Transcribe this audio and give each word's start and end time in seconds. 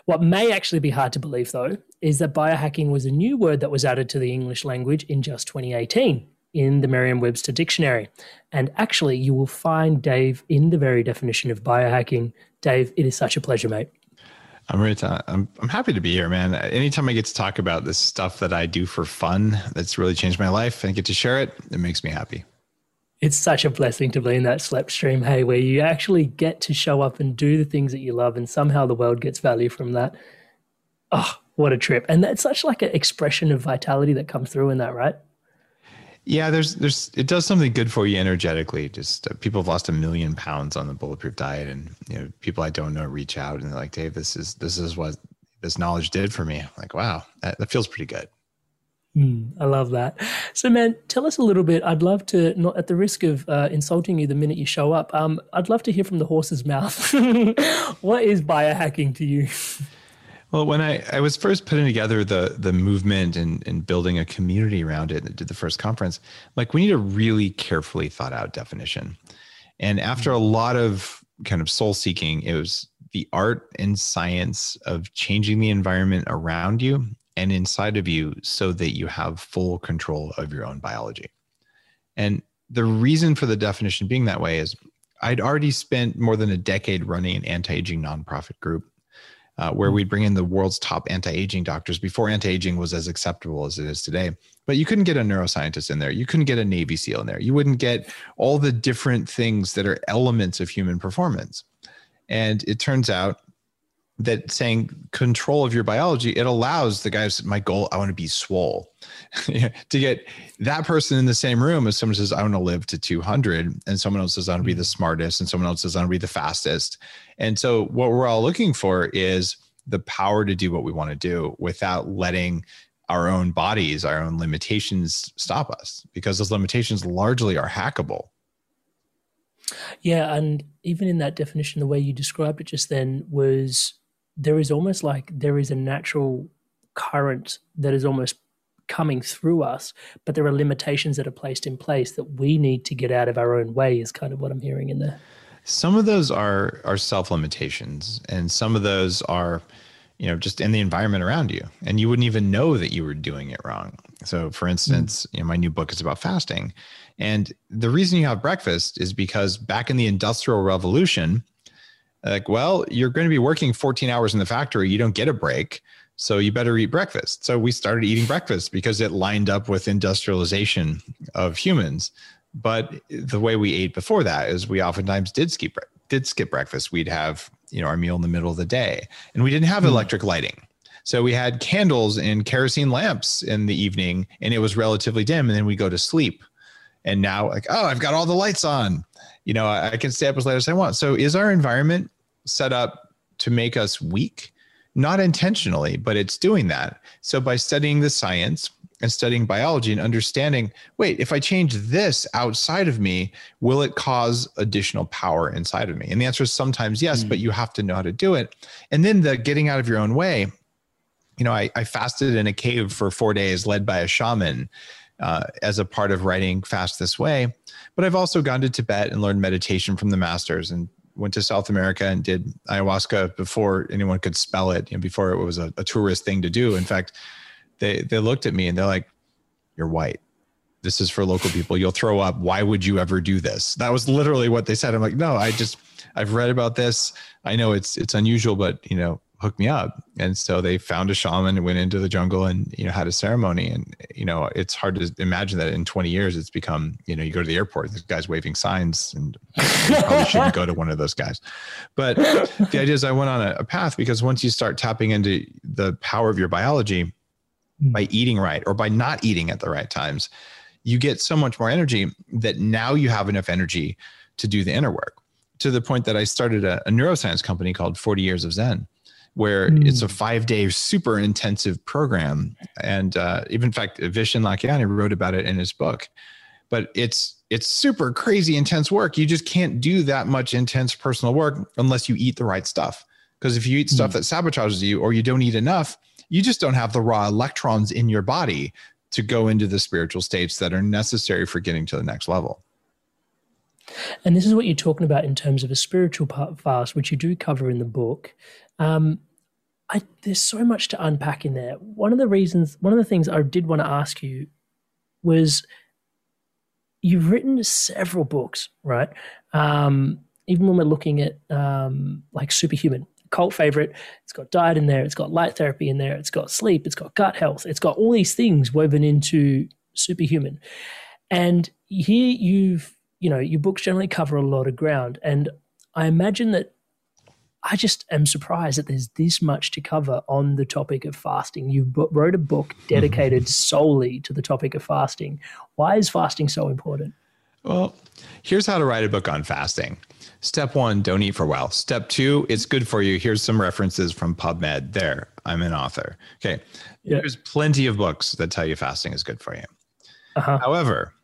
What 0.06 0.22
may 0.22 0.52
actually 0.52 0.80
be 0.80 0.90
hard 0.90 1.12
to 1.14 1.18
believe, 1.18 1.52
though, 1.52 1.78
is 2.02 2.18
that 2.18 2.34
biohacking 2.34 2.90
was 2.90 3.06
a 3.06 3.10
new 3.10 3.38
word 3.38 3.60
that 3.60 3.70
was 3.70 3.84
added 3.84 4.08
to 4.10 4.18
the 4.18 4.32
English 4.32 4.64
language 4.64 5.04
in 5.04 5.22
just 5.22 5.46
2018 5.48 6.26
in 6.52 6.80
the 6.80 6.88
Merriam 6.88 7.20
Webster 7.20 7.52
Dictionary. 7.52 8.08
And 8.52 8.70
actually, 8.76 9.16
you 9.16 9.32
will 9.32 9.46
find 9.46 10.02
Dave 10.02 10.44
in 10.48 10.70
the 10.70 10.78
very 10.78 11.02
definition 11.02 11.50
of 11.50 11.62
biohacking. 11.62 12.32
Dave, 12.60 12.92
it 12.96 13.06
is 13.06 13.16
such 13.16 13.36
a 13.36 13.40
pleasure, 13.40 13.68
mate. 13.68 13.90
I'm 14.68 14.80
I'm 15.26 15.48
I'm 15.60 15.68
happy 15.68 15.92
to 15.92 16.00
be 16.00 16.12
here, 16.12 16.28
man. 16.28 16.54
Anytime 16.54 17.08
I 17.08 17.12
get 17.12 17.26
to 17.26 17.34
talk 17.34 17.58
about 17.58 17.84
this 17.84 17.98
stuff 17.98 18.38
that 18.40 18.52
I 18.52 18.66
do 18.66 18.86
for 18.86 19.04
fun, 19.04 19.60
that's 19.74 19.98
really 19.98 20.14
changed 20.14 20.38
my 20.38 20.48
life, 20.48 20.82
and 20.84 20.90
I 20.90 20.92
get 20.92 21.04
to 21.06 21.14
share 21.14 21.40
it, 21.40 21.52
it 21.70 21.78
makes 21.78 22.02
me 22.02 22.10
happy. 22.10 22.44
It's 23.20 23.36
such 23.36 23.64
a 23.64 23.70
blessing 23.70 24.10
to 24.12 24.20
be 24.20 24.34
in 24.34 24.42
that 24.42 24.60
slap 24.60 24.90
stream, 24.90 25.22
hey, 25.22 25.44
where 25.44 25.56
you 25.56 25.80
actually 25.80 26.26
get 26.26 26.60
to 26.62 26.74
show 26.74 27.00
up 27.00 27.20
and 27.20 27.36
do 27.36 27.56
the 27.56 27.64
things 27.64 27.92
that 27.92 28.00
you 28.00 28.12
love, 28.12 28.36
and 28.36 28.48
somehow 28.48 28.86
the 28.86 28.94
world 28.94 29.20
gets 29.20 29.38
value 29.38 29.68
from 29.68 29.92
that. 29.92 30.14
Oh, 31.12 31.38
what 31.56 31.72
a 31.72 31.78
trip! 31.78 32.06
And 32.08 32.24
that's 32.24 32.42
such 32.42 32.64
like 32.64 32.82
an 32.82 32.90
expression 32.92 33.52
of 33.52 33.60
vitality 33.60 34.14
that 34.14 34.28
comes 34.28 34.50
through 34.50 34.70
in 34.70 34.78
that, 34.78 34.94
right? 34.94 35.16
Yeah, 36.26 36.50
there's 36.50 36.76
there's 36.76 37.10
it 37.16 37.26
does 37.26 37.44
something 37.44 37.72
good 37.72 37.92
for 37.92 38.06
you 38.06 38.18
energetically. 38.18 38.88
Just 38.88 39.30
uh, 39.30 39.34
people 39.40 39.60
have 39.60 39.68
lost 39.68 39.88
a 39.88 39.92
million 39.92 40.34
pounds 40.34 40.74
on 40.76 40.88
the 40.88 40.94
bulletproof 40.94 41.36
diet, 41.36 41.68
and 41.68 41.94
you 42.08 42.18
know 42.18 42.32
people 42.40 42.64
I 42.64 42.70
don't 42.70 42.94
know 42.94 43.04
reach 43.04 43.36
out 43.36 43.60
and 43.60 43.70
they're 43.70 43.78
like, 43.78 43.92
Dave, 43.92 44.14
this 44.14 44.34
is 44.34 44.54
this 44.54 44.78
is 44.78 44.96
what 44.96 45.16
this 45.60 45.78
knowledge 45.78 46.10
did 46.10 46.32
for 46.32 46.44
me. 46.44 46.60
I'm 46.60 46.68
like, 46.78 46.94
wow, 46.94 47.24
that, 47.42 47.58
that 47.58 47.70
feels 47.70 47.88
pretty 47.88 48.06
good. 48.06 48.28
Mm, 49.16 49.52
I 49.60 49.64
love 49.66 49.90
that. 49.90 50.20
So, 50.54 50.68
man, 50.68 50.96
tell 51.08 51.26
us 51.26 51.38
a 51.38 51.42
little 51.42 51.62
bit. 51.62 51.82
I'd 51.84 52.02
love 52.02 52.26
to, 52.26 52.52
not 52.60 52.76
at 52.76 52.88
the 52.88 52.96
risk 52.96 53.22
of 53.22 53.48
uh, 53.48 53.68
insulting 53.70 54.18
you 54.18 54.26
the 54.26 54.34
minute 54.34 54.56
you 54.56 54.66
show 54.66 54.92
up, 54.92 55.14
um, 55.14 55.40
I'd 55.52 55.68
love 55.68 55.82
to 55.84 55.92
hear 55.92 56.04
from 56.04 56.18
the 56.18 56.26
horse's 56.26 56.64
mouth. 56.66 57.12
what 58.02 58.24
is 58.24 58.42
biohacking 58.42 59.14
to 59.16 59.24
you? 59.24 59.48
Well, 60.54 60.66
when 60.66 60.80
I, 60.80 61.02
I 61.12 61.18
was 61.18 61.36
first 61.36 61.66
putting 61.66 61.84
together 61.84 62.22
the 62.22 62.54
the 62.56 62.72
movement 62.72 63.34
and, 63.34 63.66
and 63.66 63.84
building 63.84 64.20
a 64.20 64.24
community 64.24 64.84
around 64.84 65.10
it 65.10 65.24
and 65.24 65.34
did 65.34 65.48
the 65.48 65.52
first 65.52 65.80
conference, 65.80 66.20
like 66.54 66.72
we 66.72 66.82
need 66.82 66.92
a 66.92 66.96
really 66.96 67.50
carefully 67.50 68.08
thought 68.08 68.32
out 68.32 68.52
definition. 68.52 69.18
And 69.80 69.98
after 69.98 70.30
a 70.30 70.38
lot 70.38 70.76
of 70.76 71.24
kind 71.44 71.60
of 71.60 71.68
soul 71.68 71.92
seeking, 71.92 72.40
it 72.42 72.54
was 72.54 72.86
the 73.10 73.28
art 73.32 73.68
and 73.80 73.98
science 73.98 74.76
of 74.86 75.12
changing 75.12 75.58
the 75.58 75.70
environment 75.70 76.26
around 76.28 76.80
you 76.80 77.04
and 77.36 77.50
inside 77.50 77.96
of 77.96 78.06
you 78.06 78.32
so 78.44 78.70
that 78.70 78.94
you 78.96 79.08
have 79.08 79.40
full 79.40 79.80
control 79.80 80.34
of 80.38 80.52
your 80.52 80.64
own 80.64 80.78
biology. 80.78 81.30
And 82.16 82.42
the 82.70 82.84
reason 82.84 83.34
for 83.34 83.46
the 83.46 83.56
definition 83.56 84.06
being 84.06 84.26
that 84.26 84.40
way 84.40 84.60
is 84.60 84.76
I'd 85.20 85.40
already 85.40 85.72
spent 85.72 86.16
more 86.16 86.36
than 86.36 86.50
a 86.50 86.56
decade 86.56 87.06
running 87.06 87.34
an 87.34 87.44
anti 87.44 87.74
aging 87.74 88.00
nonprofit 88.00 88.60
group 88.60 88.84
uh, 89.58 89.70
where 89.72 89.92
we'd 89.92 90.08
bring 90.08 90.24
in 90.24 90.34
the 90.34 90.44
world's 90.44 90.78
top 90.78 91.06
anti 91.10 91.30
aging 91.30 91.64
doctors 91.64 91.98
before 91.98 92.28
anti 92.28 92.48
aging 92.48 92.76
was 92.76 92.92
as 92.92 93.08
acceptable 93.08 93.64
as 93.64 93.78
it 93.78 93.86
is 93.86 94.02
today. 94.02 94.30
But 94.66 94.76
you 94.76 94.84
couldn't 94.84 95.04
get 95.04 95.16
a 95.16 95.20
neuroscientist 95.20 95.90
in 95.90 95.98
there. 95.98 96.10
You 96.10 96.26
couldn't 96.26 96.46
get 96.46 96.58
a 96.58 96.64
Navy 96.64 96.96
SEAL 96.96 97.20
in 97.20 97.26
there. 97.26 97.40
You 97.40 97.54
wouldn't 97.54 97.78
get 97.78 98.12
all 98.36 98.58
the 98.58 98.72
different 98.72 99.28
things 99.28 99.74
that 99.74 99.86
are 99.86 99.98
elements 100.08 100.60
of 100.60 100.68
human 100.68 100.98
performance. 100.98 101.64
And 102.28 102.64
it 102.64 102.78
turns 102.78 103.10
out 103.10 103.40
that 104.18 104.50
saying 104.50 104.90
control 105.10 105.64
of 105.64 105.74
your 105.74 105.82
biology, 105.82 106.30
it 106.30 106.46
allows 106.46 107.02
the 107.02 107.10
guys, 107.10 107.42
my 107.42 107.58
goal, 107.58 107.88
I 107.90 107.96
want 107.96 108.10
to 108.10 108.14
be 108.14 108.28
swole. 108.28 108.92
to 109.44 109.70
get 109.90 110.26
that 110.60 110.86
person 110.86 111.18
in 111.18 111.26
the 111.26 111.34
same 111.34 111.62
room 111.62 111.86
as 111.86 111.96
someone 111.96 112.14
says, 112.14 112.32
I 112.32 112.40
want 112.42 112.54
to 112.54 112.60
live 112.60 112.86
to 112.86 112.98
200, 112.98 113.74
and 113.86 114.00
someone 114.00 114.20
else 114.20 114.36
says, 114.36 114.48
I 114.48 114.52
want 114.52 114.62
to 114.62 114.66
be 114.66 114.72
the 114.72 114.82
mm. 114.82 114.86
smartest, 114.86 115.40
and 115.40 115.48
someone 115.48 115.68
else 115.68 115.82
says, 115.82 115.96
I 115.96 116.00
want 116.00 116.08
to 116.08 116.10
be 116.10 116.18
the 116.18 116.28
fastest. 116.28 116.98
And 117.38 117.58
so, 117.58 117.86
what 117.86 118.10
we're 118.10 118.28
all 118.28 118.42
looking 118.42 118.72
for 118.72 119.06
is 119.06 119.56
the 119.86 119.98
power 119.98 120.44
to 120.44 120.54
do 120.54 120.70
what 120.70 120.84
we 120.84 120.92
want 120.92 121.10
to 121.10 121.16
do 121.16 121.56
without 121.58 122.08
letting 122.08 122.64
our 123.08 123.28
own 123.28 123.50
bodies, 123.50 124.04
our 124.04 124.22
own 124.22 124.38
limitations 124.38 125.32
stop 125.36 125.70
us, 125.70 126.06
because 126.12 126.38
those 126.38 126.52
limitations 126.52 127.04
largely 127.04 127.58
are 127.58 127.68
hackable. 127.68 128.28
Yeah. 130.02 130.34
And 130.34 130.62
even 130.82 131.08
in 131.08 131.18
that 131.18 131.36
definition, 131.36 131.80
the 131.80 131.86
way 131.86 131.98
you 131.98 132.12
described 132.12 132.60
it 132.60 132.66
just 132.66 132.88
then 132.88 133.24
was 133.28 133.94
there 134.36 134.58
is 134.58 134.70
almost 134.70 135.02
like 135.02 135.30
there 135.32 135.58
is 135.58 135.70
a 135.70 135.76
natural 135.76 136.48
current 136.94 137.58
that 137.76 137.94
is 137.94 138.04
almost 138.04 138.36
coming 138.88 139.20
through 139.20 139.62
us, 139.62 139.92
but 140.24 140.34
there 140.34 140.44
are 140.46 140.52
limitations 140.52 141.16
that 141.16 141.26
are 141.26 141.32
placed 141.32 141.66
in 141.66 141.76
place 141.76 142.12
that 142.12 142.24
we 142.24 142.58
need 142.58 142.84
to 142.86 142.94
get 142.94 143.10
out 143.10 143.28
of 143.28 143.38
our 143.38 143.58
own 143.58 143.74
way, 143.74 144.00
is 144.00 144.12
kind 144.12 144.32
of 144.32 144.40
what 144.40 144.50
I'm 144.50 144.60
hearing 144.60 144.90
in 144.90 144.98
there. 144.98 145.20
Some 145.64 145.96
of 145.96 146.04
those 146.04 146.30
are 146.30 146.80
are 146.84 146.98
self 146.98 147.30
limitations, 147.30 148.20
and 148.28 148.50
some 148.50 148.76
of 148.76 148.82
those 148.82 149.22
are, 149.22 149.62
you 150.18 150.26
know, 150.26 150.36
just 150.36 150.60
in 150.60 150.72
the 150.72 150.80
environment 150.80 151.24
around 151.24 151.50
you, 151.50 151.62
and 151.86 151.98
you 151.98 152.08
wouldn't 152.08 152.26
even 152.26 152.50
know 152.50 152.76
that 152.76 152.92
you 152.92 153.02
were 153.02 153.14
doing 153.14 153.50
it 153.50 153.60
wrong. 153.64 153.98
So, 154.24 154.50
for 154.50 154.68
instance, 154.68 155.24
mm. 155.26 155.38
you 155.38 155.40
know, 155.40 155.46
my 155.46 155.56
new 155.56 155.70
book 155.70 155.90
is 155.90 156.02
about 156.02 156.18
fasting, 156.18 156.74
and 157.18 157.50
the 157.70 157.88
reason 157.88 158.18
you 158.18 158.26
have 158.26 158.42
breakfast 158.42 159.00
is 159.00 159.14
because 159.14 159.56
back 159.56 159.88
in 159.88 159.96
the 159.96 160.06
Industrial 160.06 160.62
Revolution, 160.62 161.42
like, 162.24 162.48
well, 162.48 162.84
you're 162.90 163.10
going 163.10 163.26
to 163.26 163.30
be 163.30 163.38
working 163.38 163.72
14 163.72 164.08
hours 164.10 164.32
in 164.32 164.40
the 164.40 164.46
factory. 164.46 164.88
You 164.88 164.98
don't 164.98 165.14
get 165.14 165.28
a 165.28 165.32
break. 165.32 165.82
So 166.16 166.38
you 166.38 166.52
better 166.52 166.76
eat 166.78 166.86
breakfast. 166.86 167.44
So 167.44 167.58
we 167.58 167.72
started 167.72 168.04
eating 168.04 168.26
breakfast 168.26 168.72
because 168.72 169.00
it 169.00 169.10
lined 169.10 169.50
up 169.50 169.68
with 169.68 169.88
industrialization 169.88 171.00
of 171.34 171.56
humans. 171.56 172.12
But 172.54 172.94
the 173.10 173.40
way 173.40 173.56
we 173.56 173.74
ate 173.74 173.94
before 173.94 174.22
that 174.22 174.48
is 174.48 174.68
we 174.68 174.82
oftentimes 174.82 175.32
did 175.32 175.50
skip 175.50 175.76
did 176.08 176.26
skip 176.26 176.50
breakfast. 176.50 176.92
We'd 176.92 177.08
have 177.08 177.50
you 177.70 177.80
know 177.80 177.88
our 177.88 177.96
meal 177.96 178.14
in 178.14 178.22
the 178.22 178.28
middle 178.28 178.50
of 178.50 178.56
the 178.56 178.64
day, 178.64 179.08
and 179.34 179.42
we 179.42 179.50
didn't 179.50 179.66
have 179.66 179.82
mm. 179.82 179.88
electric 179.88 180.22
lighting. 180.22 180.62
So 181.02 181.22
we 181.22 181.32
had 181.32 181.60
candles 181.60 182.16
and 182.16 182.44
kerosene 182.44 182.90
lamps 182.90 183.42
in 183.42 183.66
the 183.66 183.74
evening, 183.74 184.26
and 184.40 184.54
it 184.54 184.58
was 184.58 184.76
relatively 184.76 185.24
dim. 185.24 185.48
And 185.50 185.56
then 185.56 185.66
we 185.66 185.76
go 185.76 185.90
to 185.90 185.98
sleep. 185.98 186.42
And 187.04 187.20
now, 187.20 187.48
like, 187.48 187.66
oh, 187.68 187.84
I've 187.84 187.98
got 187.98 188.14
all 188.14 188.24
the 188.24 188.32
lights 188.32 188.64
on. 188.64 189.04
You 189.44 189.52
know, 189.52 189.66
I 189.66 189.98
can 189.98 190.10
stay 190.10 190.28
up 190.28 190.38
as 190.38 190.46
late 190.46 190.54
as 190.54 190.68
I 190.68 190.72
want. 190.72 190.96
So 190.96 191.14
is 191.14 191.36
our 191.36 191.50
environment 191.50 192.10
set 192.46 192.72
up 192.72 193.14
to 193.38 193.50
make 193.50 193.76
us 193.76 194.00
weak? 194.00 194.52
Not 194.94 195.18
intentionally, 195.20 195.96
but 195.96 196.16
it's 196.16 196.38
doing 196.38 196.68
that. 196.68 197.00
So 197.20 197.40
by 197.40 197.56
studying 197.56 198.00
the 198.00 198.10
science 198.10 198.70
and 199.00 199.12
studying 199.12 199.44
biology 199.44 199.90
and 199.90 200.00
understanding, 200.00 200.72
wait, 200.98 201.18
if 201.18 201.32
I 201.32 201.40
change 201.40 201.74
this 201.74 202.26
outside 202.32 202.86
of 202.86 203.00
me, 203.00 203.32
will 203.60 203.82
it 203.82 203.96
cause 203.96 204.48
additional 204.56 205.06
power 205.06 205.50
inside 205.50 205.90
of 205.90 205.96
me? 205.96 206.06
And 206.10 206.20
the 206.20 206.26
answer 206.26 206.44
is 206.44 206.52
sometimes 206.52 207.02
yes, 207.02 207.24
mm 207.24 207.28
but 207.28 207.38
you 207.38 207.50
have 207.50 207.72
to 207.72 207.82
know 207.82 207.96
how 207.96 208.02
to 208.02 208.12
do 208.12 208.34
it. 208.34 208.54
And 208.90 209.04
then 209.04 209.22
the 209.22 209.36
getting 209.36 209.68
out 209.68 209.80
of 209.80 209.88
your 209.88 209.98
own 209.98 210.14
way. 210.14 210.46
You 211.36 211.44
know, 211.44 211.52
I, 211.52 211.70
I 211.74 211.82
fasted 211.82 212.36
in 212.36 212.46
a 212.46 212.52
cave 212.52 212.92
for 212.92 213.10
four 213.10 213.34
days, 213.34 213.66
led 213.66 213.84
by 213.84 213.98
a 213.98 214.06
shaman. 214.06 214.68
Uh, 215.20 215.44
as 215.62 215.78
a 215.78 215.84
part 215.84 216.10
of 216.10 216.24
writing 216.24 216.60
Fast 216.60 216.98
This 216.98 217.20
Way. 217.20 217.54
But 217.94 218.04
I've 218.04 218.16
also 218.16 218.42
gone 218.42 218.60
to 218.62 218.68
Tibet 218.68 219.12
and 219.12 219.22
learned 219.22 219.40
meditation 219.40 219.96
from 219.96 220.10
the 220.10 220.16
masters 220.16 220.72
and 220.72 220.88
went 221.16 221.34
to 221.34 221.42
South 221.42 221.68
America 221.68 222.04
and 222.04 222.22
did 222.22 222.52
ayahuasca 222.68 223.36
before 223.36 223.86
anyone 223.90 224.18
could 224.18 224.36
spell 224.36 224.70
it, 224.70 224.90
you 224.90 224.96
know, 224.96 225.00
before 225.00 225.30
it 225.30 225.44
was 225.44 225.58
a, 225.58 225.72
a 225.76 225.84
tourist 225.84 226.24
thing 226.24 226.42
to 226.42 226.50
do. 226.50 226.76
In 226.76 226.84
fact, 226.84 227.12
they 227.78 228.02
they 228.02 228.18
looked 228.18 228.46
at 228.46 228.54
me 228.54 228.68
and 228.68 228.76
they're 228.76 228.86
like, 228.86 229.08
"You're 229.76 229.88
white. 229.88 230.20
This 230.82 231.00
is 231.00 231.10
for 231.10 231.24
local 231.24 231.50
people. 231.50 231.76
You'll 231.76 231.90
throw 231.90 232.20
up. 232.20 232.38
Why 232.38 232.62
would 232.62 232.84
you 232.84 232.98
ever 232.98 233.20
do 233.20 233.40
this?" 233.40 233.74
That 233.76 233.92
was 233.92 234.08
literally 234.08 234.48
what 234.48 234.66
they 234.66 234.74
said. 234.74 234.94
I'm 234.94 235.02
like, 235.02 235.14
"No, 235.14 235.36
I 235.36 235.50
just 235.52 235.76
I've 236.16 236.34
read 236.34 236.50
about 236.50 236.76
this. 236.76 237.12
I 237.44 237.56
know 237.56 237.72
it's 237.72 237.96
it's 237.96 238.14
unusual, 238.14 238.56
but 238.56 238.78
you 238.90 238.96
know, 238.96 239.20
hook 239.40 239.58
me 239.58 239.68
up. 239.68 240.02
And 240.18 240.38
so 240.38 240.60
they 240.60 240.78
found 240.78 241.10
a 241.10 241.14
shaman 241.14 241.56
and 241.56 241.64
went 241.64 241.78
into 241.78 241.98
the 241.98 242.08
jungle 242.08 242.46
and, 242.46 242.72
you 242.78 242.84
know, 242.84 242.92
had 242.92 243.06
a 243.06 243.12
ceremony. 243.12 243.68
And, 243.68 243.94
you 244.14 244.24
know, 244.24 244.48
it's 244.54 244.74
hard 244.74 244.94
to 244.96 245.12
imagine 245.18 245.58
that 245.58 245.72
in 245.72 245.84
20 245.84 246.08
years 246.08 246.36
it's 246.36 246.50
become, 246.50 246.94
you 247.06 247.16
know, 247.16 247.22
you 247.22 247.32
go 247.32 247.42
to 247.42 247.46
the 247.46 247.56
airport, 247.56 247.92
this 247.92 248.02
guy's 248.02 248.28
waving 248.28 248.54
signs 248.54 249.12
and 249.14 249.36
you 249.88 249.96
probably 249.96 250.24
shouldn't 250.26 250.54
go 250.54 250.64
to 250.64 250.72
one 250.72 250.88
of 250.88 250.98
those 250.98 251.14
guys. 251.14 251.40
But 251.96 252.16
the 252.16 252.78
idea 252.80 252.94
is 252.94 253.04
I 253.04 253.12
went 253.12 253.28
on 253.28 253.42
a, 253.42 253.54
a 253.58 253.64
path 253.64 253.96
because 253.96 254.22
once 254.22 254.44
you 254.44 254.50
start 254.50 254.78
tapping 254.78 255.10
into 255.10 255.46
the 255.62 255.94
power 255.94 256.30
of 256.30 256.38
your 256.38 256.48
biology 256.48 257.12
hmm. 257.80 257.92
by 257.92 258.02
eating 258.10 258.38
right 258.38 258.62
or 258.66 258.74
by 258.74 258.88
not 258.88 259.24
eating 259.24 259.50
at 259.50 259.60
the 259.60 259.68
right 259.68 259.90
times, 259.90 260.30
you 260.84 260.98
get 260.98 261.20
so 261.20 261.36
much 261.36 261.58
more 261.58 261.70
energy 261.70 262.06
that 262.32 262.58
now 262.58 262.94
you 262.94 263.08
have 263.08 263.28
enough 263.28 263.48
energy 263.48 263.96
to 264.36 264.46
do 264.46 264.64
the 264.64 264.72
inner 264.72 264.90
work 264.90 265.16
to 265.58 265.70
the 265.70 265.80
point 265.80 266.04
that 266.04 266.16
I 266.16 266.24
started 266.24 266.64
a, 266.64 266.86
a 266.86 266.90
neuroscience 266.90 267.42
company 267.42 267.72
called 267.72 267.98
40 267.98 268.22
Years 268.22 268.44
of 268.44 268.52
Zen 268.52 268.86
where 269.34 269.70
mm. 269.70 269.86
it's 269.86 270.02
a 270.02 270.08
five 270.08 270.46
day 270.46 270.68
super 270.70 271.18
intensive 271.18 271.84
program. 271.84 272.56
And 272.80 273.16
uh, 273.16 273.44
even 273.50 273.68
in 273.68 273.72
fact, 273.72 273.98
Vishen 274.00 274.42
Lakhiani 274.42 274.88
wrote 274.88 275.12
about 275.12 275.34
it 275.34 275.46
in 275.46 275.58
his 275.58 275.72
book. 275.72 276.08
But 276.70 276.90
it's 276.94 277.42
it's 277.50 277.66
super 277.66 278.12
crazy 278.12 278.56
intense 278.56 278.90
work. 278.90 279.18
You 279.18 279.26
just 279.26 279.46
can't 279.46 279.80
do 279.80 280.02
that 280.04 280.26
much 280.26 280.54
intense 280.54 280.94
personal 280.94 281.34
work 281.34 281.70
unless 281.76 282.08
you 282.08 282.16
eat 282.16 282.36
the 282.36 282.44
right 282.44 282.66
stuff. 282.66 283.04
Because 283.38 283.56
if 283.56 283.66
you 283.66 283.78
eat 283.78 283.90
stuff 283.90 284.10
mm. 284.10 284.14
that 284.14 284.22
sabotages 284.22 284.80
you 284.80 285.00
or 285.00 285.12
you 285.12 285.22
don't 285.22 285.42
eat 285.42 285.54
enough, 285.54 285.98
you 286.30 286.42
just 286.42 286.60
don't 286.60 286.74
have 286.74 286.92
the 286.92 287.00
raw 287.00 287.28
electrons 287.28 287.92
in 287.92 288.08
your 288.08 288.22
body 288.22 288.72
to 289.12 289.22
go 289.22 289.48
into 289.48 289.66
the 289.66 289.78
spiritual 289.78 290.22
states 290.22 290.58
that 290.58 290.72
are 290.72 290.82
necessary 290.82 291.46
for 291.46 291.60
getting 291.60 291.86
to 291.86 291.96
the 291.96 292.02
next 292.02 292.26
level. 292.26 292.64
And 294.24 294.36
this 294.36 294.46
is 294.46 294.54
what 294.54 294.66
you're 294.66 294.74
talking 294.74 295.04
about 295.04 295.24
in 295.24 295.34
terms 295.34 295.62
of 295.64 295.70
a 295.70 295.76
spiritual 295.76 296.26
part 296.26 296.60
fast, 296.60 296.94
which 296.94 297.10
you 297.10 297.16
do 297.16 297.36
cover 297.36 297.70
in 297.70 297.78
the 297.78 297.84
book. 297.84 298.34
Um, 298.78 299.20
I, 299.90 300.02
there's 300.22 300.40
so 300.40 300.64
much 300.64 300.88
to 300.88 301.04
unpack 301.04 301.44
in 301.44 301.54
there. 301.54 301.74
One 301.74 302.12
of 302.12 302.18
the 302.18 302.28
reasons, 302.28 302.76
one 302.80 302.92
of 302.92 302.98
the 302.98 303.04
things 303.04 303.28
I 303.28 303.42
did 303.42 303.66
want 303.66 303.80
to 303.80 303.86
ask 303.86 304.22
you 304.22 304.46
was 305.22 305.64
you've 307.02 307.30
written 307.30 307.62
several 307.62 308.24
books, 308.24 308.70
right? 308.82 309.10
Um, 309.52 310.20
even 310.46 310.66
when 310.66 310.78
we're 310.78 310.84
looking 310.84 311.20
at 311.20 311.38
um, 311.50 312.22
like 312.32 312.50
Superhuman, 312.50 313.06
cult 313.30 313.52
favorite, 313.52 313.92
it's 314.22 314.32
got 314.32 314.50
diet 314.50 314.78
in 314.78 314.86
there, 314.86 315.04
it's 315.04 315.14
got 315.14 315.32
light 315.32 315.56
therapy 315.56 315.88
in 315.88 315.98
there, 315.98 316.16
it's 316.16 316.30
got 316.30 316.50
sleep, 316.50 316.86
it's 316.86 316.94
got 316.94 317.14
gut 317.14 317.36
health, 317.36 317.66
it's 317.66 317.80
got 317.80 317.96
all 317.96 318.12
these 318.12 318.34
things 318.34 318.72
woven 318.72 319.04
into 319.04 319.68
Superhuman. 319.94 320.60
And 321.30 321.68
here 321.86 322.30
you've, 322.30 322.96
you 323.24 323.30
know, 323.30 323.38
your 323.38 323.58
books 323.58 323.80
generally 323.80 324.06
cover 324.06 324.36
a 324.36 324.42
lot 324.42 324.68
of 324.68 324.76
ground. 324.76 325.18
And 325.22 325.48
I 325.94 326.04
imagine 326.04 326.50
that 326.50 326.74
I 327.62 327.74
just 327.74 328.04
am 328.10 328.26
surprised 328.26 328.76
that 328.76 328.86
there's 328.86 329.08
this 329.16 329.40
much 329.40 329.70
to 329.70 329.80
cover 329.80 330.20
on 330.28 330.56
the 330.56 330.66
topic 330.66 331.06
of 331.06 331.16
fasting. 331.16 331.70
You 331.70 331.90
wrote 331.94 332.34
a 332.34 332.38
book 332.38 332.74
dedicated 332.86 333.44
mm-hmm. 333.44 333.48
solely 333.48 334.20
to 334.20 334.34
the 334.34 334.42
topic 334.42 334.74
of 334.74 334.82
fasting. 334.82 335.40
Why 335.76 335.96
is 335.96 336.10
fasting 336.10 336.50
so 336.50 336.68
important? 336.68 337.14
Well, 337.62 337.96
here's 338.42 338.66
how 338.66 338.76
to 338.76 338.84
write 338.84 339.04
a 339.04 339.08
book 339.08 339.26
on 339.26 339.42
fasting. 339.42 339.96
Step 340.42 340.74
one, 340.74 341.00
don't 341.00 341.22
eat 341.22 341.34
for 341.34 341.44
a 341.44 341.46
while. 341.46 341.70
Step 341.70 342.10
two, 342.10 342.44
it's 342.50 342.66
good 342.66 342.86
for 342.86 343.00
you. 343.00 343.18
Here's 343.18 343.40
some 343.40 343.58
references 343.58 344.12
from 344.12 344.34
PubMed. 344.34 344.92
There, 344.92 345.28
I'm 345.46 345.62
an 345.62 345.72
author. 345.72 346.18
Okay. 346.44 346.62
Yeah. 347.04 347.20
There's 347.20 347.36
plenty 347.36 347.86
of 347.86 347.96
books 347.96 348.32
that 348.32 348.50
tell 348.50 348.66
you 348.66 348.76
fasting 348.76 349.14
is 349.14 349.22
good 349.22 349.40
for 349.40 349.56
you. 349.56 349.64
Uh-huh. 350.36 350.58
However, 350.58 351.14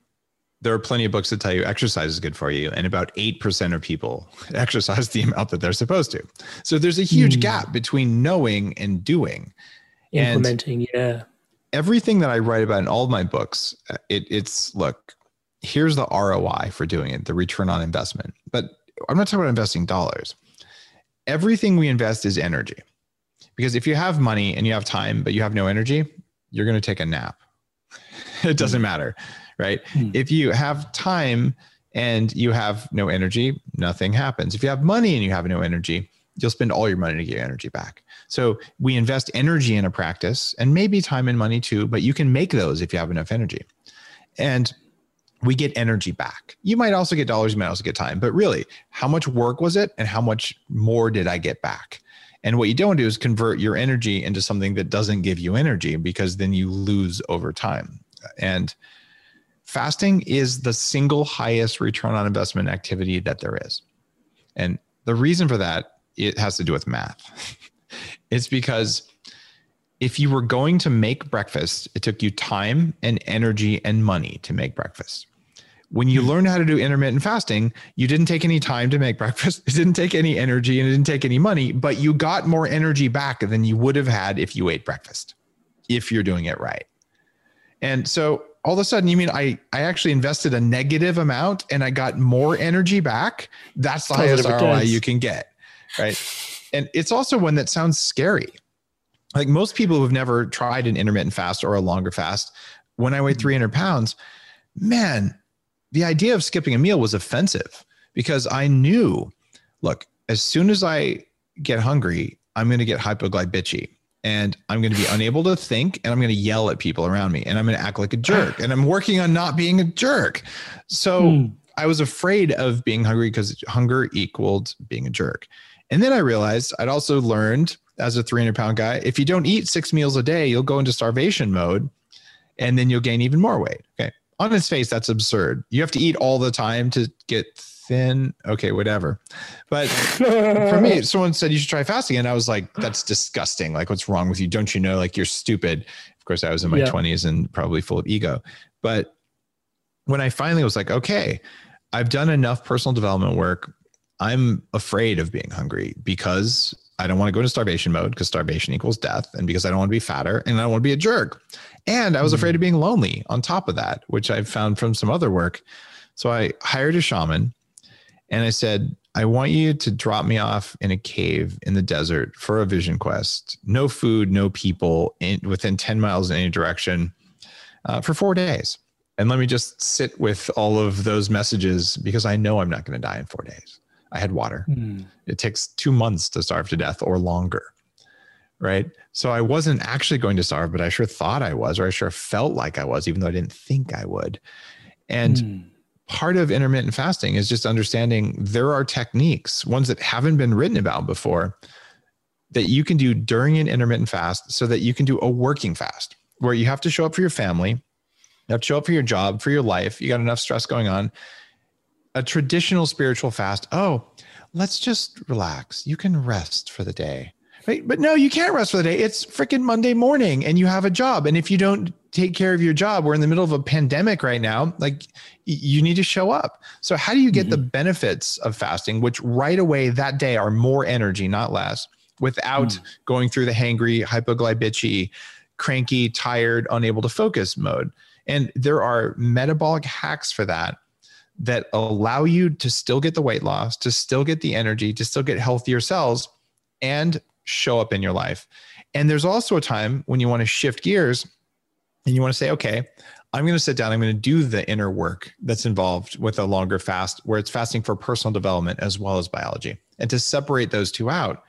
there 0.62 0.74
are 0.74 0.78
plenty 0.78 1.04
of 1.04 1.12
books 1.12 1.30
that 1.30 1.40
tell 1.40 1.52
you 1.52 1.64
exercise 1.64 2.10
is 2.10 2.20
good 2.20 2.36
for 2.36 2.50
you, 2.50 2.70
and 2.72 2.86
about 2.86 3.14
8% 3.16 3.74
of 3.74 3.80
people 3.80 4.28
exercise 4.54 5.08
the 5.08 5.22
amount 5.22 5.50
that 5.50 5.60
they're 5.60 5.72
supposed 5.72 6.10
to. 6.12 6.22
So 6.64 6.78
there's 6.78 6.98
a 6.98 7.04
huge 7.04 7.36
mm. 7.36 7.40
gap 7.40 7.72
between 7.72 8.22
knowing 8.22 8.76
and 8.76 9.02
doing. 9.02 9.52
Implementing, 10.12 10.80
and 10.80 10.88
yeah. 10.92 11.22
Everything 11.72 12.18
that 12.18 12.30
I 12.30 12.38
write 12.38 12.64
about 12.64 12.80
in 12.80 12.88
all 12.88 13.04
of 13.04 13.10
my 13.10 13.22
books, 13.22 13.74
uh, 13.90 13.96
it, 14.08 14.24
it's 14.28 14.74
look, 14.74 15.14
here's 15.62 15.96
the 15.96 16.06
ROI 16.06 16.70
for 16.72 16.84
doing 16.84 17.12
it, 17.12 17.24
the 17.24 17.34
return 17.34 17.68
on 17.68 17.80
investment. 17.80 18.34
But 18.50 18.70
I'm 19.08 19.16
not 19.16 19.28
talking 19.28 19.40
about 19.40 19.48
investing 19.48 19.86
dollars. 19.86 20.34
Everything 21.26 21.76
we 21.76 21.88
invest 21.88 22.24
is 22.24 22.38
energy 22.38 22.76
Because 23.56 23.74
if 23.74 23.86
you 23.86 23.94
have 23.94 24.18
money 24.18 24.56
and 24.56 24.66
you 24.66 24.72
have 24.72 24.84
time, 24.84 25.22
but 25.22 25.32
you 25.32 25.42
have 25.42 25.54
no 25.54 25.68
energy, 25.68 26.04
you're 26.50 26.66
going 26.66 26.74
to 26.74 26.80
take 26.80 27.00
a 27.00 27.06
nap. 27.06 27.40
it 28.42 28.56
doesn't 28.56 28.82
matter, 28.82 29.14
right? 29.60 29.86
Hmm. 29.88 30.10
If 30.14 30.32
you 30.32 30.50
have 30.50 30.90
time 30.92 31.54
and 31.94 32.34
you 32.34 32.52
have 32.52 32.90
no 32.92 33.08
energy, 33.08 33.60
nothing 33.76 34.12
happens. 34.12 34.54
If 34.54 34.62
you 34.62 34.68
have 34.68 34.82
money 34.82 35.14
and 35.14 35.22
you 35.24 35.30
have 35.30 35.46
no 35.46 35.60
energy, 35.60 36.10
you'll 36.36 36.50
spend 36.50 36.72
all 36.72 36.88
your 36.88 36.98
money 36.98 37.18
to 37.18 37.24
get 37.24 37.36
your 37.36 37.44
energy 37.44 37.68
back. 37.68 38.02
So 38.28 38.58
we 38.78 38.96
invest 38.96 39.30
energy 39.34 39.76
in 39.76 39.84
a 39.84 39.90
practice 39.90 40.54
and 40.58 40.72
maybe 40.72 41.00
time 41.00 41.28
and 41.28 41.36
money 41.38 41.60
too, 41.60 41.86
but 41.86 42.02
you 42.02 42.14
can 42.14 42.32
make 42.32 42.52
those 42.52 42.80
if 42.80 42.92
you 42.92 42.98
have 42.98 43.10
enough 43.10 43.32
energy. 43.32 43.64
And 44.38 44.72
we 45.42 45.54
get 45.54 45.76
energy 45.76 46.12
back. 46.12 46.56
You 46.62 46.76
might 46.76 46.92
also 46.92 47.16
get 47.16 47.26
dollars, 47.26 47.52
you 47.52 47.58
might 47.58 47.68
also 47.68 47.82
get 47.82 47.96
time, 47.96 48.20
but 48.20 48.32
really, 48.32 48.66
how 48.90 49.08
much 49.08 49.26
work 49.26 49.60
was 49.60 49.76
it 49.76 49.92
and 49.98 50.06
how 50.06 50.20
much 50.20 50.54
more 50.68 51.10
did 51.10 51.26
I 51.26 51.38
get 51.38 51.62
back? 51.62 52.00
And 52.42 52.58
what 52.58 52.68
you 52.68 52.74
don't 52.74 52.96
do 52.96 53.06
is 53.06 53.18
convert 53.18 53.58
your 53.58 53.76
energy 53.76 54.22
into 54.22 54.40
something 54.40 54.74
that 54.74 54.90
doesn't 54.90 55.22
give 55.22 55.38
you 55.38 55.56
energy 55.56 55.96
because 55.96 56.36
then 56.36 56.52
you 56.52 56.70
lose 56.70 57.20
over 57.28 57.52
time. 57.52 58.00
And 58.38 58.74
fasting 59.70 60.22
is 60.22 60.62
the 60.62 60.72
single 60.72 61.24
highest 61.24 61.80
return 61.80 62.16
on 62.16 62.26
investment 62.26 62.68
activity 62.68 63.20
that 63.20 63.38
there 63.38 63.56
is. 63.64 63.82
And 64.56 64.80
the 65.04 65.14
reason 65.14 65.46
for 65.46 65.56
that, 65.58 65.98
it 66.16 66.36
has 66.38 66.56
to 66.56 66.64
do 66.64 66.72
with 66.72 66.88
math. 66.88 67.56
it's 68.32 68.48
because 68.48 69.08
if 70.00 70.18
you 70.18 70.28
were 70.28 70.42
going 70.42 70.78
to 70.78 70.90
make 70.90 71.30
breakfast, 71.30 71.88
it 71.94 72.02
took 72.02 72.20
you 72.20 72.32
time 72.32 72.94
and 73.04 73.22
energy 73.26 73.82
and 73.84 74.04
money 74.04 74.40
to 74.42 74.52
make 74.52 74.74
breakfast. 74.74 75.28
When 75.92 76.08
you 76.08 76.20
learned 76.20 76.48
how 76.48 76.58
to 76.58 76.64
do 76.64 76.76
intermittent 76.76 77.22
fasting, 77.22 77.72
you 77.94 78.08
didn't 78.08 78.26
take 78.26 78.44
any 78.44 78.58
time 78.58 78.90
to 78.90 78.98
make 78.98 79.18
breakfast. 79.24 79.62
It 79.68 79.74
didn't 79.74 79.94
take 79.94 80.16
any 80.16 80.36
energy 80.36 80.80
and 80.80 80.88
it 80.88 80.92
didn't 80.92 81.06
take 81.06 81.24
any 81.24 81.38
money, 81.38 81.70
but 81.70 81.98
you 81.98 82.12
got 82.12 82.48
more 82.48 82.66
energy 82.66 83.06
back 83.06 83.38
than 83.38 83.62
you 83.62 83.76
would 83.76 83.94
have 83.94 84.08
had 84.08 84.36
if 84.40 84.56
you 84.56 84.68
ate 84.68 84.84
breakfast, 84.84 85.36
if 85.88 86.10
you're 86.10 86.24
doing 86.24 86.46
it 86.46 86.58
right. 86.58 86.86
And 87.82 88.08
so 88.08 88.44
all 88.64 88.74
of 88.74 88.78
a 88.78 88.84
sudden, 88.84 89.08
you 89.08 89.16
mean 89.16 89.30
I, 89.30 89.58
I 89.72 89.80
actually 89.80 90.12
invested 90.12 90.52
a 90.52 90.60
negative 90.60 91.18
amount 91.18 91.64
and 91.70 91.82
I 91.82 91.90
got 91.90 92.18
more 92.18 92.56
energy 92.58 93.00
back? 93.00 93.48
That's 93.76 94.08
the 94.08 94.14
highest 94.14 94.44
ROI 94.44 94.54
returns. 94.54 94.92
you 94.92 95.00
can 95.00 95.18
get. 95.18 95.52
Right. 95.98 96.20
And 96.72 96.88
it's 96.94 97.10
also 97.10 97.38
one 97.38 97.54
that 97.54 97.68
sounds 97.68 97.98
scary. 97.98 98.48
Like 99.34 99.48
most 99.48 99.74
people 99.74 99.96
who've 99.96 100.12
never 100.12 100.46
tried 100.46 100.86
an 100.86 100.96
intermittent 100.96 101.32
fast 101.32 101.64
or 101.64 101.74
a 101.74 101.80
longer 101.80 102.10
fast, 102.10 102.52
when 102.96 103.14
I 103.14 103.20
weighed 103.20 103.38
300 103.38 103.72
pounds, 103.72 104.14
man, 104.76 105.34
the 105.92 106.04
idea 106.04 106.34
of 106.34 106.44
skipping 106.44 106.74
a 106.74 106.78
meal 106.78 107.00
was 107.00 107.14
offensive 107.14 107.84
because 108.12 108.46
I 108.50 108.68
knew, 108.68 109.30
look, 109.82 110.06
as 110.28 110.42
soon 110.42 110.68
as 110.70 110.84
I 110.84 111.24
get 111.62 111.80
hungry, 111.80 112.38
I'm 112.56 112.68
going 112.68 112.78
to 112.78 112.84
get 112.84 113.00
hypoglycemic 113.00 113.90
and 114.22 114.56
I'm 114.68 114.82
going 114.82 114.92
to 114.92 114.98
be 114.98 115.06
unable 115.06 115.42
to 115.44 115.56
think 115.56 116.00
and 116.04 116.12
I'm 116.12 116.18
going 116.18 116.28
to 116.28 116.34
yell 116.34 116.70
at 116.70 116.78
people 116.78 117.06
around 117.06 117.32
me 117.32 117.42
and 117.44 117.58
I'm 117.58 117.64
going 117.64 117.76
to 117.76 117.82
act 117.82 117.98
like 117.98 118.12
a 118.12 118.18
jerk. 118.18 118.58
And 118.58 118.72
I'm 118.72 118.84
working 118.86 119.20
on 119.20 119.32
not 119.32 119.56
being 119.56 119.80
a 119.80 119.84
jerk. 119.84 120.42
So 120.88 121.30
Hmm. 121.30 121.46
I 121.76 121.86
was 121.86 122.00
afraid 122.00 122.52
of 122.52 122.84
being 122.84 123.04
hungry 123.04 123.30
because 123.30 123.62
hunger 123.66 124.10
equaled 124.12 124.74
being 124.88 125.06
a 125.06 125.10
jerk. 125.10 125.46
And 125.90 126.02
then 126.02 126.12
I 126.12 126.18
realized 126.18 126.74
I'd 126.78 126.88
also 126.88 127.20
learned 127.20 127.76
as 127.98 128.16
a 128.16 128.22
300 128.22 128.54
pound 128.54 128.76
guy, 128.76 129.00
if 129.04 129.18
you 129.18 129.24
don't 129.24 129.46
eat 129.46 129.68
six 129.68 129.92
meals 129.92 130.16
a 130.16 130.22
day, 130.22 130.46
you'll 130.46 130.62
go 130.62 130.78
into 130.78 130.92
starvation 130.92 131.52
mode 131.52 131.88
and 132.58 132.78
then 132.78 132.90
you'll 132.90 133.00
gain 133.00 133.20
even 133.20 133.40
more 133.40 133.58
weight. 133.58 133.82
Okay. 133.98 134.12
On 134.38 134.52
its 134.52 134.68
face, 134.68 134.88
that's 134.88 135.08
absurd. 135.08 135.64
You 135.70 135.80
have 135.82 135.90
to 135.92 135.98
eat 135.98 136.16
all 136.16 136.38
the 136.38 136.50
time 136.50 136.90
to 136.90 137.10
get 137.26 137.46
thin. 137.90 138.32
Okay, 138.46 138.70
whatever. 138.70 139.20
But 139.68 139.88
for 139.88 140.80
me, 140.80 141.02
someone 141.02 141.34
said 141.34 141.50
you 141.50 141.58
should 141.58 141.68
try 141.68 141.82
fasting. 141.82 142.16
And 142.18 142.28
I 142.28 142.32
was 142.32 142.48
like, 142.48 142.72
that's 142.74 143.02
disgusting. 143.02 143.72
Like, 143.72 143.90
what's 143.90 144.08
wrong 144.08 144.28
with 144.30 144.38
you? 144.38 144.46
Don't 144.46 144.72
you 144.72 144.80
know? 144.80 144.96
Like, 144.96 145.16
you're 145.16 145.26
stupid. 145.26 145.84
Of 146.16 146.24
course, 146.24 146.44
I 146.44 146.52
was 146.52 146.62
in 146.62 146.70
my 146.70 146.78
Yeah. 146.78 146.86
20s 146.86 147.28
and 147.28 147.52
probably 147.52 147.80
full 147.80 147.98
of 147.98 148.06
ego. 148.06 148.42
But 148.80 149.16
when 150.04 150.20
I 150.20 150.28
finally 150.28 150.62
was 150.62 150.76
like, 150.76 150.88
okay, 150.88 151.40
I've 151.92 152.10
done 152.10 152.30
enough 152.30 152.64
personal 152.64 152.92
development 152.92 153.36
work. 153.36 153.72
I'm 154.20 154.62
afraid 154.72 155.18
of 155.18 155.32
being 155.32 155.50
hungry 155.50 155.94
because 156.04 156.72
I 157.00 157.08
don't 157.08 157.18
want 157.18 157.28
to 157.28 157.32
go 157.32 157.40
into 157.40 157.48
starvation 157.48 157.90
mode 157.90 158.10
because 158.10 158.28
starvation 158.28 158.72
equals 158.72 158.98
death. 158.98 159.26
And 159.34 159.48
because 159.48 159.64
I 159.64 159.70
don't 159.70 159.78
want 159.78 159.88
to 159.88 159.96
be 159.96 159.98
fatter 159.98 160.44
and 160.46 160.58
I 160.58 160.62
don't 160.62 160.70
want 160.70 160.82
to 160.82 160.86
be 160.88 160.92
a 160.92 160.96
jerk. 160.96 161.42
And 161.88 162.16
I 162.16 162.22
was 162.22 162.32
afraid 162.32 162.54
of 162.54 162.60
mm. 162.60 162.62
being 162.62 162.74
lonely 162.74 163.24
on 163.28 163.42
top 163.42 163.68
of 163.68 163.74
that, 163.74 164.04
which 164.06 164.30
I've 164.30 164.48
found 164.48 164.78
from 164.78 164.94
some 164.94 165.10
other 165.10 165.28
work. 165.28 165.60
So 166.14 166.30
I 166.30 166.52
hired 166.62 166.94
a 166.94 167.00
shaman 167.00 167.52
and 168.30 168.44
I 168.44 168.50
said, 168.50 168.96
I 169.14 169.24
want 169.24 169.50
you 169.50 169.74
to 169.74 169.90
drop 169.90 170.24
me 170.24 170.38
off 170.38 170.76
in 170.80 170.90
a 170.92 170.96
cave 170.96 171.58
in 171.62 171.74
the 171.74 171.82
desert 171.82 172.36
for 172.36 172.60
a 172.60 172.66
vision 172.66 172.98
quest. 172.98 173.58
No 173.64 173.88
food, 173.88 174.30
no 174.30 174.50
people 174.50 175.16
in, 175.18 175.40
within 175.44 175.76
10 175.76 176.00
miles 176.00 176.30
in 176.30 176.36
any 176.36 176.50
direction 176.50 177.12
uh, 177.86 178.00
for 178.00 178.14
four 178.14 178.34
days. 178.34 178.78
And 179.18 179.28
let 179.28 179.38
me 179.40 179.46
just 179.46 179.82
sit 179.82 180.18
with 180.20 180.48
all 180.56 180.78
of 180.78 181.04
those 181.04 181.28
messages 181.28 181.96
because 181.96 182.24
I 182.24 182.36
know 182.36 182.60
I'm 182.60 182.70
not 182.70 182.84
going 182.84 183.00
to 183.00 183.06
die 183.06 183.18
in 183.18 183.26
four 183.26 183.44
days. 183.44 183.80
I 184.12 184.20
had 184.20 184.32
water. 184.32 184.64
Hmm. 184.66 185.02
It 185.26 185.38
takes 185.38 185.66
two 185.66 185.92
months 185.92 186.28
to 186.30 186.42
starve 186.42 186.68
to 186.70 186.76
death 186.76 187.02
or 187.02 187.18
longer. 187.18 187.64
Right. 188.60 188.90
So 189.12 189.30
I 189.30 189.40
wasn't 189.40 189.82
actually 189.82 190.18
going 190.18 190.36
to 190.36 190.44
starve, 190.44 190.70
but 190.70 190.80
I 190.80 190.88
sure 190.88 191.06
thought 191.06 191.42
I 191.42 191.54
was, 191.54 191.78
or 191.78 191.86
I 191.86 191.90
sure 191.90 192.10
felt 192.10 192.52
like 192.52 192.78
I 192.78 192.84
was, 192.84 193.08
even 193.08 193.20
though 193.20 193.28
I 193.28 193.32
didn't 193.32 193.52
think 193.52 193.94
I 193.94 194.04
would. 194.04 194.38
And 195.08 195.38
Hmm. 195.38 195.58
Part 196.10 196.36
of 196.36 196.50
intermittent 196.50 196.92
fasting 196.92 197.36
is 197.36 197.48
just 197.48 197.64
understanding 197.64 198.34
there 198.36 198.72
are 198.72 198.84
techniques, 198.84 199.64
ones 199.64 199.86
that 199.86 200.00
haven't 200.00 200.36
been 200.36 200.52
written 200.52 200.76
about 200.76 201.06
before, 201.06 201.56
that 202.50 202.68
you 202.68 202.82
can 202.82 202.96
do 202.96 203.14
during 203.14 203.58
an 203.58 203.68
intermittent 203.68 204.08
fast 204.08 204.50
so 204.50 204.66
that 204.66 204.80
you 204.80 204.92
can 204.92 205.06
do 205.06 205.20
a 205.22 205.30
working 205.30 205.72
fast 205.72 206.16
where 206.38 206.52
you 206.52 206.66
have 206.66 206.80
to 206.80 206.90
show 206.90 207.06
up 207.06 207.14
for 207.14 207.20
your 207.20 207.30
family, 207.30 207.70
you 207.70 208.52
have 208.52 208.60
to 208.60 208.66
show 208.66 208.76
up 208.76 208.86
for 208.86 208.92
your 208.92 209.04
job, 209.04 209.40
for 209.40 209.50
your 209.50 209.62
life. 209.62 210.00
You 210.00 210.08
got 210.08 210.18
enough 210.18 210.40
stress 210.40 210.66
going 210.66 210.88
on. 210.88 211.12
A 212.16 212.24
traditional 212.24 212.86
spiritual 212.86 213.30
fast, 213.30 213.68
oh, 213.70 214.04
let's 214.52 214.80
just 214.80 215.22
relax. 215.28 215.86
You 215.86 215.96
can 215.96 216.24
rest 216.24 216.72
for 216.72 216.82
the 216.82 216.92
day. 216.92 217.32
Right? 217.68 217.86
But 217.86 218.00
no, 218.00 218.14
you 218.14 218.30
can't 218.30 218.52
rest 218.52 218.72
for 218.72 218.78
the 218.78 218.82
day. 218.82 218.98
It's 218.98 219.24
freaking 219.24 219.60
Monday 219.60 219.94
morning 219.94 220.44
and 220.44 220.58
you 220.58 220.66
have 220.66 220.84
a 220.84 220.90
job. 220.90 221.26
And 221.26 221.36
if 221.36 221.52
you 221.52 221.58
don't 221.58 221.94
take 222.12 222.34
care 222.34 222.54
of 222.54 222.62
your 222.62 222.74
job, 222.74 223.04
we're 223.04 223.14
in 223.14 223.20
the 223.20 223.26
middle 223.26 223.44
of 223.44 223.52
a 223.52 223.62
pandemic 223.62 224.22
right 224.22 224.40
now. 224.40 224.74
Like 224.78 225.06
you 225.44 225.82
need 225.82 225.94
to 225.94 226.02
show 226.02 226.30
up. 226.30 226.62
So, 226.80 226.96
how 226.96 227.14
do 227.14 227.20
you 227.20 227.30
get 227.30 227.50
the 227.50 227.56
mm-hmm. 227.56 227.68
benefits 227.68 228.38
of 228.38 228.56
fasting, 228.56 229.00
which 229.00 229.20
right 229.20 229.58
away 229.58 229.88
that 229.90 230.18
day 230.18 230.36
are 230.36 230.50
more 230.50 230.84
energy, 230.84 231.28
not 231.28 231.52
less, 231.52 231.86
without 232.20 232.68
mm. 232.68 232.80
going 233.06 233.28
through 233.28 233.46
the 233.46 233.52
hangry, 233.52 234.04
hypoglycemic, 234.04 235.10
cranky, 235.56 236.08
tired, 236.10 236.66
unable 236.70 237.02
to 237.02 237.08
focus 237.08 237.56
mode? 237.56 237.90
And 238.26 238.52
there 238.54 238.82
are 238.82 239.14
metabolic 239.16 239.84
hacks 239.84 240.30
for 240.30 240.44
that 240.44 240.78
that 241.38 241.66
allow 241.72 242.24
you 242.24 242.50
to 242.50 242.68
still 242.68 243.00
get 243.00 243.14
the 243.14 243.22
weight 243.22 243.42
loss, 243.42 243.76
to 243.78 243.90
still 243.90 244.24
get 244.24 244.42
the 244.42 244.54
energy, 244.54 244.92
to 244.92 245.04
still 245.04 245.22
get 245.22 245.38
healthier 245.38 245.80
cells 245.80 246.28
and 246.82 247.20
show 247.44 247.80
up 247.80 247.92
in 247.92 248.02
your 248.02 248.12
life. 248.12 248.46
And 248.94 249.08
there's 249.08 249.24
also 249.24 249.56
a 249.56 249.60
time 249.60 250.04
when 250.06 250.20
you 250.20 250.28
want 250.28 250.40
to 250.40 250.46
shift 250.46 250.82
gears 250.82 251.26
and 252.06 252.14
you 252.14 252.20
want 252.20 252.32
to 252.32 252.38
say, 252.38 252.50
okay, 252.50 252.88
I'm 253.32 253.44
going 253.44 253.54
to 253.54 253.60
sit 253.60 253.76
down, 253.76 253.92
I'm 253.92 254.00
going 254.00 254.14
to 254.14 254.20
do 254.20 254.42
the 254.42 254.68
inner 254.68 254.90
work 254.90 255.32
that's 255.42 255.64
involved 255.64 256.18
with 256.18 256.38
a 256.38 256.44
longer 256.44 256.78
fast 256.78 257.20
where 257.24 257.38
it's 257.38 257.50
fasting 257.50 257.82
for 257.82 257.94
personal 257.94 258.32
development 258.32 258.80
as 258.80 258.98
well 258.98 259.18
as 259.18 259.28
biology. 259.28 259.78
And 259.98 260.10
to 260.10 260.18
separate 260.18 260.70
those 260.70 260.90
two 260.90 261.10
out, 261.10 261.44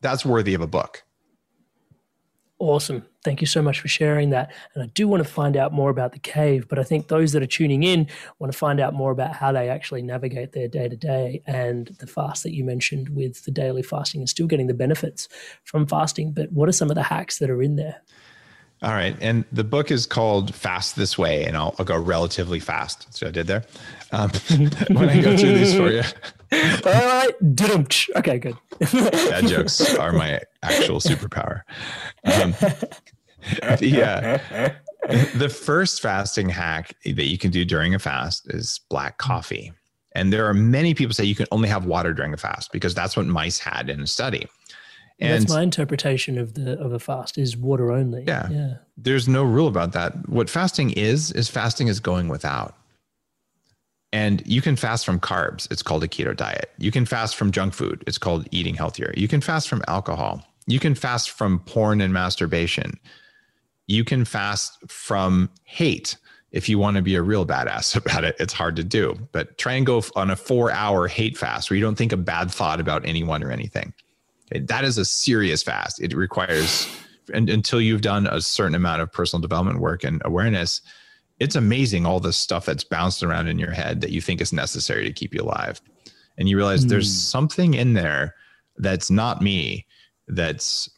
that's 0.00 0.24
worthy 0.24 0.54
of 0.54 0.62
a 0.62 0.66
book. 0.66 1.02
Awesome. 2.58 3.04
Thank 3.24 3.40
you 3.40 3.46
so 3.46 3.60
much 3.60 3.80
for 3.80 3.88
sharing 3.88 4.30
that. 4.30 4.52
And 4.74 4.84
I 4.84 4.86
do 4.94 5.08
want 5.08 5.22
to 5.22 5.28
find 5.28 5.56
out 5.56 5.72
more 5.72 5.90
about 5.90 6.12
the 6.12 6.20
cave, 6.20 6.68
but 6.68 6.78
I 6.78 6.84
think 6.84 7.08
those 7.08 7.32
that 7.32 7.42
are 7.42 7.46
tuning 7.46 7.82
in 7.82 8.06
want 8.38 8.52
to 8.52 8.58
find 8.58 8.78
out 8.78 8.94
more 8.94 9.10
about 9.10 9.34
how 9.34 9.50
they 9.50 9.68
actually 9.68 10.02
navigate 10.02 10.52
their 10.52 10.68
day 10.68 10.88
to 10.88 10.96
day 10.96 11.42
and 11.44 11.88
the 11.98 12.06
fast 12.06 12.44
that 12.44 12.54
you 12.54 12.64
mentioned 12.64 13.08
with 13.10 13.44
the 13.44 13.50
daily 13.50 13.82
fasting 13.82 14.20
and 14.20 14.28
still 14.28 14.46
getting 14.46 14.68
the 14.68 14.74
benefits 14.74 15.28
from 15.64 15.86
fasting. 15.86 16.32
But 16.32 16.52
what 16.52 16.68
are 16.68 16.72
some 16.72 16.88
of 16.88 16.94
the 16.94 17.02
hacks 17.02 17.38
that 17.38 17.50
are 17.50 17.62
in 17.62 17.74
there? 17.74 18.00
All 18.82 18.90
right. 18.90 19.16
And 19.20 19.44
the 19.52 19.62
book 19.62 19.90
is 19.92 20.06
called 20.06 20.54
Fast 20.54 20.96
This 20.96 21.16
Way, 21.16 21.44
and 21.44 21.56
I'll, 21.56 21.74
I'll 21.78 21.84
go 21.84 21.96
relatively 21.96 22.58
fast. 22.58 23.06
So 23.14 23.28
I 23.28 23.30
did 23.30 23.46
there. 23.46 23.64
Um, 24.10 24.30
when 24.90 25.08
I 25.08 25.20
go 25.20 25.36
through 25.36 25.54
these 25.54 25.74
for 25.74 25.90
you, 25.90 26.02
All 26.52 26.92
right. 26.92 27.32
Dudum-tsh. 27.40 28.10
Okay, 28.16 28.38
good. 28.38 28.56
Bad 28.80 29.46
jokes 29.46 29.94
are 29.94 30.12
my 30.12 30.40
actual 30.62 30.98
superpower. 30.98 31.62
Um, 32.24 32.54
the, 33.78 34.02
uh, 34.02 34.70
the 35.36 35.48
first 35.48 36.02
fasting 36.02 36.48
hack 36.48 36.94
that 37.04 37.24
you 37.24 37.38
can 37.38 37.50
do 37.50 37.64
during 37.64 37.94
a 37.94 37.98
fast 37.98 38.52
is 38.52 38.80
black 38.90 39.18
coffee. 39.18 39.72
And 40.14 40.32
there 40.32 40.46
are 40.46 40.54
many 40.54 40.92
people 40.92 41.14
say 41.14 41.24
you 41.24 41.34
can 41.34 41.46
only 41.50 41.68
have 41.68 41.86
water 41.86 42.12
during 42.12 42.34
a 42.34 42.36
fast 42.36 42.70
because 42.72 42.94
that's 42.94 43.16
what 43.16 43.26
mice 43.26 43.58
had 43.58 43.88
in 43.88 44.00
a 44.00 44.06
study. 44.06 44.46
And 45.20 45.42
That's 45.42 45.52
my 45.52 45.62
interpretation 45.62 46.38
of 46.38 46.54
the 46.54 46.78
of 46.80 46.92
a 46.92 46.98
fast 46.98 47.38
is 47.38 47.56
water 47.56 47.92
only. 47.92 48.24
Yeah. 48.26 48.48
Yeah. 48.50 48.74
there's 48.96 49.28
no 49.28 49.44
rule 49.44 49.68
about 49.68 49.92
that. 49.92 50.28
What 50.28 50.50
fasting 50.50 50.90
is, 50.90 51.30
is 51.32 51.48
fasting 51.48 51.88
is 51.88 52.00
going 52.00 52.28
without. 52.28 52.74
And 54.12 54.42
you 54.46 54.60
can 54.60 54.76
fast 54.76 55.06
from 55.06 55.18
carbs. 55.20 55.70
It's 55.70 55.82
called 55.82 56.04
a 56.04 56.08
keto 56.08 56.36
diet. 56.36 56.70
You 56.76 56.90
can 56.90 57.06
fast 57.06 57.34
from 57.34 57.50
junk 57.50 57.72
food. 57.72 58.04
It's 58.06 58.18
called 58.18 58.46
eating 58.50 58.74
healthier. 58.74 59.14
You 59.16 59.26
can 59.26 59.40
fast 59.40 59.68
from 59.68 59.82
alcohol. 59.88 60.46
You 60.66 60.78
can 60.78 60.94
fast 60.94 61.30
from 61.30 61.60
porn 61.60 62.00
and 62.00 62.12
masturbation. 62.12 62.98
You 63.86 64.04
can 64.04 64.24
fast 64.24 64.78
from 64.90 65.50
hate 65.64 66.16
if 66.50 66.68
you 66.68 66.78
want 66.78 66.96
to 66.96 67.02
be 67.02 67.14
a 67.14 67.22
real 67.22 67.46
badass 67.46 67.96
about 68.06 68.24
it. 68.24 68.36
It's 68.38 68.52
hard 68.52 68.76
to 68.76 68.84
do, 68.84 69.16
but 69.32 69.56
try 69.58 69.72
and 69.72 69.86
go 69.86 70.02
on 70.14 70.30
a 70.30 70.36
four 70.36 70.70
hour 70.70 71.08
hate 71.08 71.36
fast 71.36 71.70
where 71.70 71.76
you 71.76 71.82
don't 71.82 71.96
think 71.96 72.12
a 72.12 72.16
bad 72.16 72.50
thought 72.50 72.80
about 72.80 73.06
anyone 73.06 73.42
or 73.42 73.50
anything. 73.50 73.94
That 74.60 74.84
is 74.84 74.98
a 74.98 75.04
serious 75.04 75.62
fast. 75.62 76.00
It 76.00 76.14
requires, 76.14 76.88
and 77.32 77.48
until 77.48 77.80
you've 77.80 78.02
done 78.02 78.26
a 78.26 78.40
certain 78.40 78.74
amount 78.74 79.02
of 79.02 79.12
personal 79.12 79.40
development 79.40 79.80
work 79.80 80.04
and 80.04 80.20
awareness, 80.24 80.80
it's 81.40 81.56
amazing 81.56 82.06
all 82.06 82.20
the 82.20 82.32
stuff 82.32 82.66
that's 82.66 82.84
bounced 82.84 83.22
around 83.22 83.48
in 83.48 83.58
your 83.58 83.72
head 83.72 84.00
that 84.00 84.10
you 84.10 84.20
think 84.20 84.40
is 84.40 84.52
necessary 84.52 85.04
to 85.04 85.12
keep 85.12 85.34
you 85.34 85.42
alive. 85.42 85.80
And 86.38 86.48
you 86.48 86.56
realize 86.56 86.84
mm. 86.84 86.88
there's 86.88 87.08
hmm. 87.08 87.18
something 87.18 87.74
in 87.74 87.94
there 87.94 88.34
that's 88.78 89.10
not 89.10 89.42
me 89.42 89.86
that's 90.28 90.88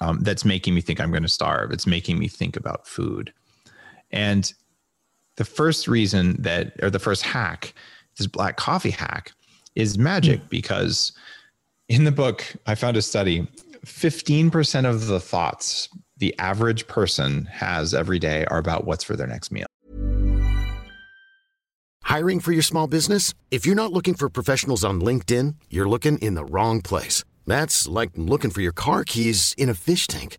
um, 0.00 0.20
that's 0.20 0.44
making 0.44 0.74
me 0.74 0.82
think 0.82 1.00
I'm 1.00 1.10
going 1.10 1.22
to 1.22 1.28
starve. 1.28 1.70
It's 1.70 1.86
making 1.86 2.18
me 2.18 2.28
think 2.28 2.56
about 2.56 2.86
food. 2.86 3.32
And 4.10 4.52
the 5.36 5.44
first 5.44 5.88
reason 5.88 6.40
that, 6.42 6.74
or 6.82 6.90
the 6.90 6.98
first 6.98 7.22
hack, 7.22 7.74
this 8.18 8.26
black 8.26 8.56
coffee 8.56 8.90
hack, 8.90 9.32
is 9.74 9.98
magic 9.98 10.40
mm. 10.40 10.48
because 10.50 11.12
in 11.88 12.04
the 12.04 12.12
book, 12.12 12.44
I 12.66 12.74
found 12.74 12.96
a 12.96 13.02
study 13.02 13.46
15% 13.84 14.88
of 14.88 15.06
the 15.06 15.20
thoughts 15.20 15.88
the 16.16 16.34
average 16.38 16.86
person 16.86 17.44
has 17.46 17.94
every 17.94 18.18
day 18.18 18.44
are 18.46 18.58
about 18.58 18.84
what's 18.84 19.04
for 19.04 19.16
their 19.16 19.26
next 19.26 19.52
meal. 19.52 19.66
Hiring 22.02 22.40
for 22.40 22.52
your 22.52 22.62
small 22.62 22.86
business? 22.86 23.34
If 23.50 23.66
you're 23.66 23.74
not 23.74 23.92
looking 23.92 24.14
for 24.14 24.28
professionals 24.28 24.84
on 24.84 25.00
LinkedIn, 25.00 25.56
you're 25.70 25.88
looking 25.88 26.18
in 26.18 26.34
the 26.34 26.44
wrong 26.44 26.80
place. 26.80 27.22
That's 27.46 27.86
like 27.86 28.10
looking 28.14 28.50
for 28.50 28.60
your 28.60 28.72
car 28.72 29.04
keys 29.04 29.54
in 29.58 29.68
a 29.68 29.74
fish 29.74 30.06
tank. 30.06 30.38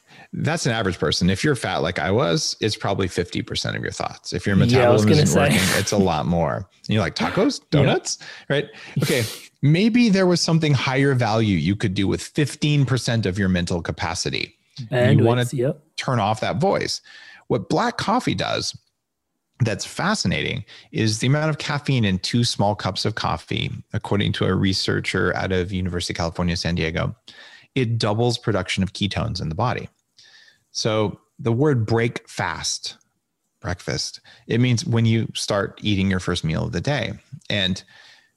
that's 0.33 0.65
an 0.65 0.71
average 0.71 0.97
person. 0.97 1.29
If 1.29 1.43
you're 1.43 1.55
fat 1.55 1.77
like 1.77 1.99
I 1.99 2.11
was, 2.11 2.55
it's 2.61 2.75
probably 2.75 3.07
50% 3.07 3.75
of 3.75 3.81
your 3.83 3.91
thoughts. 3.91 4.31
If 4.31 4.47
your 4.47 4.55
metabolism 4.55 5.09
yeah, 5.09 5.15
isn't 5.17 5.39
working, 5.39 5.59
it's 5.77 5.91
a 5.91 5.97
lot 6.11 6.25
more. 6.25 6.55
And 6.55 6.89
you're 6.89 7.01
like 7.01 7.15
tacos, 7.15 7.61
donuts, 7.69 8.17
yeah. 8.21 8.55
right? 8.55 8.65
Okay. 9.03 9.23
Maybe 9.61 10.09
there 10.09 10.25
was 10.25 10.41
something 10.41 10.73
higher 10.73 11.13
value 11.13 11.57
you 11.57 11.75
could 11.75 11.93
do 11.93 12.07
with 12.07 12.21
15% 12.21 13.25
of 13.25 13.37
your 13.37 13.49
mental 13.49 13.81
capacity. 13.81 14.55
And 14.89 15.19
you 15.19 15.25
want 15.25 15.47
to 15.47 15.55
yep. 15.55 15.81
turn 15.97 16.19
off 16.19 16.39
that 16.39 16.57
voice. 16.57 17.01
What 17.47 17.69
black 17.69 17.97
coffee 17.97 18.33
does 18.33 18.75
that's 19.59 19.85
fascinating 19.85 20.65
is 20.91 21.19
the 21.19 21.27
amount 21.27 21.49
of 21.49 21.57
caffeine 21.57 22.05
in 22.05 22.17
two 22.19 22.43
small 22.43 22.73
cups 22.73 23.05
of 23.05 23.15
coffee, 23.15 23.69
according 23.93 24.31
to 24.33 24.45
a 24.45 24.55
researcher 24.55 25.35
out 25.35 25.51
of 25.51 25.71
University 25.71 26.13
of 26.13 26.17
California, 26.17 26.55
San 26.55 26.75
Diego, 26.75 27.15
it 27.75 27.97
doubles 27.97 28.37
production 28.37 28.81
of 28.81 28.93
ketones 28.93 29.41
in 29.41 29.49
the 29.49 29.55
body. 29.55 29.87
So 30.71 31.19
the 31.39 31.51
word 31.51 31.85
break 31.85 32.27
fast, 32.27 32.97
breakfast, 33.59 34.21
it 34.47 34.59
means 34.59 34.85
when 34.85 35.05
you 35.05 35.27
start 35.33 35.79
eating 35.83 36.09
your 36.09 36.19
first 36.19 36.43
meal 36.43 36.65
of 36.65 36.71
the 36.71 36.81
day. 36.81 37.13
And 37.49 37.83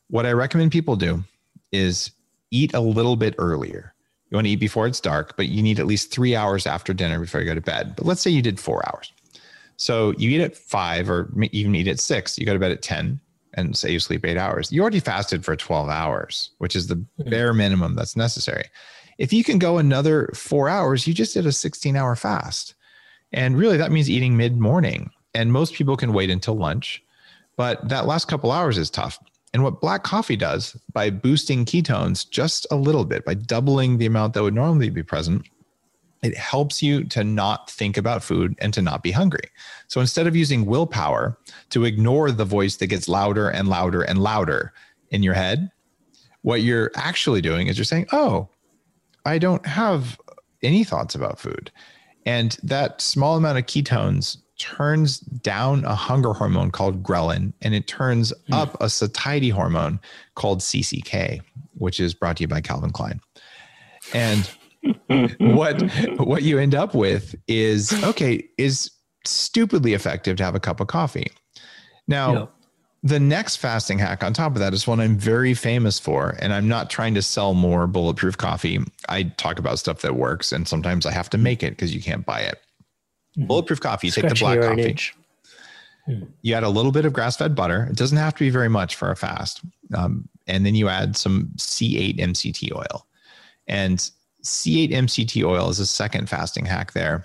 what 0.08 0.26
I 0.26 0.32
recommend 0.32 0.72
people 0.72 0.96
do 0.96 1.24
is 1.72 2.10
eat 2.50 2.74
a 2.74 2.80
little 2.80 3.16
bit 3.16 3.34
earlier. 3.38 3.94
You 4.30 4.36
want 4.36 4.46
to 4.46 4.50
eat 4.50 4.56
before 4.56 4.86
it's 4.86 5.00
dark, 5.00 5.36
but 5.36 5.48
you 5.48 5.62
need 5.62 5.78
at 5.78 5.86
least 5.86 6.10
three 6.10 6.34
hours 6.34 6.66
after 6.66 6.92
dinner 6.92 7.20
before 7.20 7.40
you 7.40 7.46
go 7.46 7.54
to 7.54 7.60
bed. 7.60 7.94
But 7.96 8.06
let's 8.06 8.20
say 8.20 8.30
you 8.30 8.42
did 8.42 8.58
four 8.58 8.86
hours. 8.88 9.12
So 9.76 10.12
you 10.18 10.30
eat 10.30 10.40
at 10.40 10.56
five 10.56 11.10
or 11.10 11.32
even 11.52 11.74
eat 11.74 11.88
at 11.88 12.00
six, 12.00 12.38
you 12.38 12.46
go 12.46 12.52
to 12.52 12.58
bed 12.58 12.70
at 12.70 12.82
10 12.82 13.20
and 13.54 13.76
say 13.76 13.92
you 13.92 14.00
sleep 14.00 14.24
eight 14.24 14.36
hours. 14.36 14.72
You 14.72 14.82
already 14.82 15.00
fasted 15.00 15.44
for 15.44 15.56
12 15.56 15.88
hours, 15.88 16.50
which 16.58 16.74
is 16.76 16.86
the 16.86 16.96
mm-hmm. 16.96 17.30
bare 17.30 17.52
minimum 17.52 17.94
that's 17.94 18.16
necessary. 18.16 18.64
If 19.18 19.32
you 19.32 19.44
can 19.44 19.58
go 19.58 19.78
another 19.78 20.30
four 20.34 20.68
hours, 20.68 21.06
you 21.06 21.14
just 21.14 21.34
did 21.34 21.46
a 21.46 21.52
16 21.52 21.96
hour 21.96 22.16
fast. 22.16 22.74
And 23.32 23.56
really, 23.56 23.76
that 23.76 23.92
means 23.92 24.10
eating 24.10 24.36
mid 24.36 24.58
morning. 24.58 25.10
And 25.34 25.52
most 25.52 25.74
people 25.74 25.96
can 25.96 26.12
wait 26.12 26.30
until 26.30 26.54
lunch, 26.54 27.02
but 27.56 27.88
that 27.88 28.06
last 28.06 28.26
couple 28.28 28.52
hours 28.52 28.78
is 28.78 28.90
tough. 28.90 29.18
And 29.52 29.62
what 29.62 29.80
black 29.80 30.02
coffee 30.02 30.36
does 30.36 30.76
by 30.92 31.10
boosting 31.10 31.64
ketones 31.64 32.28
just 32.28 32.66
a 32.70 32.76
little 32.76 33.04
bit, 33.04 33.24
by 33.24 33.34
doubling 33.34 33.98
the 33.98 34.06
amount 34.06 34.34
that 34.34 34.42
would 34.42 34.54
normally 34.54 34.90
be 34.90 35.02
present, 35.02 35.46
it 36.22 36.36
helps 36.36 36.82
you 36.82 37.04
to 37.04 37.22
not 37.22 37.70
think 37.70 37.96
about 37.96 38.24
food 38.24 38.56
and 38.58 38.72
to 38.74 38.82
not 38.82 39.02
be 39.02 39.10
hungry. 39.10 39.48
So 39.88 40.00
instead 40.00 40.26
of 40.26 40.34
using 40.34 40.66
willpower 40.66 41.38
to 41.70 41.84
ignore 41.84 42.32
the 42.32 42.44
voice 42.44 42.76
that 42.76 42.86
gets 42.86 43.08
louder 43.08 43.48
and 43.48 43.68
louder 43.68 44.02
and 44.02 44.18
louder 44.18 44.72
in 45.10 45.22
your 45.22 45.34
head, 45.34 45.70
what 46.42 46.62
you're 46.62 46.90
actually 46.96 47.40
doing 47.40 47.66
is 47.66 47.76
you're 47.76 47.84
saying, 47.84 48.06
oh, 48.12 48.48
I 49.24 49.38
don't 49.38 49.64
have 49.66 50.18
any 50.62 50.84
thoughts 50.84 51.14
about 51.14 51.38
food. 51.38 51.70
And 52.26 52.56
that 52.62 53.00
small 53.00 53.36
amount 53.36 53.58
of 53.58 53.66
ketones 53.66 54.38
turns 54.58 55.18
down 55.18 55.84
a 55.84 55.94
hunger 55.94 56.32
hormone 56.32 56.70
called 56.70 57.02
ghrelin 57.02 57.52
and 57.60 57.74
it 57.74 57.86
turns 57.86 58.32
mm. 58.48 58.54
up 58.54 58.76
a 58.80 58.88
satiety 58.88 59.50
hormone 59.50 60.00
called 60.36 60.60
CCK, 60.60 61.40
which 61.74 62.00
is 62.00 62.14
brought 62.14 62.36
to 62.36 62.42
you 62.42 62.48
by 62.48 62.60
Calvin 62.60 62.90
Klein. 62.90 63.20
And 64.12 64.48
what 65.40 65.82
what 66.18 66.42
you 66.42 66.58
end 66.58 66.74
up 66.74 66.94
with 66.94 67.34
is 67.48 67.92
okay, 68.04 68.46
is 68.58 68.90
stupidly 69.24 69.94
effective 69.94 70.36
to 70.36 70.44
have 70.44 70.54
a 70.54 70.60
cup 70.60 70.80
of 70.80 70.86
coffee. 70.86 71.30
Now, 72.06 72.50
the 73.04 73.20
next 73.20 73.56
fasting 73.56 73.98
hack 73.98 74.24
on 74.24 74.32
top 74.32 74.52
of 74.52 74.58
that 74.60 74.72
is 74.72 74.86
one 74.86 74.98
I'm 74.98 75.18
very 75.18 75.52
famous 75.52 75.98
for. 76.00 76.36
And 76.38 76.54
I'm 76.54 76.66
not 76.66 76.88
trying 76.88 77.14
to 77.14 77.22
sell 77.22 77.52
more 77.52 77.86
bulletproof 77.86 78.38
coffee. 78.38 78.80
I 79.10 79.24
talk 79.24 79.58
about 79.58 79.78
stuff 79.78 80.00
that 80.00 80.16
works, 80.16 80.52
and 80.52 80.66
sometimes 80.66 81.04
I 81.04 81.12
have 81.12 81.28
to 81.30 81.38
make 81.38 81.62
it 81.62 81.70
because 81.70 81.94
you 81.94 82.00
can't 82.00 82.24
buy 82.24 82.40
it. 82.40 82.62
Mm-hmm. 83.36 83.46
Bulletproof 83.46 83.80
coffee, 83.80 84.06
you 84.06 84.10
take 84.10 84.28
the 84.30 84.34
black 84.34 84.58
coffee. 84.58 84.96
You 86.40 86.54
add 86.54 86.62
a 86.62 86.68
little 86.70 86.92
bit 86.92 87.04
of 87.04 87.12
grass 87.12 87.36
fed 87.36 87.54
butter. 87.54 87.88
It 87.90 87.96
doesn't 87.96 88.16
have 88.16 88.34
to 88.34 88.40
be 88.40 88.50
very 88.50 88.68
much 88.68 88.96
for 88.96 89.10
a 89.10 89.16
fast. 89.16 89.60
Um, 89.94 90.26
and 90.46 90.64
then 90.64 90.74
you 90.74 90.88
add 90.88 91.14
some 91.14 91.50
C8 91.56 92.18
MCT 92.18 92.74
oil. 92.74 93.06
And 93.68 93.98
C8 94.42 94.92
MCT 94.92 95.44
oil 95.44 95.68
is 95.68 95.78
a 95.78 95.86
second 95.86 96.30
fasting 96.30 96.64
hack 96.64 96.92
there. 96.92 97.24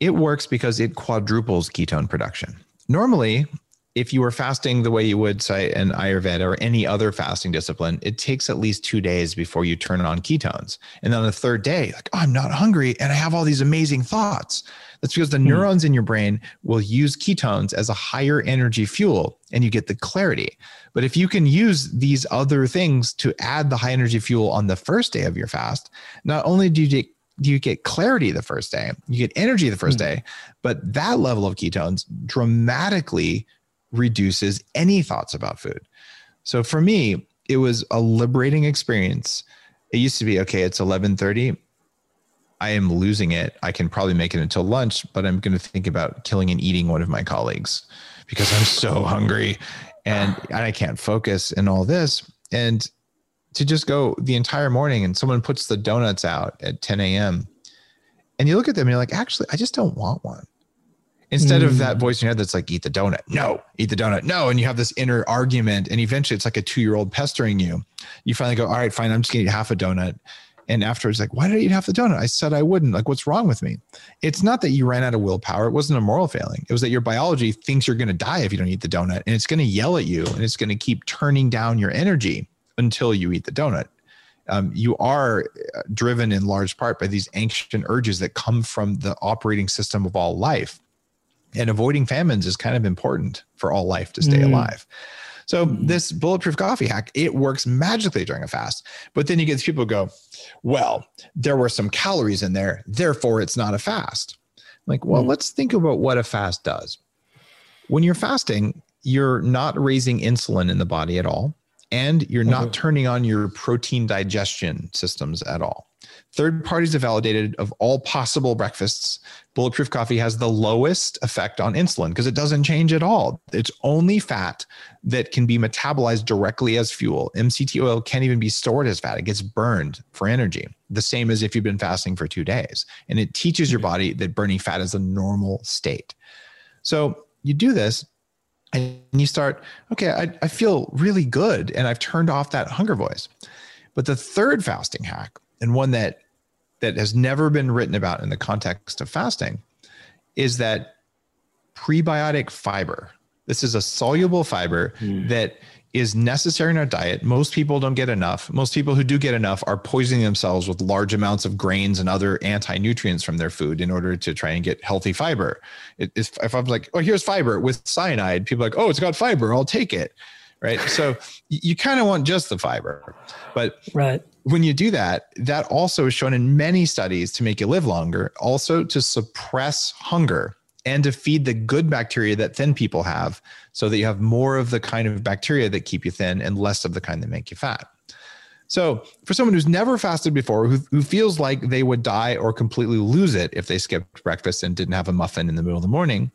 It 0.00 0.14
works 0.14 0.46
because 0.46 0.80
it 0.80 0.96
quadruples 0.96 1.68
ketone 1.68 2.08
production. 2.08 2.56
Normally, 2.88 3.46
if 3.94 4.12
you 4.12 4.22
were 4.22 4.30
fasting 4.30 4.82
the 4.82 4.90
way 4.90 5.04
you 5.04 5.18
would 5.18 5.42
say 5.42 5.70
an 5.72 5.90
ayurveda 5.90 6.40
or 6.40 6.56
any 6.62 6.86
other 6.86 7.12
fasting 7.12 7.52
discipline 7.52 7.98
it 8.02 8.18
takes 8.18 8.48
at 8.48 8.58
least 8.58 8.84
two 8.84 9.00
days 9.00 9.34
before 9.34 9.64
you 9.64 9.76
turn 9.76 10.00
on 10.00 10.18
ketones 10.20 10.78
and 11.02 11.12
then 11.12 11.20
on 11.20 11.26
the 11.26 11.32
third 11.32 11.62
day 11.62 11.92
like 11.94 12.08
oh, 12.12 12.18
i'm 12.18 12.32
not 12.32 12.50
hungry 12.50 12.98
and 13.00 13.12
i 13.12 13.14
have 13.14 13.34
all 13.34 13.44
these 13.44 13.60
amazing 13.60 14.02
thoughts 14.02 14.64
that's 15.00 15.14
because 15.14 15.30
the 15.30 15.38
hmm. 15.38 15.48
neurons 15.48 15.84
in 15.84 15.92
your 15.92 16.02
brain 16.02 16.40
will 16.62 16.80
use 16.80 17.16
ketones 17.16 17.72
as 17.74 17.88
a 17.88 17.94
higher 17.94 18.42
energy 18.42 18.86
fuel 18.86 19.38
and 19.52 19.62
you 19.62 19.70
get 19.70 19.86
the 19.86 19.94
clarity 19.96 20.56
but 20.94 21.04
if 21.04 21.16
you 21.16 21.28
can 21.28 21.46
use 21.46 21.90
these 21.92 22.26
other 22.30 22.66
things 22.66 23.12
to 23.12 23.34
add 23.40 23.70
the 23.70 23.76
high 23.76 23.92
energy 23.92 24.18
fuel 24.18 24.50
on 24.50 24.66
the 24.66 24.76
first 24.76 25.12
day 25.12 25.24
of 25.24 25.36
your 25.36 25.46
fast 25.46 25.90
not 26.24 26.44
only 26.46 26.70
do 26.70 26.82
you 26.82 26.88
get 26.88 27.06
do 27.40 27.50
you 27.50 27.58
get 27.58 27.84
clarity 27.84 28.30
the 28.30 28.42
first 28.42 28.70
day 28.70 28.92
you 29.08 29.18
get 29.18 29.32
energy 29.36 29.68
the 29.68 29.76
first 29.76 29.96
mm. 29.96 30.02
day 30.02 30.22
but 30.62 30.80
that 30.92 31.18
level 31.18 31.46
of 31.46 31.56
ketones 31.56 32.04
dramatically 32.26 33.46
reduces 33.92 34.62
any 34.74 35.02
thoughts 35.02 35.34
about 35.34 35.60
food. 35.60 35.80
So 36.44 36.62
for 36.62 36.80
me, 36.80 37.26
it 37.48 37.58
was 37.58 37.84
a 37.90 38.00
liberating 38.00 38.64
experience. 38.64 39.44
It 39.92 39.98
used 39.98 40.18
to 40.18 40.24
be 40.24 40.40
okay, 40.40 40.62
it's 40.62 40.80
11:30. 40.80 41.56
I 42.60 42.70
am 42.70 42.92
losing 42.92 43.32
it. 43.32 43.56
I 43.62 43.72
can 43.72 43.88
probably 43.88 44.14
make 44.14 44.34
it 44.34 44.40
until 44.40 44.62
lunch, 44.62 45.04
but 45.12 45.26
I'm 45.26 45.40
going 45.40 45.52
to 45.52 45.58
think 45.58 45.88
about 45.88 46.22
killing 46.22 46.48
and 46.48 46.60
eating 46.60 46.86
one 46.86 47.02
of 47.02 47.08
my 47.08 47.24
colleagues 47.24 47.82
because 48.28 48.52
I'm 48.52 48.64
so 48.64 49.02
hungry 49.14 49.58
and, 50.06 50.36
and 50.48 50.58
I 50.58 50.70
can't 50.70 50.96
focus 50.96 51.50
and 51.50 51.68
all 51.68 51.84
this. 51.84 52.30
And 52.52 52.88
to 53.54 53.64
just 53.64 53.88
go 53.88 54.14
the 54.20 54.36
entire 54.36 54.70
morning 54.70 55.04
and 55.04 55.16
someone 55.16 55.42
puts 55.42 55.66
the 55.66 55.76
donuts 55.76 56.24
out 56.24 56.54
at 56.62 56.82
10 56.82 57.00
a.m. 57.00 57.48
and 58.38 58.48
you 58.48 58.56
look 58.56 58.68
at 58.68 58.76
them 58.76 58.86
and 58.86 58.90
you're 58.90 58.98
like, 58.98 59.12
actually, 59.12 59.48
I 59.52 59.56
just 59.56 59.74
don't 59.74 59.96
want 59.96 60.22
one. 60.22 60.46
Instead 61.32 61.62
mm. 61.62 61.66
of 61.66 61.78
that 61.78 61.96
voice 61.96 62.20
in 62.20 62.26
your 62.26 62.30
head 62.30 62.38
that's 62.38 62.52
like, 62.52 62.70
eat 62.70 62.82
the 62.82 62.90
donut. 62.90 63.22
No, 63.26 63.62
eat 63.78 63.88
the 63.88 63.96
donut. 63.96 64.22
No. 64.22 64.50
And 64.50 64.60
you 64.60 64.66
have 64.66 64.76
this 64.76 64.92
inner 64.98 65.24
argument. 65.26 65.88
And 65.88 65.98
eventually 65.98 66.36
it's 66.36 66.44
like 66.44 66.58
a 66.58 66.62
two 66.62 66.82
year 66.82 66.94
old 66.94 67.10
pestering 67.10 67.58
you. 67.58 67.84
You 68.24 68.34
finally 68.34 68.54
go, 68.54 68.66
all 68.66 68.72
right, 68.72 68.92
fine. 68.92 69.10
I'm 69.10 69.22
just 69.22 69.32
going 69.32 69.46
to 69.46 69.48
eat 69.48 69.52
half 69.52 69.70
a 69.70 69.76
donut. 69.76 70.18
And 70.68 70.84
afterwards, 70.84 71.18
like, 71.18 71.32
why 71.32 71.48
did 71.48 71.56
I 71.56 71.60
eat 71.60 71.70
half 71.70 71.86
the 71.86 71.92
donut? 71.92 72.18
I 72.18 72.26
said 72.26 72.52
I 72.52 72.62
wouldn't. 72.62 72.92
Like, 72.92 73.08
what's 73.08 73.26
wrong 73.26 73.48
with 73.48 73.62
me? 73.62 73.78
It's 74.20 74.42
not 74.42 74.60
that 74.60 74.70
you 74.70 74.86
ran 74.86 75.02
out 75.02 75.14
of 75.14 75.22
willpower. 75.22 75.66
It 75.66 75.72
wasn't 75.72 75.98
a 75.98 76.02
moral 76.02 76.28
failing. 76.28 76.66
It 76.68 76.72
was 76.72 76.82
that 76.82 76.90
your 76.90 77.00
biology 77.00 77.50
thinks 77.50 77.86
you're 77.86 77.96
going 77.96 78.08
to 78.08 78.14
die 78.14 78.40
if 78.40 78.52
you 78.52 78.58
don't 78.58 78.68
eat 78.68 78.82
the 78.82 78.88
donut. 78.88 79.22
And 79.26 79.34
it's 79.34 79.46
going 79.46 79.58
to 79.58 79.64
yell 79.64 79.96
at 79.96 80.04
you 80.04 80.24
and 80.26 80.42
it's 80.42 80.56
going 80.56 80.68
to 80.68 80.76
keep 80.76 81.04
turning 81.06 81.48
down 81.48 81.78
your 81.78 81.90
energy 81.92 82.48
until 82.76 83.14
you 83.14 83.32
eat 83.32 83.44
the 83.44 83.52
donut. 83.52 83.86
Um, 84.48 84.70
you 84.74 84.96
are 84.98 85.44
uh, 85.74 85.82
driven 85.94 86.30
in 86.30 86.46
large 86.46 86.76
part 86.76 86.98
by 86.98 87.06
these 87.06 87.28
ancient 87.34 87.84
urges 87.88 88.18
that 88.18 88.34
come 88.34 88.62
from 88.62 88.96
the 88.96 89.16
operating 89.22 89.68
system 89.68 90.04
of 90.04 90.14
all 90.14 90.36
life. 90.36 90.80
And 91.54 91.68
avoiding 91.68 92.06
famines 92.06 92.46
is 92.46 92.56
kind 92.56 92.76
of 92.76 92.84
important 92.84 93.44
for 93.56 93.72
all 93.72 93.86
life 93.86 94.12
to 94.14 94.22
stay 94.22 94.38
mm. 94.38 94.46
alive. 94.46 94.86
So 95.46 95.66
mm. 95.66 95.86
this 95.86 96.12
bulletproof 96.12 96.56
coffee 96.56 96.86
hack, 96.86 97.10
it 97.14 97.34
works 97.34 97.66
magically 97.66 98.24
during 98.24 98.42
a 98.42 98.48
fast. 98.48 98.86
But 99.14 99.26
then 99.26 99.38
you 99.38 99.44
get 99.44 99.60
people 99.62 99.84
go, 99.84 100.08
well, 100.62 101.06
there 101.34 101.56
were 101.56 101.68
some 101.68 101.90
calories 101.90 102.42
in 102.42 102.52
there, 102.52 102.82
therefore 102.86 103.40
it's 103.40 103.56
not 103.56 103.74
a 103.74 103.78
fast. 103.78 104.38
Like, 104.86 105.04
well, 105.04 105.22
mm. 105.22 105.28
let's 105.28 105.50
think 105.50 105.72
about 105.72 105.98
what 105.98 106.18
a 106.18 106.22
fast 106.22 106.64
does. 106.64 106.98
When 107.88 108.02
you're 108.02 108.14
fasting, 108.14 108.80
you're 109.02 109.42
not 109.42 109.78
raising 109.78 110.20
insulin 110.20 110.70
in 110.70 110.78
the 110.78 110.86
body 110.86 111.18
at 111.18 111.26
all 111.26 111.54
and 111.92 112.28
you're 112.30 112.42
not 112.42 112.62
mm-hmm. 112.62 112.70
turning 112.72 113.06
on 113.06 113.22
your 113.22 113.48
protein 113.48 114.06
digestion 114.06 114.90
systems 114.94 115.42
at 115.42 115.60
all. 115.60 115.91
Third 116.34 116.64
parties 116.64 116.94
have 116.94 117.02
validated 117.02 117.54
of 117.56 117.72
all 117.72 118.00
possible 118.00 118.54
breakfasts, 118.54 119.18
Bulletproof 119.54 119.90
Coffee 119.90 120.16
has 120.16 120.38
the 120.38 120.48
lowest 120.48 121.18
effect 121.20 121.60
on 121.60 121.74
insulin 121.74 122.08
because 122.08 122.26
it 122.26 122.34
doesn't 122.34 122.64
change 122.64 122.94
at 122.94 123.02
all. 123.02 123.42
It's 123.52 123.70
only 123.82 124.18
fat 124.18 124.64
that 125.04 125.30
can 125.30 125.44
be 125.44 125.58
metabolized 125.58 126.24
directly 126.24 126.78
as 126.78 126.90
fuel. 126.90 127.30
MCT 127.36 127.82
oil 127.82 128.00
can't 128.00 128.24
even 128.24 128.38
be 128.38 128.48
stored 128.48 128.86
as 128.86 128.98
fat, 128.98 129.18
it 129.18 129.26
gets 129.26 129.42
burned 129.42 130.02
for 130.12 130.26
energy, 130.26 130.66
the 130.88 131.02
same 131.02 131.30
as 131.30 131.42
if 131.42 131.54
you've 131.54 131.64
been 131.64 131.76
fasting 131.76 132.16
for 132.16 132.26
two 132.26 132.44
days. 132.44 132.86
And 133.10 133.18
it 133.18 133.34
teaches 133.34 133.70
your 133.70 133.80
body 133.80 134.14
that 134.14 134.34
burning 134.34 134.58
fat 134.58 134.80
is 134.80 134.94
a 134.94 134.98
normal 134.98 135.62
state. 135.62 136.14
So 136.82 137.26
you 137.42 137.52
do 137.52 137.74
this 137.74 138.06
and 138.72 139.02
you 139.12 139.26
start, 139.26 139.62
okay, 139.92 140.12
I, 140.12 140.32
I 140.40 140.48
feel 140.48 140.88
really 140.94 141.26
good 141.26 141.72
and 141.72 141.86
I've 141.86 141.98
turned 141.98 142.30
off 142.30 142.52
that 142.52 142.68
hunger 142.68 142.94
voice. 142.94 143.28
But 143.94 144.06
the 144.06 144.16
third 144.16 144.64
fasting 144.64 145.04
hack, 145.04 145.38
and 145.62 145.74
one 145.74 145.92
that 145.92 146.18
that 146.80 146.96
has 146.96 147.14
never 147.14 147.48
been 147.48 147.70
written 147.70 147.94
about 147.94 148.22
in 148.22 148.28
the 148.28 148.36
context 148.36 149.00
of 149.00 149.08
fasting, 149.08 149.62
is 150.36 150.58
that 150.58 150.96
prebiotic 151.74 152.50
fiber. 152.50 153.10
This 153.46 153.62
is 153.62 153.74
a 153.74 153.80
soluble 153.80 154.44
fiber 154.44 154.92
mm. 154.98 155.28
that 155.28 155.58
is 155.92 156.14
necessary 156.14 156.70
in 156.70 156.78
our 156.78 156.86
diet. 156.86 157.22
Most 157.22 157.52
people 157.52 157.78
don't 157.78 157.94
get 157.94 158.08
enough. 158.08 158.50
Most 158.52 158.74
people 158.74 158.94
who 158.94 159.04
do 159.04 159.18
get 159.18 159.34
enough 159.34 159.62
are 159.66 159.76
poisoning 159.76 160.24
themselves 160.24 160.66
with 160.66 160.80
large 160.80 161.12
amounts 161.12 161.44
of 161.44 161.56
grains 161.56 162.00
and 162.00 162.08
other 162.08 162.38
anti 162.42 162.78
nutrients 162.78 163.22
from 163.22 163.36
their 163.36 163.50
food 163.50 163.80
in 163.80 163.90
order 163.90 164.16
to 164.16 164.34
try 164.34 164.50
and 164.50 164.64
get 164.64 164.82
healthy 164.82 165.12
fiber. 165.12 165.60
It, 165.98 166.10
if, 166.16 166.36
if 166.42 166.54
I'm 166.54 166.64
like, 166.64 166.88
oh, 166.94 167.00
here's 167.00 167.22
fiber 167.22 167.60
with 167.60 167.86
cyanide, 167.86 168.46
people 168.46 168.64
are 168.64 168.70
like, 168.70 168.78
oh, 168.78 168.88
it's 168.90 169.00
got 169.00 169.14
fiber, 169.14 169.52
I'll 169.54 169.64
take 169.64 169.92
it. 169.92 170.14
Right. 170.60 170.80
So 170.80 171.16
you, 171.48 171.58
you 171.62 171.76
kind 171.76 172.00
of 172.00 172.06
want 172.06 172.24
just 172.24 172.48
the 172.48 172.58
fiber. 172.58 173.14
But 173.54 173.76
right. 173.94 174.22
When 174.44 174.62
you 174.62 174.72
do 174.72 174.90
that, 174.90 175.32
that 175.36 175.66
also 175.66 176.06
is 176.06 176.14
shown 176.14 176.34
in 176.34 176.56
many 176.56 176.86
studies 176.86 177.32
to 177.34 177.42
make 177.42 177.60
you 177.60 177.66
live 177.66 177.86
longer, 177.86 178.32
also 178.40 178.84
to 178.84 179.00
suppress 179.00 179.92
hunger 179.92 180.56
and 180.84 181.04
to 181.04 181.12
feed 181.12 181.44
the 181.44 181.54
good 181.54 181.88
bacteria 181.88 182.34
that 182.36 182.56
thin 182.56 182.74
people 182.74 183.02
have 183.04 183.40
so 183.72 183.88
that 183.88 183.98
you 183.98 184.04
have 184.04 184.20
more 184.20 184.56
of 184.56 184.70
the 184.70 184.80
kind 184.80 185.06
of 185.06 185.22
bacteria 185.22 185.68
that 185.68 185.84
keep 185.84 186.04
you 186.04 186.10
thin 186.10 186.42
and 186.42 186.58
less 186.58 186.84
of 186.84 186.94
the 186.94 187.00
kind 187.00 187.22
that 187.22 187.28
make 187.28 187.50
you 187.50 187.56
fat. 187.56 187.88
So, 188.66 189.04
for 189.26 189.34
someone 189.34 189.52
who's 189.52 189.68
never 189.68 189.98
fasted 189.98 190.32
before, 190.32 190.66
who, 190.66 190.78
who 190.90 191.02
feels 191.02 191.38
like 191.38 191.68
they 191.68 191.82
would 191.82 192.02
die 192.02 192.36
or 192.36 192.54
completely 192.54 192.96
lose 192.96 193.34
it 193.34 193.50
if 193.52 193.66
they 193.66 193.76
skipped 193.76 194.24
breakfast 194.24 194.62
and 194.62 194.74
didn't 194.74 194.94
have 194.94 195.08
a 195.08 195.12
muffin 195.12 195.50
in 195.50 195.56
the 195.56 195.62
middle 195.62 195.76
of 195.76 195.82
the 195.82 195.88
morning, 195.88 196.32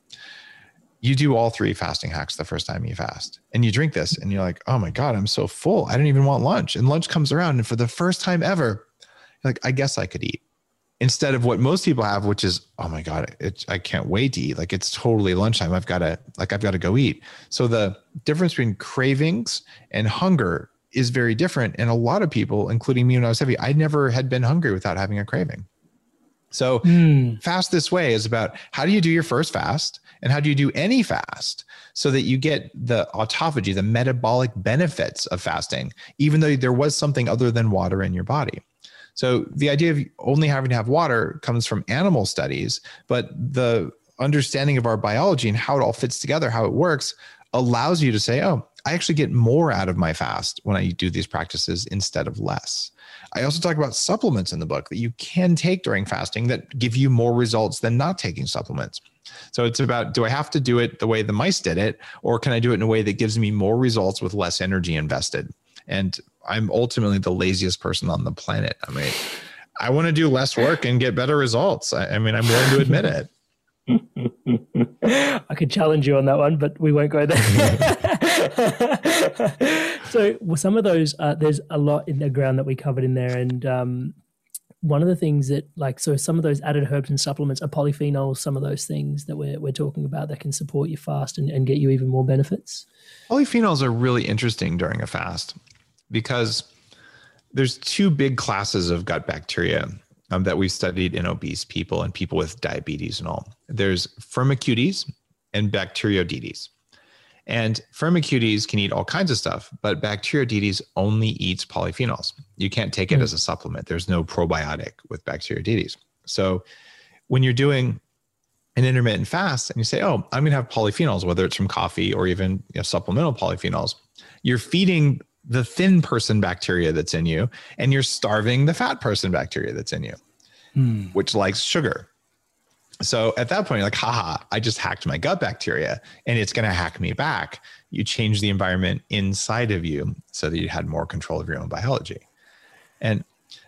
you 1.00 1.16
do 1.16 1.36
all 1.36 1.50
three 1.50 1.74
fasting 1.74 2.10
hacks 2.10 2.36
the 2.36 2.46
first 2.46 2.66
time 2.66 2.86
you 2.86 2.96
fast. 2.96 3.40
And 3.54 3.64
you 3.64 3.72
drink 3.72 3.94
this 3.94 4.18
and 4.18 4.32
you're 4.32 4.42
like, 4.42 4.64
oh 4.68 4.80
my 4.80 4.90
God, 4.90 5.16
I'm 5.16 5.28
so 5.28 5.48
full. 5.48 5.86
I 5.86 5.98
don't 5.98 6.08
even 6.08 6.26
want 6.26 6.44
lunch. 6.44 6.76
And 6.76 6.90
lunch 6.90 7.10
comes 7.10 7.32
around. 7.32 7.58
And 7.58 7.68
for 7.68 7.76
the 7.76 7.88
first 7.88 8.22
time 8.22 8.42
ever, 8.42 8.86
like, 9.44 9.60
I 9.64 9.72
guess 9.72 9.98
I 9.98 10.06
could 10.08 10.24
eat 10.24 10.42
instead 11.00 11.36
of 11.36 11.46
what 11.46 11.60
most 11.60 11.86
people 11.86 12.04
have, 12.04 12.26
which 12.26 12.44
is, 12.44 12.62
oh 12.80 12.90
my 12.90 13.04
God, 13.04 13.36
it, 13.40 13.64
I 13.68 13.78
can't 13.78 14.08
wait 14.08 14.34
to 14.34 14.42
eat. 14.42 14.58
Like 14.58 14.74
it's 14.74 14.92
totally 14.92 15.36
lunchtime. 15.36 15.72
I've 15.72 15.86
got 15.86 16.00
to, 16.00 16.18
like, 16.38 16.52
I've 16.52 16.62
got 16.62 16.72
to 16.72 16.80
go 16.80 16.98
eat. 16.98 17.24
So 17.50 17.68
the 17.68 17.96
difference 18.26 18.54
between 18.54 18.76
cravings 18.76 19.62
and 19.92 20.08
hunger 20.08 20.72
is 20.94 21.12
very 21.12 21.36
different. 21.36 21.76
And 21.78 21.92
a 21.92 21.94
lot 21.94 22.24
of 22.24 22.32
people, 22.32 22.70
including 22.70 23.06
me 23.06 23.16
when 23.16 23.26
I 23.26 23.30
was 23.30 23.38
heavy, 23.38 23.60
I 23.60 23.74
never 23.74 24.10
had 24.10 24.30
been 24.30 24.42
hungry 24.42 24.72
without 24.72 24.98
having 24.98 25.20
a 25.20 25.26
craving. 25.26 25.66
So 26.50 26.80
mm. 26.80 27.42
fast 27.44 27.72
this 27.72 27.92
way 27.92 28.14
is 28.14 28.26
about 28.26 28.56
how 28.72 28.86
do 28.86 28.92
you 28.92 29.02
do 29.02 29.12
your 29.12 29.22
first 29.24 29.54
fast 29.54 30.00
and 30.22 30.32
how 30.32 30.40
do 30.40 30.50
you 30.50 30.56
do 30.56 30.72
any 30.76 31.04
fast 31.04 31.66
so 31.94 32.12
that 32.12 32.22
you 32.22 32.38
get 32.38 32.72
the 32.74 33.08
autophagy, 33.14 33.74
the 33.74 33.84
metabolic 33.84 34.52
benefits 34.56 35.26
of 35.28 35.42
fasting, 35.42 35.94
even 36.18 36.40
though 36.40 36.56
there 36.56 36.74
was 36.74 36.96
something 36.96 37.28
other 37.28 37.52
than 37.52 37.72
water 37.72 38.02
in 38.04 38.14
your 38.14 38.24
body. 38.24 38.62
So 39.14 39.46
the 39.56 39.70
idea 39.70 39.92
of 39.92 40.00
only 40.20 40.48
having 40.48 40.70
to 40.70 40.76
have 40.76 40.88
water 40.88 41.40
comes 41.42 41.66
from 41.66 41.84
animal 41.88 42.26
studies, 42.26 42.82
but 43.08 43.30
the 43.32 43.92
understanding 44.20 44.78
of 44.78 44.86
our 44.86 44.98
biology 44.98 45.50
and 45.50 45.58
how 45.58 45.78
it 45.78 45.82
all 45.82 45.94
fits 45.94 46.20
together, 46.20 46.50
how 46.50 46.66
it 46.66 46.74
works, 46.74 47.16
allows 47.54 48.04
you 48.04 48.12
to 48.12 48.20
say, 48.20 48.44
oh, 48.44 48.68
I 48.86 48.94
actually 48.94 49.16
get 49.16 49.32
more 49.32 49.72
out 49.72 49.90
of 49.90 49.98
my 49.98 50.14
fast 50.14 50.62
when 50.64 50.78
I 50.78 50.92
do 50.92 51.10
these 51.10 51.28
practices 51.28 51.86
instead 51.88 52.28
of 52.28 52.40
less. 52.40 52.92
I 53.36 53.44
also 53.44 53.60
talk 53.60 53.78
about 53.78 53.96
supplements 53.96 54.54
in 54.54 54.60
the 54.60 54.66
book 54.66 54.90
that 54.90 54.98
you 54.98 55.12
can 55.18 55.56
take 55.56 55.84
during 55.84 56.06
fasting 56.06 56.48
that 56.48 56.78
give 56.78 56.96
you 56.96 57.10
more 57.10 57.34
results 57.34 57.80
than 57.80 57.98
not 57.98 58.18
taking 58.18 58.46
supplements. 58.46 59.02
So 59.52 59.66
it's 59.66 59.80
about 59.80 60.14
do 60.14 60.26
I 60.26 60.30
have 60.30 60.50
to 60.52 60.60
do 60.60 60.80
it 60.80 61.00
the 61.00 61.08
way 61.08 61.22
the 61.22 61.34
mice 61.34 61.60
did 61.60 61.78
it, 61.78 62.00
or 62.22 62.40
can 62.40 62.52
I 62.52 62.60
do 62.60 62.72
it 62.72 62.76
in 62.76 62.82
a 62.82 62.88
way 62.88 63.02
that 63.02 63.14
gives 63.14 63.38
me 63.38 63.52
more 63.52 63.78
results 63.78 64.22
with 64.22 64.34
less 64.34 64.62
energy 64.62 64.96
invested? 64.96 65.52
And 65.88 66.20
I'm 66.48 66.70
ultimately 66.72 67.18
the 67.18 67.32
laziest 67.32 67.80
person 67.80 68.10
on 68.10 68.24
the 68.24 68.32
planet. 68.32 68.78
I 68.88 68.92
mean, 68.92 69.12
I 69.80 69.90
want 69.90 70.08
to 70.08 70.12
do 70.12 70.30
less 70.30 70.58
work 70.58 70.86
and 70.86 71.00
get 71.00 71.16
better 71.16 71.38
results. 71.38 71.94
I, 71.94 72.16
I 72.16 72.20
mean, 72.20 72.36
I'm 72.36 72.48
willing 72.48 72.70
to 72.72 72.82
admit 72.82 73.06
it. 73.06 73.30
I 75.50 75.56
could 75.56 75.72
challenge 75.72 76.08
you 76.08 76.18
on 76.18 76.26
that 76.26 76.38
one, 76.38 76.58
but 76.58 76.78
we 76.80 76.92
won't 76.92 77.10
go 77.10 77.26
there. 77.26 77.38
so, 80.10 80.38
well, 80.42 80.58
some 80.58 80.76
of 80.76 80.84
those, 80.84 81.16
uh, 81.20 81.36
there's 81.36 81.62
a 81.70 81.78
lot 81.78 82.10
in 82.10 82.20
the 82.20 82.30
ground 82.30 82.60
that 82.60 82.66
we 82.66 82.76
covered 82.76 83.06
in 83.06 83.14
there, 83.14 83.38
and 83.38 83.66
um, 83.66 84.14
one 84.88 85.02
of 85.02 85.08
the 85.08 85.16
things 85.16 85.48
that, 85.50 85.68
like, 85.76 86.00
so 86.00 86.16
some 86.16 86.38
of 86.38 86.44
those 86.44 86.62
added 86.62 86.88
herbs 86.92 87.10
and 87.10 87.20
supplements 87.20 87.62
are 87.62 87.68
polyphenols. 87.68 88.38
Some 88.38 88.56
of 88.56 88.64
those 88.64 88.86
things 88.86 89.26
that 89.26 89.36
we're 89.36 89.60
we're 89.60 89.72
talking 89.72 90.06
about 90.06 90.30
that 90.30 90.40
can 90.40 90.52
support 90.52 90.90
you 90.90 90.98
fast 90.98 91.38
and, 91.38 91.50
and 91.50 91.68
get 91.68 91.78
you 91.78 91.90
even 91.90 92.08
more 92.08 92.26
benefits. 92.26 92.86
Polyphenols 93.30 93.82
are 93.82 93.92
really 93.92 94.26
interesting 94.26 94.78
during 94.78 95.02
a 95.02 95.08
fast 95.08 95.56
because 96.12 96.64
there's 97.54 97.78
two 97.78 98.10
big 98.10 98.38
classes 98.38 98.90
of 98.90 99.06
gut 99.06 99.28
bacteria 99.28 99.88
um, 100.32 100.44
that 100.44 100.58
we've 100.58 100.72
studied 100.72 101.16
in 101.16 101.26
obese 101.26 101.66
people 101.66 102.04
and 102.04 102.14
people 102.14 102.38
with 102.38 102.60
diabetes 102.62 103.20
and 103.20 103.28
all. 103.28 103.54
There's 103.68 104.08
Firmicutes 104.20 105.10
and 105.54 105.72
Bacteroidetes. 105.72 106.70
And 107.48 107.82
Firmicutes 107.94 108.68
can 108.68 108.78
eat 108.78 108.92
all 108.92 109.06
kinds 109.06 109.32
of 109.32 109.38
stuff, 109.38 109.72
but 109.82 110.02
Bacteroidetes 110.02 110.82
only 110.98 111.30
eats 111.30 111.66
polyphenols. 111.66 112.34
You 112.58 112.70
can't 112.70 112.94
take 112.94 113.12
it 113.12 113.20
mm. 113.20 113.24
as 113.24 113.32
a 113.32 113.38
supplement. 113.38 113.88
There's 113.88 114.10
no 114.10 114.24
probiotic 114.24 114.92
with 115.10 115.24
Bacteroidetes. 115.24 115.96
So 116.26 116.66
when 117.28 117.44
you're 117.44 117.54
doing 117.54 118.02
an 118.76 118.84
intermittent 118.84 119.28
fast 119.28 119.70
and 119.70 119.78
you 119.78 119.86
say, 119.86 120.04
oh, 120.04 120.28
I'm 120.34 120.44
going 120.44 120.52
to 120.52 120.58
have 120.58 120.70
polyphenols, 120.70 121.24
whether 121.24 121.46
it's 121.46 121.56
from 121.56 121.70
coffee 121.70 122.14
or 122.14 122.28
even 122.28 122.64
you 122.74 122.80
know, 122.80 122.84
supplemental 122.84 123.34
polyphenols, 123.34 123.96
you're 124.44 124.58
feeding 124.58 125.22
the 125.46 125.64
thin 125.64 126.02
person 126.02 126.42
bacteria 126.42 126.92
that's 126.92 127.14
in 127.14 127.26
you 127.26 127.50
and 127.78 127.94
you're 127.94 128.04
starving 128.04 128.66
the 128.66 128.74
fat 128.74 129.00
person 129.00 129.32
bacteria 129.32 129.72
that's 129.72 129.94
in 129.94 130.04
you, 130.04 130.14
mm. 130.76 131.14
which 131.16 131.34
likes 131.34 131.62
sugar. 131.62 132.10
So 133.02 133.34
at 133.38 133.50
that 133.50 133.68
point, 133.68 133.80
you're 133.80 133.86
like, 133.86 133.96
haha, 133.96 134.38
I 134.52 134.60
just 134.60 134.80
hacked 134.80 135.06
my 135.06 135.18
gut 135.18 135.40
bacteria 135.40 136.02
and 136.26 136.40
it's 136.40 136.54
going 136.54 136.68
to 136.68 136.74
hack 136.74 137.00
me 137.00 137.14
back. 137.14 137.64
You 137.92 138.04
change 138.04 138.42
the 138.42 138.50
environment 138.50 139.04
inside 139.10 139.72
of 139.72 139.86
you 139.86 140.16
so 140.32 140.50
that 140.50 140.60
you 140.60 140.68
had 140.68 140.88
more 140.88 141.06
control 141.06 141.40
of 141.40 141.48
your 141.48 141.60
own 141.60 141.70
biology. 141.70 142.28
And 143.00 143.24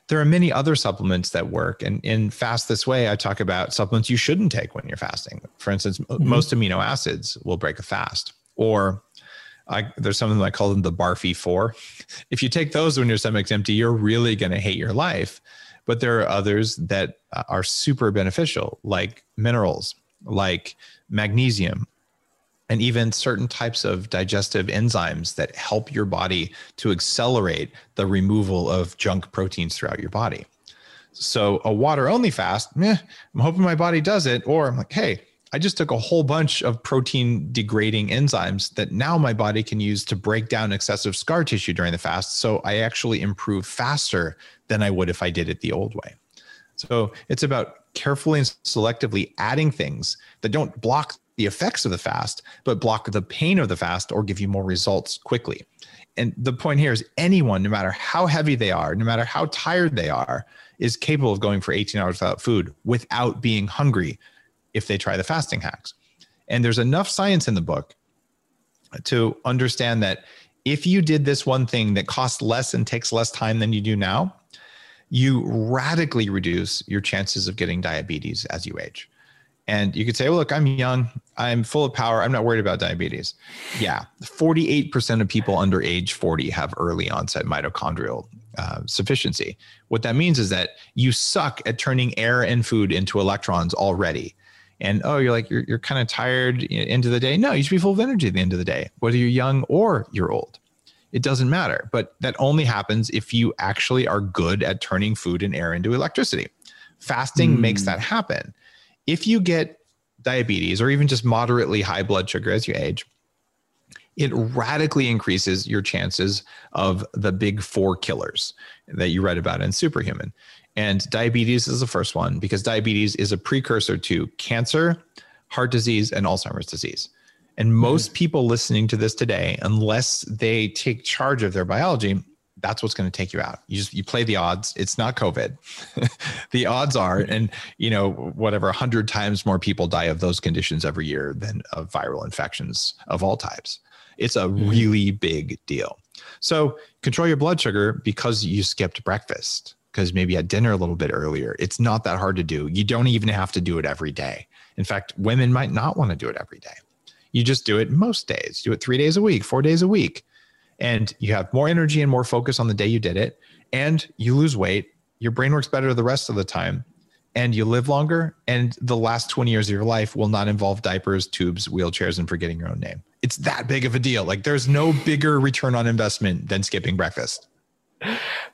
there 0.07 0.19
are 0.19 0.25
many 0.25 0.51
other 0.51 0.75
supplements 0.75 1.29
that 1.29 1.49
work. 1.49 1.83
And 1.83 2.03
in 2.03 2.31
Fast 2.31 2.67
This 2.67 2.87
Way, 2.87 3.11
I 3.11 3.15
talk 3.15 3.39
about 3.39 3.73
supplements 3.73 4.09
you 4.09 4.17
shouldn't 4.17 4.51
take 4.51 4.73
when 4.73 4.87
you're 4.87 4.97
fasting. 4.97 5.41
For 5.59 5.69
instance, 5.69 5.99
mm-hmm. 5.99 6.27
most 6.27 6.53
amino 6.53 6.83
acids 6.83 7.37
will 7.45 7.57
break 7.57 7.77
a 7.77 7.83
fast. 7.83 8.33
Or 8.55 9.03
I, 9.67 9.93
there's 9.97 10.17
something 10.17 10.41
I 10.41 10.49
call 10.49 10.71
them 10.71 10.81
the 10.81 10.91
Barfy 10.91 11.35
Four. 11.35 11.75
If 12.31 12.41
you 12.41 12.49
take 12.49 12.71
those 12.71 12.97
when 12.97 13.07
your 13.07 13.19
stomach's 13.19 13.51
empty, 13.51 13.73
you're 13.73 13.93
really 13.93 14.35
going 14.35 14.51
to 14.51 14.59
hate 14.59 14.77
your 14.77 14.93
life. 14.93 15.41
But 15.89 16.01
there 16.01 16.19
are 16.19 16.29
others 16.29 16.75
that 16.75 17.17
uh, 17.33 17.41
are 17.49 17.63
super 17.63 18.11
beneficial, 18.11 18.77
like 18.83 19.23
minerals, 19.37 19.95
like 20.23 20.75
magnesium, 21.09 21.87
and 22.69 22.79
even 22.79 23.11
certain 23.11 23.47
types 23.47 23.83
of 23.83 24.07
digestive 24.11 24.67
enzymes 24.67 25.33
that 25.33 25.55
help 25.55 25.91
your 25.91 26.05
body 26.05 26.53
to 26.75 26.91
accelerate 26.91 27.71
the 27.95 28.05
removal 28.05 28.69
of 28.69 28.97
junk 28.97 29.31
proteins 29.31 29.75
throughout 29.75 29.99
your 29.99 30.11
body. 30.11 30.45
So 31.11 31.59
a 31.65 31.73
water 31.73 32.07
only 32.07 32.29
fast, 32.29 32.75
meh, 32.75 32.97
I'm 33.33 33.39
hoping 33.39 33.63
my 33.63 33.73
body 33.73 33.99
does 33.99 34.27
it. 34.27 34.43
Or 34.45 34.67
I'm 34.67 34.77
like, 34.77 34.93
hey, 34.93 35.23
I 35.51 35.57
just 35.57 35.77
took 35.77 35.89
a 35.89 35.97
whole 35.97 36.23
bunch 36.23 36.61
of 36.61 36.81
protein 36.83 37.51
degrading 37.51 38.09
enzymes 38.09 38.73
that 38.75 38.91
now 38.91 39.17
my 39.17 39.33
body 39.33 39.63
can 39.63 39.79
use 39.79 40.05
to 40.05 40.15
break 40.15 40.47
down 40.47 40.71
excessive 40.71 41.15
scar 41.15 41.43
tissue 41.43 41.73
during 41.73 41.91
the 41.91 41.97
fast. 41.97 42.37
So 42.37 42.59
I 42.59 42.77
actually 42.77 43.21
improve 43.21 43.65
faster 43.65 44.37
than 44.67 44.83
I 44.83 44.91
would 44.91 45.09
if 45.09 45.23
I 45.23 45.31
did 45.31 45.49
it 45.49 45.61
the 45.61 45.71
old 45.71 45.95
way. 45.95 46.15
So 46.75 47.11
it's 47.29 47.43
about 47.43 47.93
carefully 47.95 48.39
and 48.39 48.47
selectively 48.63 49.33
adding 49.39 49.71
things 49.71 50.17
that 50.41 50.49
don't 50.49 50.79
block 50.79 51.15
the 51.37 51.47
effects 51.47 51.83
of 51.83 51.91
the 51.91 51.97
fast, 51.97 52.43
but 52.63 52.79
block 52.79 53.09
the 53.09 53.21
pain 53.21 53.57
of 53.59 53.69
the 53.69 53.75
fast 53.75 54.11
or 54.11 54.23
give 54.23 54.39
you 54.39 54.47
more 54.47 54.63
results 54.63 55.17
quickly. 55.17 55.65
And 56.15 56.33
the 56.37 56.53
point 56.53 56.79
here 56.79 56.91
is 56.91 57.03
anyone, 57.17 57.63
no 57.63 57.69
matter 57.69 57.91
how 57.91 58.27
heavy 58.27 58.55
they 58.55 58.71
are, 58.71 58.93
no 58.93 59.05
matter 59.05 59.23
how 59.23 59.45
tired 59.51 59.95
they 59.95 60.09
are, 60.09 60.45
is 60.77 60.95
capable 60.95 61.31
of 61.31 61.39
going 61.39 61.61
for 61.61 61.71
18 61.71 61.99
hours 61.99 62.19
without 62.19 62.41
food 62.41 62.73
without 62.83 63.41
being 63.41 63.67
hungry 63.67 64.19
if 64.73 64.87
they 64.87 64.97
try 64.97 65.17
the 65.17 65.23
fasting 65.23 65.61
hacks. 65.61 65.93
And 66.47 66.63
there's 66.63 66.79
enough 66.79 67.07
science 67.07 67.47
in 67.47 67.53
the 67.53 67.61
book 67.61 67.95
to 69.05 69.37
understand 69.45 70.01
that 70.03 70.25
if 70.65 70.85
you 70.85 71.01
did 71.01 71.25
this 71.25 71.45
one 71.45 71.65
thing 71.65 71.93
that 71.93 72.07
costs 72.07 72.41
less 72.41 72.73
and 72.73 72.85
takes 72.85 73.11
less 73.11 73.31
time 73.31 73.59
than 73.59 73.73
you 73.73 73.81
do 73.81 73.95
now, 73.95 74.35
you 75.09 75.43
radically 75.45 76.29
reduce 76.29 76.83
your 76.87 77.01
chances 77.01 77.47
of 77.47 77.55
getting 77.55 77.81
diabetes 77.81 78.45
as 78.45 78.65
you 78.65 78.77
age. 78.79 79.09
And 79.67 79.95
you 79.95 80.03
could 80.03 80.17
say, 80.17 80.29
well, 80.29 80.39
look, 80.39 80.51
I'm 80.51 80.65
young, 80.65 81.09
I'm 81.37 81.63
full 81.63 81.85
of 81.85 81.93
power, 81.93 82.23
I'm 82.23 82.31
not 82.31 82.43
worried 82.43 82.59
about 82.59 82.79
diabetes. 82.79 83.35
Yeah, 83.79 84.05
48% 84.23 85.21
of 85.21 85.27
people 85.27 85.57
under 85.59 85.79
age 85.81 86.13
40 86.13 86.49
have 86.49 86.73
early 86.77 87.07
onset 87.07 87.45
mitochondrial 87.45 88.27
uh, 88.57 88.81
sufficiency. 88.87 89.57
What 89.89 90.01
that 90.01 90.15
means 90.15 90.39
is 90.39 90.49
that 90.49 90.71
you 90.95 91.11
suck 91.11 91.61
at 91.67 91.77
turning 91.77 92.17
air 92.17 92.41
and 92.41 92.65
food 92.65 92.91
into 92.91 93.19
electrons 93.19 93.75
already. 93.75 94.35
And 94.81 95.01
oh, 95.03 95.17
you're 95.17 95.31
like, 95.31 95.49
you're, 95.49 95.63
you're 95.67 95.79
kind 95.79 96.01
of 96.01 96.07
tired 96.07 96.63
into 96.63 97.09
the 97.09 97.19
day. 97.19 97.35
No, 97.35 97.51
you 97.51 97.63
should 97.63 97.71
be 97.71 97.79
full 97.79 97.91
of 97.91 97.99
energy 97.99 98.27
at 98.27 98.33
the 98.33 98.39
end 98.39 98.53
of 98.53 98.59
the 98.59 98.65
day, 98.65 98.89
whether 98.99 99.17
you're 99.17 99.27
young 99.27 99.63
or 99.63 100.07
you're 100.11 100.31
old. 100.31 100.59
It 101.11 101.21
doesn't 101.21 101.49
matter. 101.49 101.89
But 101.91 102.15
that 102.21 102.35
only 102.39 102.63
happens 102.63 103.09
if 103.09 103.33
you 103.33 103.53
actually 103.59 104.07
are 104.07 104.21
good 104.21 104.63
at 104.63 104.79
turning 104.79 105.15
food 105.15 105.43
and 105.43 105.55
air 105.55 105.73
into 105.73 105.93
electricity. 105.93 106.47
Fasting 106.99 107.57
mm. 107.57 107.59
makes 107.59 107.83
that 107.83 107.99
happen 107.99 108.53
if 109.09 109.25
you 109.25 109.39
get 109.39 109.79
diabetes 110.21 110.81
or 110.81 110.89
even 110.89 111.07
just 111.07 111.25
moderately 111.25 111.81
high 111.81 112.03
blood 112.03 112.29
sugar 112.29 112.51
as 112.51 112.67
you 112.67 112.75
age, 112.77 113.05
it 114.17 114.31
radically 114.33 115.09
increases 115.09 115.67
your 115.67 115.81
chances 115.81 116.43
of 116.73 117.05
the 117.13 117.31
big 117.31 117.61
four 117.61 117.95
killers 117.95 118.53
that 118.87 119.09
you 119.09 119.21
read 119.21 119.37
about 119.37 119.61
in 119.61 119.71
Superhuman. 119.71 120.31
And 120.79 121.09
diabetes 121.09 121.67
is 121.67 121.81
the 121.81 121.87
first 121.87 122.15
one 122.15 122.39
because 122.39 122.63
diabetes 122.63 123.13
is 123.17 123.33
a 123.33 123.37
precursor 123.37 123.97
to 123.97 124.27
cancer, 124.37 124.95
heart 125.49 125.71
disease, 125.71 126.09
and 126.09 126.25
Alzheimer's 126.25 126.67
disease. 126.67 127.09
And 127.57 127.75
most 127.75 128.05
mm-hmm. 128.05 128.13
people 128.13 128.45
listening 128.45 128.87
to 128.87 128.95
this 128.95 129.13
today, 129.13 129.59
unless 129.61 130.21
they 130.21 130.69
take 130.69 131.03
charge 131.03 131.43
of 131.43 131.51
their 131.51 131.65
biology, 131.65 132.23
that's 132.61 132.81
what's 132.81 132.95
going 132.95 133.11
to 133.11 133.17
take 133.17 133.33
you 133.33 133.41
out. 133.41 133.59
You 133.67 133.75
just 133.75 133.93
you 133.93 134.05
play 134.05 134.23
the 134.23 134.37
odds. 134.37 134.73
It's 134.77 134.97
not 134.97 135.17
COVID. 135.17 135.57
the 136.51 136.65
odds 136.65 136.95
are, 136.95 137.19
and 137.19 137.49
you 137.77 137.89
know 137.89 138.11
whatever, 138.11 138.71
hundred 138.71 139.09
times 139.09 139.45
more 139.45 139.59
people 139.59 139.85
die 139.85 140.05
of 140.05 140.21
those 140.21 140.39
conditions 140.39 140.85
every 140.85 141.07
year 141.07 141.33
than 141.37 141.61
of 141.73 141.91
viral 141.91 142.23
infections 142.23 142.93
of 143.09 143.21
all 143.21 143.35
types. 143.35 143.79
It's 144.17 144.37
a 144.37 144.43
mm-hmm. 144.43 144.69
really 144.69 145.11
big 145.11 145.59
deal. 145.65 145.99
So 146.39 146.77
control 147.01 147.27
your 147.27 147.35
blood 147.35 147.59
sugar 147.59 148.01
because 148.05 148.45
you 148.45 148.63
skipped 148.63 149.03
breakfast 149.03 149.75
because 149.91 150.13
maybe 150.13 150.37
at 150.37 150.47
dinner 150.47 150.71
a 150.71 150.77
little 150.77 150.95
bit 150.95 151.11
earlier. 151.13 151.55
It's 151.59 151.79
not 151.79 152.03
that 152.03 152.19
hard 152.19 152.35
to 152.35 152.43
do. 152.43 152.67
You 152.67 152.83
don't 152.83 153.07
even 153.07 153.29
have 153.29 153.51
to 153.53 153.61
do 153.61 153.79
it 153.79 153.85
every 153.85 154.11
day. 154.11 154.47
In 154.77 154.83
fact, 154.83 155.13
women 155.17 155.51
might 155.51 155.71
not 155.71 155.97
want 155.97 156.11
to 156.11 156.15
do 156.15 156.29
it 156.29 156.37
every 156.39 156.59
day. 156.59 156.75
You 157.31 157.43
just 157.43 157.65
do 157.65 157.77
it 157.77 157.91
most 157.91 158.27
days. 158.27 158.61
Do 158.63 158.71
it 158.71 158.81
three 158.81 158.97
days 158.97 159.17
a 159.17 159.21
week, 159.21 159.43
four 159.43 159.61
days 159.61 159.81
a 159.81 159.87
week 159.87 160.25
and 160.79 161.13
you 161.19 161.33
have 161.33 161.51
more 161.53 161.67
energy 161.67 162.01
and 162.01 162.09
more 162.09 162.23
focus 162.23 162.59
on 162.59 162.67
the 162.67 162.73
day 162.73 162.87
you 162.87 162.99
did 162.99 163.17
it 163.17 163.39
and 163.73 164.07
you 164.17 164.35
lose 164.35 164.55
weight 164.55 164.89
your 165.19 165.31
brain 165.31 165.51
works 165.51 165.67
better 165.67 165.93
the 165.93 166.03
rest 166.03 166.29
of 166.29 166.35
the 166.35 166.43
time 166.43 166.83
and 167.35 167.53
you 167.53 167.65
live 167.65 167.87
longer 167.87 168.35
and 168.47 168.75
the 168.81 168.97
last 168.97 169.29
20 169.29 169.51
years 169.51 169.69
of 169.69 169.73
your 169.73 169.83
life 169.83 170.15
will 170.15 170.29
not 170.29 170.47
involve 170.47 170.81
diapers 170.81 171.27
tubes 171.27 171.67
wheelchairs 171.67 172.19
and 172.19 172.27
forgetting 172.27 172.59
your 172.59 172.69
own 172.69 172.79
name 172.79 173.03
it's 173.21 173.37
that 173.37 173.67
big 173.67 173.85
of 173.85 173.95
a 173.95 173.99
deal 173.99 174.23
like 174.23 174.43
there's 174.43 174.67
no 174.67 174.93
bigger 175.05 175.39
return 175.39 175.75
on 175.75 175.85
investment 175.85 176.47
than 176.47 176.63
skipping 176.63 176.95
breakfast 176.95 177.47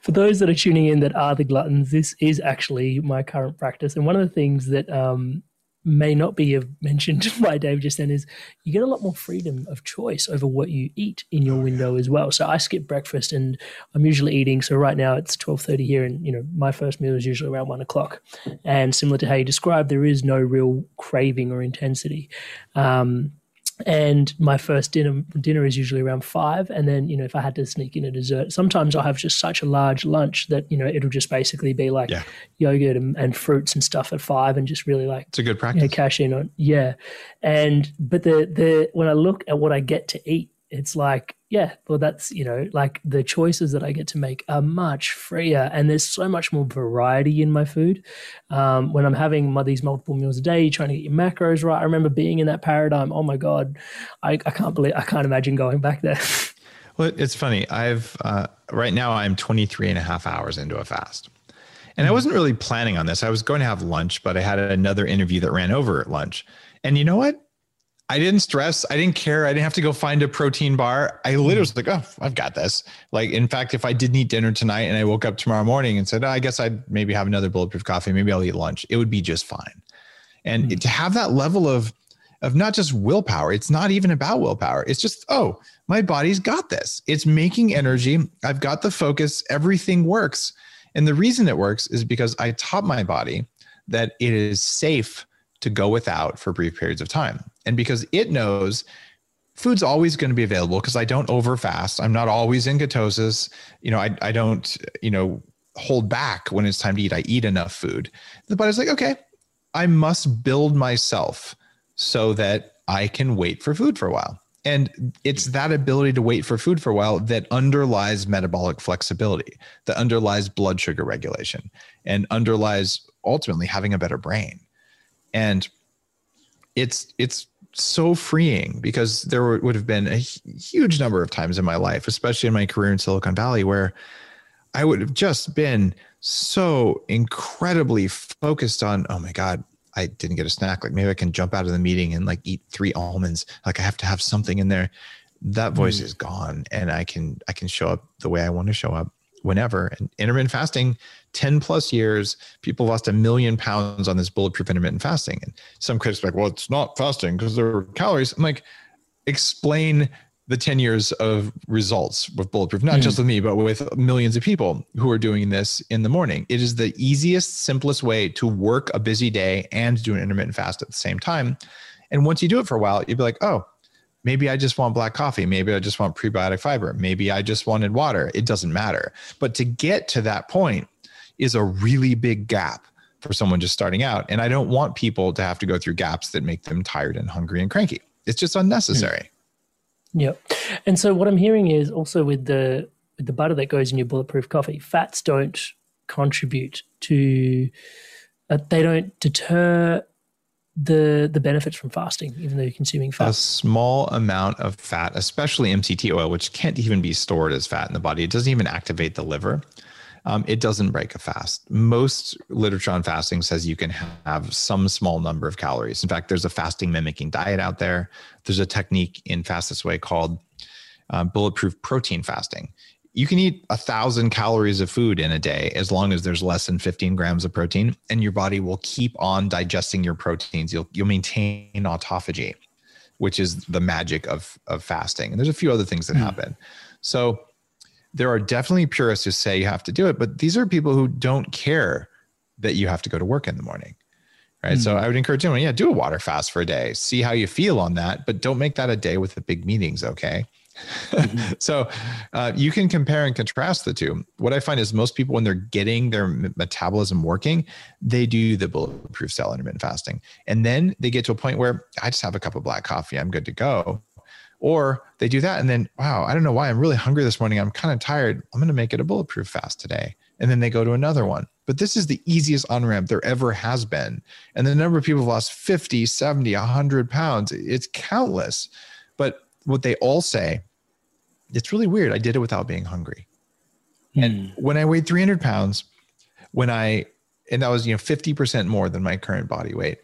for 0.01 0.11
those 0.11 0.39
that 0.39 0.49
are 0.49 0.55
tuning 0.55 0.87
in 0.87 0.99
that 0.99 1.15
are 1.15 1.35
the 1.35 1.43
gluttons 1.43 1.91
this 1.91 2.15
is 2.19 2.39
actually 2.39 2.99
my 2.99 3.23
current 3.23 3.57
practice 3.57 3.95
and 3.95 4.05
one 4.05 4.15
of 4.15 4.21
the 4.21 4.33
things 4.33 4.67
that 4.67 4.89
um, 4.89 5.43
may 5.85 6.15
not 6.15 6.35
be 6.35 6.59
mentioned 6.81 7.31
by 7.41 7.57
Dave 7.57 7.79
just 7.79 7.99
then 7.99 8.09
is 8.09 8.25
you 8.63 8.73
get 8.73 8.81
a 8.81 8.87
lot 8.87 9.01
more 9.01 9.13
freedom 9.13 9.65
of 9.69 9.83
choice 9.83 10.27
over 10.27 10.47
what 10.47 10.69
you 10.69 10.89
eat 10.95 11.23
in 11.31 11.43
your 11.43 11.57
oh, 11.57 11.61
window 11.61 11.95
as 11.95 12.09
well. 12.09 12.31
So 12.31 12.47
I 12.47 12.57
skip 12.57 12.87
breakfast 12.87 13.31
and 13.31 13.57
I'm 13.93 14.05
usually 14.05 14.35
eating. 14.35 14.61
So 14.61 14.75
right 14.75 14.97
now 14.97 15.15
it's 15.15 15.37
twelve 15.37 15.61
thirty 15.61 15.85
here, 15.85 16.03
and 16.03 16.25
you 16.25 16.31
know 16.31 16.43
my 16.55 16.71
first 16.71 16.99
meal 16.99 17.15
is 17.15 17.25
usually 17.25 17.51
around 17.51 17.67
one 17.67 17.81
o'clock. 17.81 18.21
And 18.63 18.93
similar 18.93 19.19
to 19.19 19.27
how 19.27 19.35
you 19.35 19.45
described, 19.45 19.89
there 19.89 20.05
is 20.05 20.23
no 20.23 20.37
real 20.37 20.83
craving 20.97 21.51
or 21.51 21.61
intensity. 21.61 22.29
Um, 22.73 23.31
and 23.85 24.33
my 24.39 24.57
first 24.57 24.91
dinner 24.91 25.21
dinner 25.39 25.65
is 25.65 25.77
usually 25.77 26.01
around 26.01 26.23
five. 26.23 26.69
And 26.69 26.87
then 26.87 27.07
you 27.07 27.17
know 27.17 27.25
if 27.25 27.35
i 27.35 27.41
had 27.41 27.55
to 27.55 27.65
sneak 27.65 27.95
in 27.95 28.05
a 28.05 28.11
dessert 28.11 28.51
sometimes 28.51 28.95
i'll 28.95 29.03
have 29.03 29.17
just 29.17 29.39
such 29.39 29.61
a 29.61 29.65
large 29.65 30.05
lunch 30.05 30.47
that 30.47 30.69
you 30.71 30.77
know 30.77 30.85
it'll 30.85 31.09
just 31.09 31.29
basically 31.29 31.73
be 31.73 31.89
like 31.89 32.09
yeah. 32.09 32.23
yogurt 32.57 32.95
and, 32.95 33.15
and, 33.17 33.35
fruits 33.35 33.73
and 33.73 33.83
stuff 33.83 34.13
at 34.13 34.21
five 34.21 34.57
and 34.57 34.67
just 34.67 34.87
really 34.87 35.05
like 35.05 35.27
it's 35.27 35.39
a 35.39 35.43
good 35.43 35.59
practice 35.59 35.81
you 35.81 35.87
know, 35.87 35.93
cash 35.93 36.19
in 36.19 36.33
on 36.33 36.49
yeah. 36.57 36.93
And 37.41 37.91
but 37.99 38.23
the 38.23 38.49
the 38.51 38.89
when 38.93 39.07
i 39.07 39.13
look 39.13 39.43
at 39.47 39.59
what 39.59 39.71
i 39.71 39.79
get 39.79 40.07
to 40.09 40.29
eat 40.29 40.49
it's 40.75 40.95
like 40.95 41.35
yeah 41.49 41.73
well 41.87 41.97
that's 41.97 42.31
you 42.31 42.43
know 42.43 42.67
like 42.73 42.99
the 43.05 43.23
choices 43.23 43.71
that 43.71 43.83
i 43.83 43.91
get 43.91 44.07
to 44.07 44.17
make 44.17 44.43
are 44.49 44.61
much 44.61 45.11
freer 45.11 45.69
and 45.73 45.89
there's 45.89 46.07
so 46.07 46.27
much 46.27 46.51
more 46.51 46.65
variety 46.65 47.41
in 47.41 47.51
my 47.51 47.63
food 47.63 48.03
um, 48.49 48.93
when 48.93 49.05
i'm 49.05 49.13
having 49.13 49.51
my, 49.51 49.63
these 49.63 49.83
multiple 49.83 50.15
meals 50.15 50.37
a 50.37 50.41
day 50.41 50.69
trying 50.69 50.89
to 50.89 50.95
get 50.95 51.03
your 51.03 51.13
macros 51.13 51.63
right 51.63 51.79
i 51.79 51.83
remember 51.83 52.09
being 52.09 52.39
in 52.39 52.47
that 52.47 52.61
paradigm 52.61 53.11
oh 53.11 53.23
my 53.23 53.37
god 53.37 53.77
i, 54.23 54.33
I 54.33 54.51
can't 54.51 54.75
believe 54.75 54.93
i 54.95 55.01
can't 55.01 55.25
imagine 55.25 55.55
going 55.55 55.79
back 55.79 56.01
there 56.01 56.19
well 56.97 57.11
it's 57.17 57.35
funny 57.35 57.67
i've 57.69 58.15
uh, 58.25 58.47
right 58.71 58.93
now 58.93 59.11
i'm 59.11 59.35
23 59.35 59.89
and 59.89 59.97
a 59.97 60.01
half 60.01 60.27
hours 60.27 60.57
into 60.57 60.77
a 60.77 60.85
fast 60.85 61.29
and 61.97 62.07
I 62.07 62.11
wasn't 62.11 62.33
really 62.33 62.53
planning 62.53 62.97
on 62.97 63.05
this. 63.05 63.23
I 63.23 63.29
was 63.29 63.41
going 63.41 63.61
to 63.61 63.65
have 63.65 63.81
lunch, 63.81 64.21
but 64.21 64.35
I 64.35 64.41
had 64.41 64.59
another 64.59 65.05
interview 65.05 65.39
that 65.39 65.51
ran 65.53 65.71
over 65.71 66.01
at 66.01 66.09
lunch. 66.09 66.45
And 66.83 66.97
you 66.97 67.05
know 67.05 67.15
what? 67.15 67.44
I 68.07 68.19
didn't 68.19 68.41
stress. 68.41 68.85
I 68.91 68.97
didn't 68.97 69.15
care. 69.15 69.47
I 69.47 69.49
didn't 69.49 69.63
have 69.63 69.73
to 69.73 69.81
go 69.81 69.91
find 69.91 70.21
a 70.21 70.27
protein 70.27 70.75
bar. 70.75 71.21
I 71.25 71.35
literally 71.35 71.59
was 71.61 71.75
like, 71.75 71.87
oh, 71.87 72.03
I've 72.21 72.35
got 72.35 72.53
this. 72.53 72.83
Like, 73.11 73.31
in 73.31 73.47
fact, 73.47 73.73
if 73.73 73.83
I 73.83 73.93
didn't 73.93 74.15
eat 74.15 74.29
dinner 74.29 74.51
tonight 74.51 74.81
and 74.81 74.95
I 74.95 75.03
woke 75.03 75.25
up 75.25 75.37
tomorrow 75.37 75.63
morning 75.63 75.97
and 75.97 76.07
said, 76.07 76.23
oh, 76.23 76.27
I 76.27 76.37
guess 76.37 76.59
I'd 76.59 76.89
maybe 76.89 77.13
have 77.13 77.25
another 77.25 77.49
bulletproof 77.49 77.83
coffee, 77.83 78.13
maybe 78.13 78.31
I'll 78.31 78.43
eat 78.43 78.53
lunch, 78.53 78.85
it 78.89 78.97
would 78.97 79.09
be 79.09 79.21
just 79.21 79.47
fine. 79.47 79.81
And 80.43 80.65
mm-hmm. 80.65 80.77
to 80.77 80.87
have 80.87 81.15
that 81.15 81.31
level 81.31 81.67
of, 81.67 81.93
of 82.43 82.53
not 82.53 82.75
just 82.75 82.93
willpower, 82.93 83.51
it's 83.51 83.71
not 83.71 83.89
even 83.89 84.11
about 84.11 84.39
willpower. 84.39 84.83
It's 84.87 85.01
just, 85.01 85.25
oh, 85.29 85.59
my 85.87 86.03
body's 86.03 86.39
got 86.39 86.69
this. 86.69 87.01
It's 87.07 87.25
making 87.25 87.73
energy. 87.73 88.19
I've 88.43 88.59
got 88.59 88.83
the 88.83 88.91
focus. 88.91 89.43
Everything 89.49 90.03
works. 90.03 90.53
And 90.93 91.07
the 91.07 91.15
reason 91.15 91.47
it 91.47 91.57
works 91.57 91.87
is 91.87 92.03
because 92.03 92.35
I 92.37 92.51
taught 92.51 92.83
my 92.83 93.03
body 93.03 93.47
that 93.87 94.13
it 94.19 94.31
is 94.31 94.61
safe 94.61 95.25
to 95.61 95.71
go 95.71 95.89
without 95.89 96.37
for 96.37 96.53
brief 96.53 96.79
periods 96.79 97.01
of 97.01 97.07
time. 97.07 97.43
And 97.65 97.75
because 97.75 98.05
it 98.11 98.31
knows 98.31 98.83
food's 99.55 99.83
always 99.83 100.15
going 100.15 100.29
to 100.29 100.35
be 100.35 100.43
available 100.43 100.79
because 100.79 100.95
I 100.95 101.05
don't 101.05 101.29
overfast. 101.29 102.01
I'm 102.01 102.11
not 102.11 102.27
always 102.27 102.67
in 102.67 102.77
ketosis. 102.77 103.49
You 103.81 103.91
know, 103.91 103.99
I, 103.99 104.15
I 104.21 104.31
don't, 104.31 104.77
you 105.01 105.11
know, 105.11 105.41
hold 105.77 106.09
back 106.09 106.49
when 106.51 106.65
it's 106.65 106.77
time 106.77 106.95
to 106.97 107.01
eat. 107.01 107.13
I 107.13 107.23
eat 107.25 107.45
enough 107.45 107.73
food. 107.73 108.11
The 108.47 108.55
body's 108.55 108.77
like, 108.77 108.89
okay, 108.89 109.15
I 109.73 109.87
must 109.87 110.43
build 110.43 110.75
myself 110.75 111.55
so 111.95 112.33
that 112.33 112.73
I 112.87 113.07
can 113.07 113.35
wait 113.35 113.63
for 113.63 113.73
food 113.73 113.97
for 113.97 114.07
a 114.07 114.11
while. 114.11 114.39
And 114.63 115.15
it's 115.23 115.45
that 115.47 115.71
ability 115.71 116.13
to 116.13 116.21
wait 116.23 116.43
for 116.43 116.57
food 116.57 116.81
for 116.81 116.89
a 116.89 116.95
while 116.95 117.19
that 117.19 117.45
underlies 117.51 118.25
metabolic 118.27 118.81
flexibility, 118.81 119.57
that 119.85 119.95
underlies 119.95 120.49
blood 120.49 120.81
sugar 120.81 121.03
regulation, 121.03 121.69
and 122.03 122.25
underlies 122.31 123.01
ultimately 123.23 123.67
having 123.67 123.93
a 123.93 123.99
better 123.99 124.17
brain. 124.17 124.59
And 125.33 125.67
it's 126.75 127.13
it's 127.17 127.47
so 127.81 128.15
freeing 128.15 128.79
because 128.81 129.23
there 129.23 129.57
would 129.57 129.75
have 129.75 129.87
been 129.87 130.07
a 130.07 130.17
huge 130.17 130.99
number 130.99 131.21
of 131.21 131.29
times 131.29 131.57
in 131.57 131.65
my 131.65 131.75
life, 131.75 132.07
especially 132.07 132.47
in 132.47 132.53
my 132.53 132.65
career 132.65 132.91
in 132.91 132.97
Silicon 132.97 133.35
Valley, 133.35 133.63
where 133.63 133.93
I 134.73 134.83
would 134.83 135.01
have 135.01 135.13
just 135.13 135.55
been 135.55 135.93
so 136.19 137.03
incredibly 137.07 138.07
focused 138.07 138.83
on, 138.83 139.05
oh 139.09 139.19
my 139.19 139.31
God, 139.31 139.63
I 139.95 140.07
didn't 140.07 140.35
get 140.35 140.45
a 140.45 140.49
snack. 140.49 140.83
Like 140.83 140.93
maybe 140.93 141.09
I 141.09 141.13
can 141.13 141.31
jump 141.31 141.53
out 141.53 141.65
of 141.65 141.71
the 141.71 141.79
meeting 141.79 142.13
and 142.13 142.25
like 142.25 142.41
eat 142.43 142.61
three 142.69 142.91
almonds. 142.93 143.45
Like 143.65 143.79
I 143.79 143.83
have 143.83 143.97
to 143.97 144.05
have 144.05 144.21
something 144.21 144.59
in 144.59 144.67
there. 144.67 144.89
That 145.41 145.73
voice 145.73 145.99
mm. 145.99 146.03
is 146.03 146.13
gone, 146.13 146.63
and 146.71 146.91
I 146.91 147.03
can 147.03 147.39
I 147.47 147.53
can 147.53 147.67
show 147.67 147.87
up 147.87 148.05
the 148.19 148.29
way 148.29 148.41
I 148.41 148.49
want 148.49 148.67
to 148.67 148.73
show 148.73 148.89
up 148.89 149.13
whenever. 149.45 149.87
And 149.99 150.09
intermittent 150.17 150.51
fasting, 150.51 150.97
ten 151.33 151.59
plus 151.59 151.93
years, 151.93 152.35
people 152.61 152.85
lost 152.85 153.07
a 153.07 153.13
million 153.13 153.55
pounds 153.55 154.07
on 154.07 154.17
this 154.17 154.29
bulletproof 154.29 154.69
intermittent 154.69 155.01
fasting. 155.01 155.39
And 155.43 155.53
some 155.79 155.99
critics 155.99 156.23
are 156.23 156.27
like, 156.27 156.35
well, 156.35 156.47
it's 156.47 156.69
not 156.69 156.97
fasting 156.97 157.37
because 157.37 157.55
there 157.55 157.67
are 157.67 157.83
calories. 157.95 158.33
I'm 158.33 158.43
like, 158.43 158.63
explain 159.27 160.09
the 160.47 160.57
10 160.57 160.77
years 160.77 161.11
of 161.13 161.51
results 161.67 162.29
with 162.31 162.51
bulletproof 162.51 162.83
not 162.83 162.99
mm. 162.99 163.01
just 163.01 163.17
with 163.17 163.25
me 163.25 163.39
but 163.39 163.55
with 163.55 163.95
millions 163.97 164.35
of 164.35 164.43
people 164.43 164.85
who 164.95 165.09
are 165.09 165.17
doing 165.17 165.49
this 165.49 165.81
in 165.89 166.03
the 166.03 166.09
morning 166.09 166.45
it 166.49 166.61
is 166.61 166.75
the 166.75 166.93
easiest 166.97 167.63
simplest 167.63 168.03
way 168.03 168.29
to 168.29 168.47
work 168.47 168.91
a 168.93 168.99
busy 168.99 169.31
day 169.31 169.67
and 169.71 170.03
do 170.03 170.13
an 170.13 170.21
intermittent 170.21 170.55
fast 170.55 170.81
at 170.81 170.87
the 170.87 170.93
same 170.93 171.19
time 171.19 171.57
and 172.11 172.25
once 172.25 172.43
you 172.43 172.47
do 172.47 172.59
it 172.59 172.67
for 172.67 172.77
a 172.77 172.79
while 172.79 173.03
you'd 173.07 173.17
be 173.17 173.23
like 173.23 173.37
oh 173.41 173.65
maybe 174.25 174.49
i 174.49 174.57
just 174.57 174.77
want 174.77 174.93
black 174.93 175.13
coffee. 175.13 175.45
Maybe 175.45 175.73
i 175.73 175.79
just 175.79 175.99
want 175.99 176.15
prebiotic 176.15 176.59
fiber. 176.59 176.93
Maybe 176.93 177.31
i 177.31 177.41
just 177.41 177.65
wanted 177.65 177.93
water. 177.93 178.31
It 178.33 178.45
doesn't 178.45 178.73
matter. 178.73 179.13
But 179.39 179.55
to 179.55 179.63
get 179.63 180.07
to 180.09 180.21
that 180.23 180.49
point 180.49 180.89
is 181.37 181.55
a 181.55 181.63
really 181.63 182.15
big 182.15 182.47
gap 182.47 182.85
for 183.21 183.31
someone 183.31 183.59
just 183.59 183.73
starting 183.73 184.03
out. 184.03 184.25
And 184.27 184.41
i 184.41 184.49
don't 184.49 184.67
want 184.67 184.95
people 184.95 185.31
to 185.33 185.41
have 185.41 185.59
to 185.59 185.65
go 185.65 185.77
through 185.77 185.93
gaps 185.93 186.31
that 186.31 186.43
make 186.43 186.63
them 186.63 186.83
tired 186.83 187.15
and 187.15 187.29
hungry 187.29 187.61
and 187.61 187.71
cranky. 187.71 188.01
It's 188.25 188.39
just 188.39 188.55
unnecessary. 188.55 189.29
Yeah. 190.13 190.33
And 190.85 190.97
so 190.97 191.13
what 191.13 191.27
I'm 191.27 191.37
hearing 191.37 191.69
is 191.69 191.91
also 191.91 192.23
with 192.23 192.45
the 192.45 192.89
with 193.17 193.27
the 193.27 193.33
butter 193.33 193.53
that 193.53 193.67
goes 193.67 193.91
in 193.91 193.97
your 193.97 194.05
bulletproof 194.05 194.49
coffee, 194.49 194.79
fats 194.79 195.21
don't 195.21 195.59
contribute 196.07 196.83
to 197.01 197.69
uh, 198.49 198.57
they 198.69 198.81
don't 198.81 199.17
deter 199.19 200.05
the 200.75 201.29
the 201.31 201.39
benefits 201.39 201.75
from 201.75 201.89
fasting, 201.89 202.35
even 202.39 202.57
though 202.57 202.63
you're 202.63 202.71
consuming 202.71 203.11
fat. 203.11 203.29
A 203.29 203.33
small 203.33 204.07
amount 204.07 204.59
of 204.59 204.75
fat, 204.75 205.13
especially 205.15 205.73
MCT 205.73 206.13
oil, 206.13 206.29
which 206.29 206.51
can't 206.53 206.77
even 206.77 207.01
be 207.01 207.13
stored 207.13 207.53
as 207.53 207.65
fat 207.65 207.87
in 207.87 207.93
the 207.93 207.99
body. 207.99 208.23
It 208.23 208.31
doesn't 208.31 208.51
even 208.51 208.67
activate 208.67 209.15
the 209.15 209.23
liver. 209.23 209.61
Um, 210.27 210.43
it 210.47 210.59
doesn't 210.59 210.89
break 210.89 211.13
a 211.13 211.19
fast. 211.19 211.69
Most 211.69 212.35
literature 212.49 212.89
on 212.89 213.03
fasting 213.03 213.43
says 213.43 213.67
you 213.67 213.75
can 213.75 213.91
have 214.25 214.53
some 214.53 214.89
small 214.89 215.19
number 215.19 215.47
of 215.47 215.57
calories. 215.57 216.01
In 216.01 216.09
fact, 216.09 216.29
there's 216.29 216.45
a 216.45 216.49
fasting 216.49 216.91
mimicking 216.91 217.29
diet 217.29 217.59
out 217.59 217.77
there. 217.77 218.09
There's 218.43 218.57
a 218.57 218.65
technique 218.65 219.21
in 219.25 219.43
Fast 219.43 219.69
This 219.69 219.85
Way 219.85 219.99
called 219.99 220.39
uh, 221.11 221.23
bulletproof 221.25 221.79
protein 221.83 222.23
fasting. 222.23 222.73
You 223.15 223.27
can 223.27 223.39
eat 223.39 223.65
a 223.69 223.77
thousand 223.77 224.31
calories 224.31 224.81
of 224.81 224.89
food 224.89 225.21
in 225.21 225.31
a 225.31 225.39
day 225.39 225.71
as 225.73 225.89
long 225.89 226.11
as 226.11 226.23
there's 226.23 226.43
less 226.43 226.65
than 226.65 226.79
15 226.79 227.15
grams 227.15 227.45
of 227.45 227.53
protein, 227.53 227.95
and 228.09 228.21
your 228.21 228.33
body 228.33 228.59
will 228.59 228.79
keep 228.83 229.15
on 229.17 229.47
digesting 229.47 230.03
your 230.03 230.15
proteins. 230.15 230.73
You'll 230.73 230.87
you'll 230.91 231.07
maintain 231.07 231.71
autophagy, 231.75 232.55
which 233.17 233.39
is 233.39 233.63
the 233.65 233.79
magic 233.79 234.27
of 234.27 234.59
of 234.67 234.83
fasting. 234.83 235.31
And 235.31 235.39
there's 235.39 235.49
a 235.49 235.53
few 235.53 235.71
other 235.71 235.85
things 235.85 236.07
that 236.07 236.17
mm. 236.17 236.19
happen. 236.19 236.57
So 236.99 237.39
there 238.13 238.29
are 238.29 238.39
definitely 238.39 238.85
purists 238.85 239.23
who 239.23 239.31
say 239.31 239.57
you 239.57 239.65
have 239.65 239.83
to 239.83 239.93
do 239.93 240.07
it, 240.07 240.19
but 240.19 240.39
these 240.39 240.57
are 240.57 240.65
people 240.65 240.93
who 240.93 241.07
don't 241.07 241.51
care 241.53 242.09
that 242.59 242.75
you 242.75 242.87
have 242.89 243.01
to 243.03 243.09
go 243.09 243.17
to 243.17 243.25
work 243.25 243.47
in 243.47 243.55
the 243.55 243.63
morning. 243.63 243.95
Right. 244.63 244.73
Mm-hmm. 244.73 244.81
So 244.81 244.93
hmm. 244.93 245.03
I 245.03 245.07
would 245.07 245.15
encourage 245.15 245.45
anyone, 245.45 245.61
yeah, 245.61 245.71
do 245.71 245.89
a 245.89 245.93
water 245.93 246.19
fast 246.19 246.51
for 246.51 246.61
a 246.61 246.65
day, 246.65 246.93
see 246.93 247.21
how 247.21 247.31
you 247.31 247.47
feel 247.47 247.79
on 247.79 247.93
that, 247.93 248.25
but 248.25 248.41
don't 248.41 248.57
make 248.57 248.75
that 248.75 248.89
a 248.89 248.95
day 248.95 249.17
with 249.17 249.35
the 249.35 249.41
big 249.41 249.65
meetings. 249.65 250.03
Okay. 250.03 250.45
So 251.59 251.89
uh, 252.33 252.51
you 252.55 252.71
can 252.71 252.89
compare 252.89 253.25
and 253.25 253.35
contrast 253.35 253.85
the 253.85 253.93
two. 253.93 254.25
What 254.37 254.53
I 254.53 254.59
find 254.59 254.79
is 254.79 254.93
most 254.93 255.15
people, 255.15 255.33
when 255.33 255.43
they're 255.43 255.53
getting 255.53 256.09
their 256.09 256.27
metabolism 256.27 257.23
working, 257.23 257.65
they 258.01 258.25
do 258.25 258.57
the 258.57 258.67
bulletproof 258.67 259.31
cell 259.31 259.53
intermittent 259.53 259.81
fasting. 259.81 260.21
And 260.47 260.65
then 260.65 260.95
they 260.99 261.09
get 261.09 261.25
to 261.25 261.31
a 261.31 261.35
point 261.35 261.57
where 261.57 261.85
I 262.01 262.09
just 262.09 262.21
have 262.21 262.35
a 262.35 262.39
cup 262.39 262.55
of 262.55 262.63
black 262.63 262.83
coffee, 262.83 263.17
I'm 263.17 263.31
good 263.31 263.45
to 263.45 263.51
go. 263.51 264.01
Or 264.59 265.03
they 265.19 265.27
do 265.27 265.41
that 265.41 265.59
and 265.59 265.69
then, 265.69 265.89
wow, 265.99 266.23
I 266.23 266.33
don't 266.33 266.43
know 266.43 266.51
why 266.51 266.69
I'm 266.69 266.79
really 266.79 266.95
hungry 266.95 267.23
this 267.23 267.39
morning. 267.39 267.59
I'm 267.59 267.71
kind 267.71 267.93
of 267.93 267.99
tired. 267.99 268.41
I'm 268.53 268.59
going 268.59 268.67
to 268.67 268.73
make 268.73 268.93
it 268.93 268.99
a 268.99 269.03
bulletproof 269.03 269.47
fast 269.47 269.79
today. 269.79 270.15
And 270.39 270.49
then 270.49 270.59
they 270.59 270.69
go 270.69 270.83
to 270.83 270.93
another 270.93 271.25
one. 271.25 271.47
But 271.65 271.77
this 271.77 271.97
is 271.97 272.07
the 272.07 272.21
easiest 272.25 272.69
on 272.69 272.85
ramp 272.85 273.07
there 273.07 273.23
ever 273.25 273.51
has 273.51 273.85
been. 273.85 274.21
And 274.55 274.65
the 274.65 274.75
number 274.75 274.97
of 274.97 275.03
people 275.03 275.21
who've 275.21 275.27
lost 275.27 275.53
50, 275.53 276.05
70, 276.05 276.53
100 276.53 277.09
pounds, 277.09 277.51
it's 277.51 277.87
countless. 277.93 278.69
What 279.65 279.81
they 279.81 279.95
all 279.95 280.21
say, 280.21 280.61
it's 281.53 281.71
really 281.71 281.87
weird. 281.87 282.11
I 282.11 282.17
did 282.17 282.35
it 282.35 282.39
without 282.39 282.67
being 282.67 282.85
hungry. 282.85 283.27
Hmm. 284.13 284.23
And 284.23 284.53
when 284.55 284.77
I 284.77 284.85
weighed 284.85 285.07
300 285.07 285.41
pounds, 285.41 285.83
when 286.51 286.69
I, 286.69 287.05
and 287.51 287.61
that 287.61 287.67
was, 287.69 287.85
you 287.85 287.93
know, 287.93 287.99
50% 287.99 288.67
more 288.67 288.89
than 288.89 289.03
my 289.03 289.17
current 289.17 289.47
body 289.47 289.73
weight, 289.73 289.99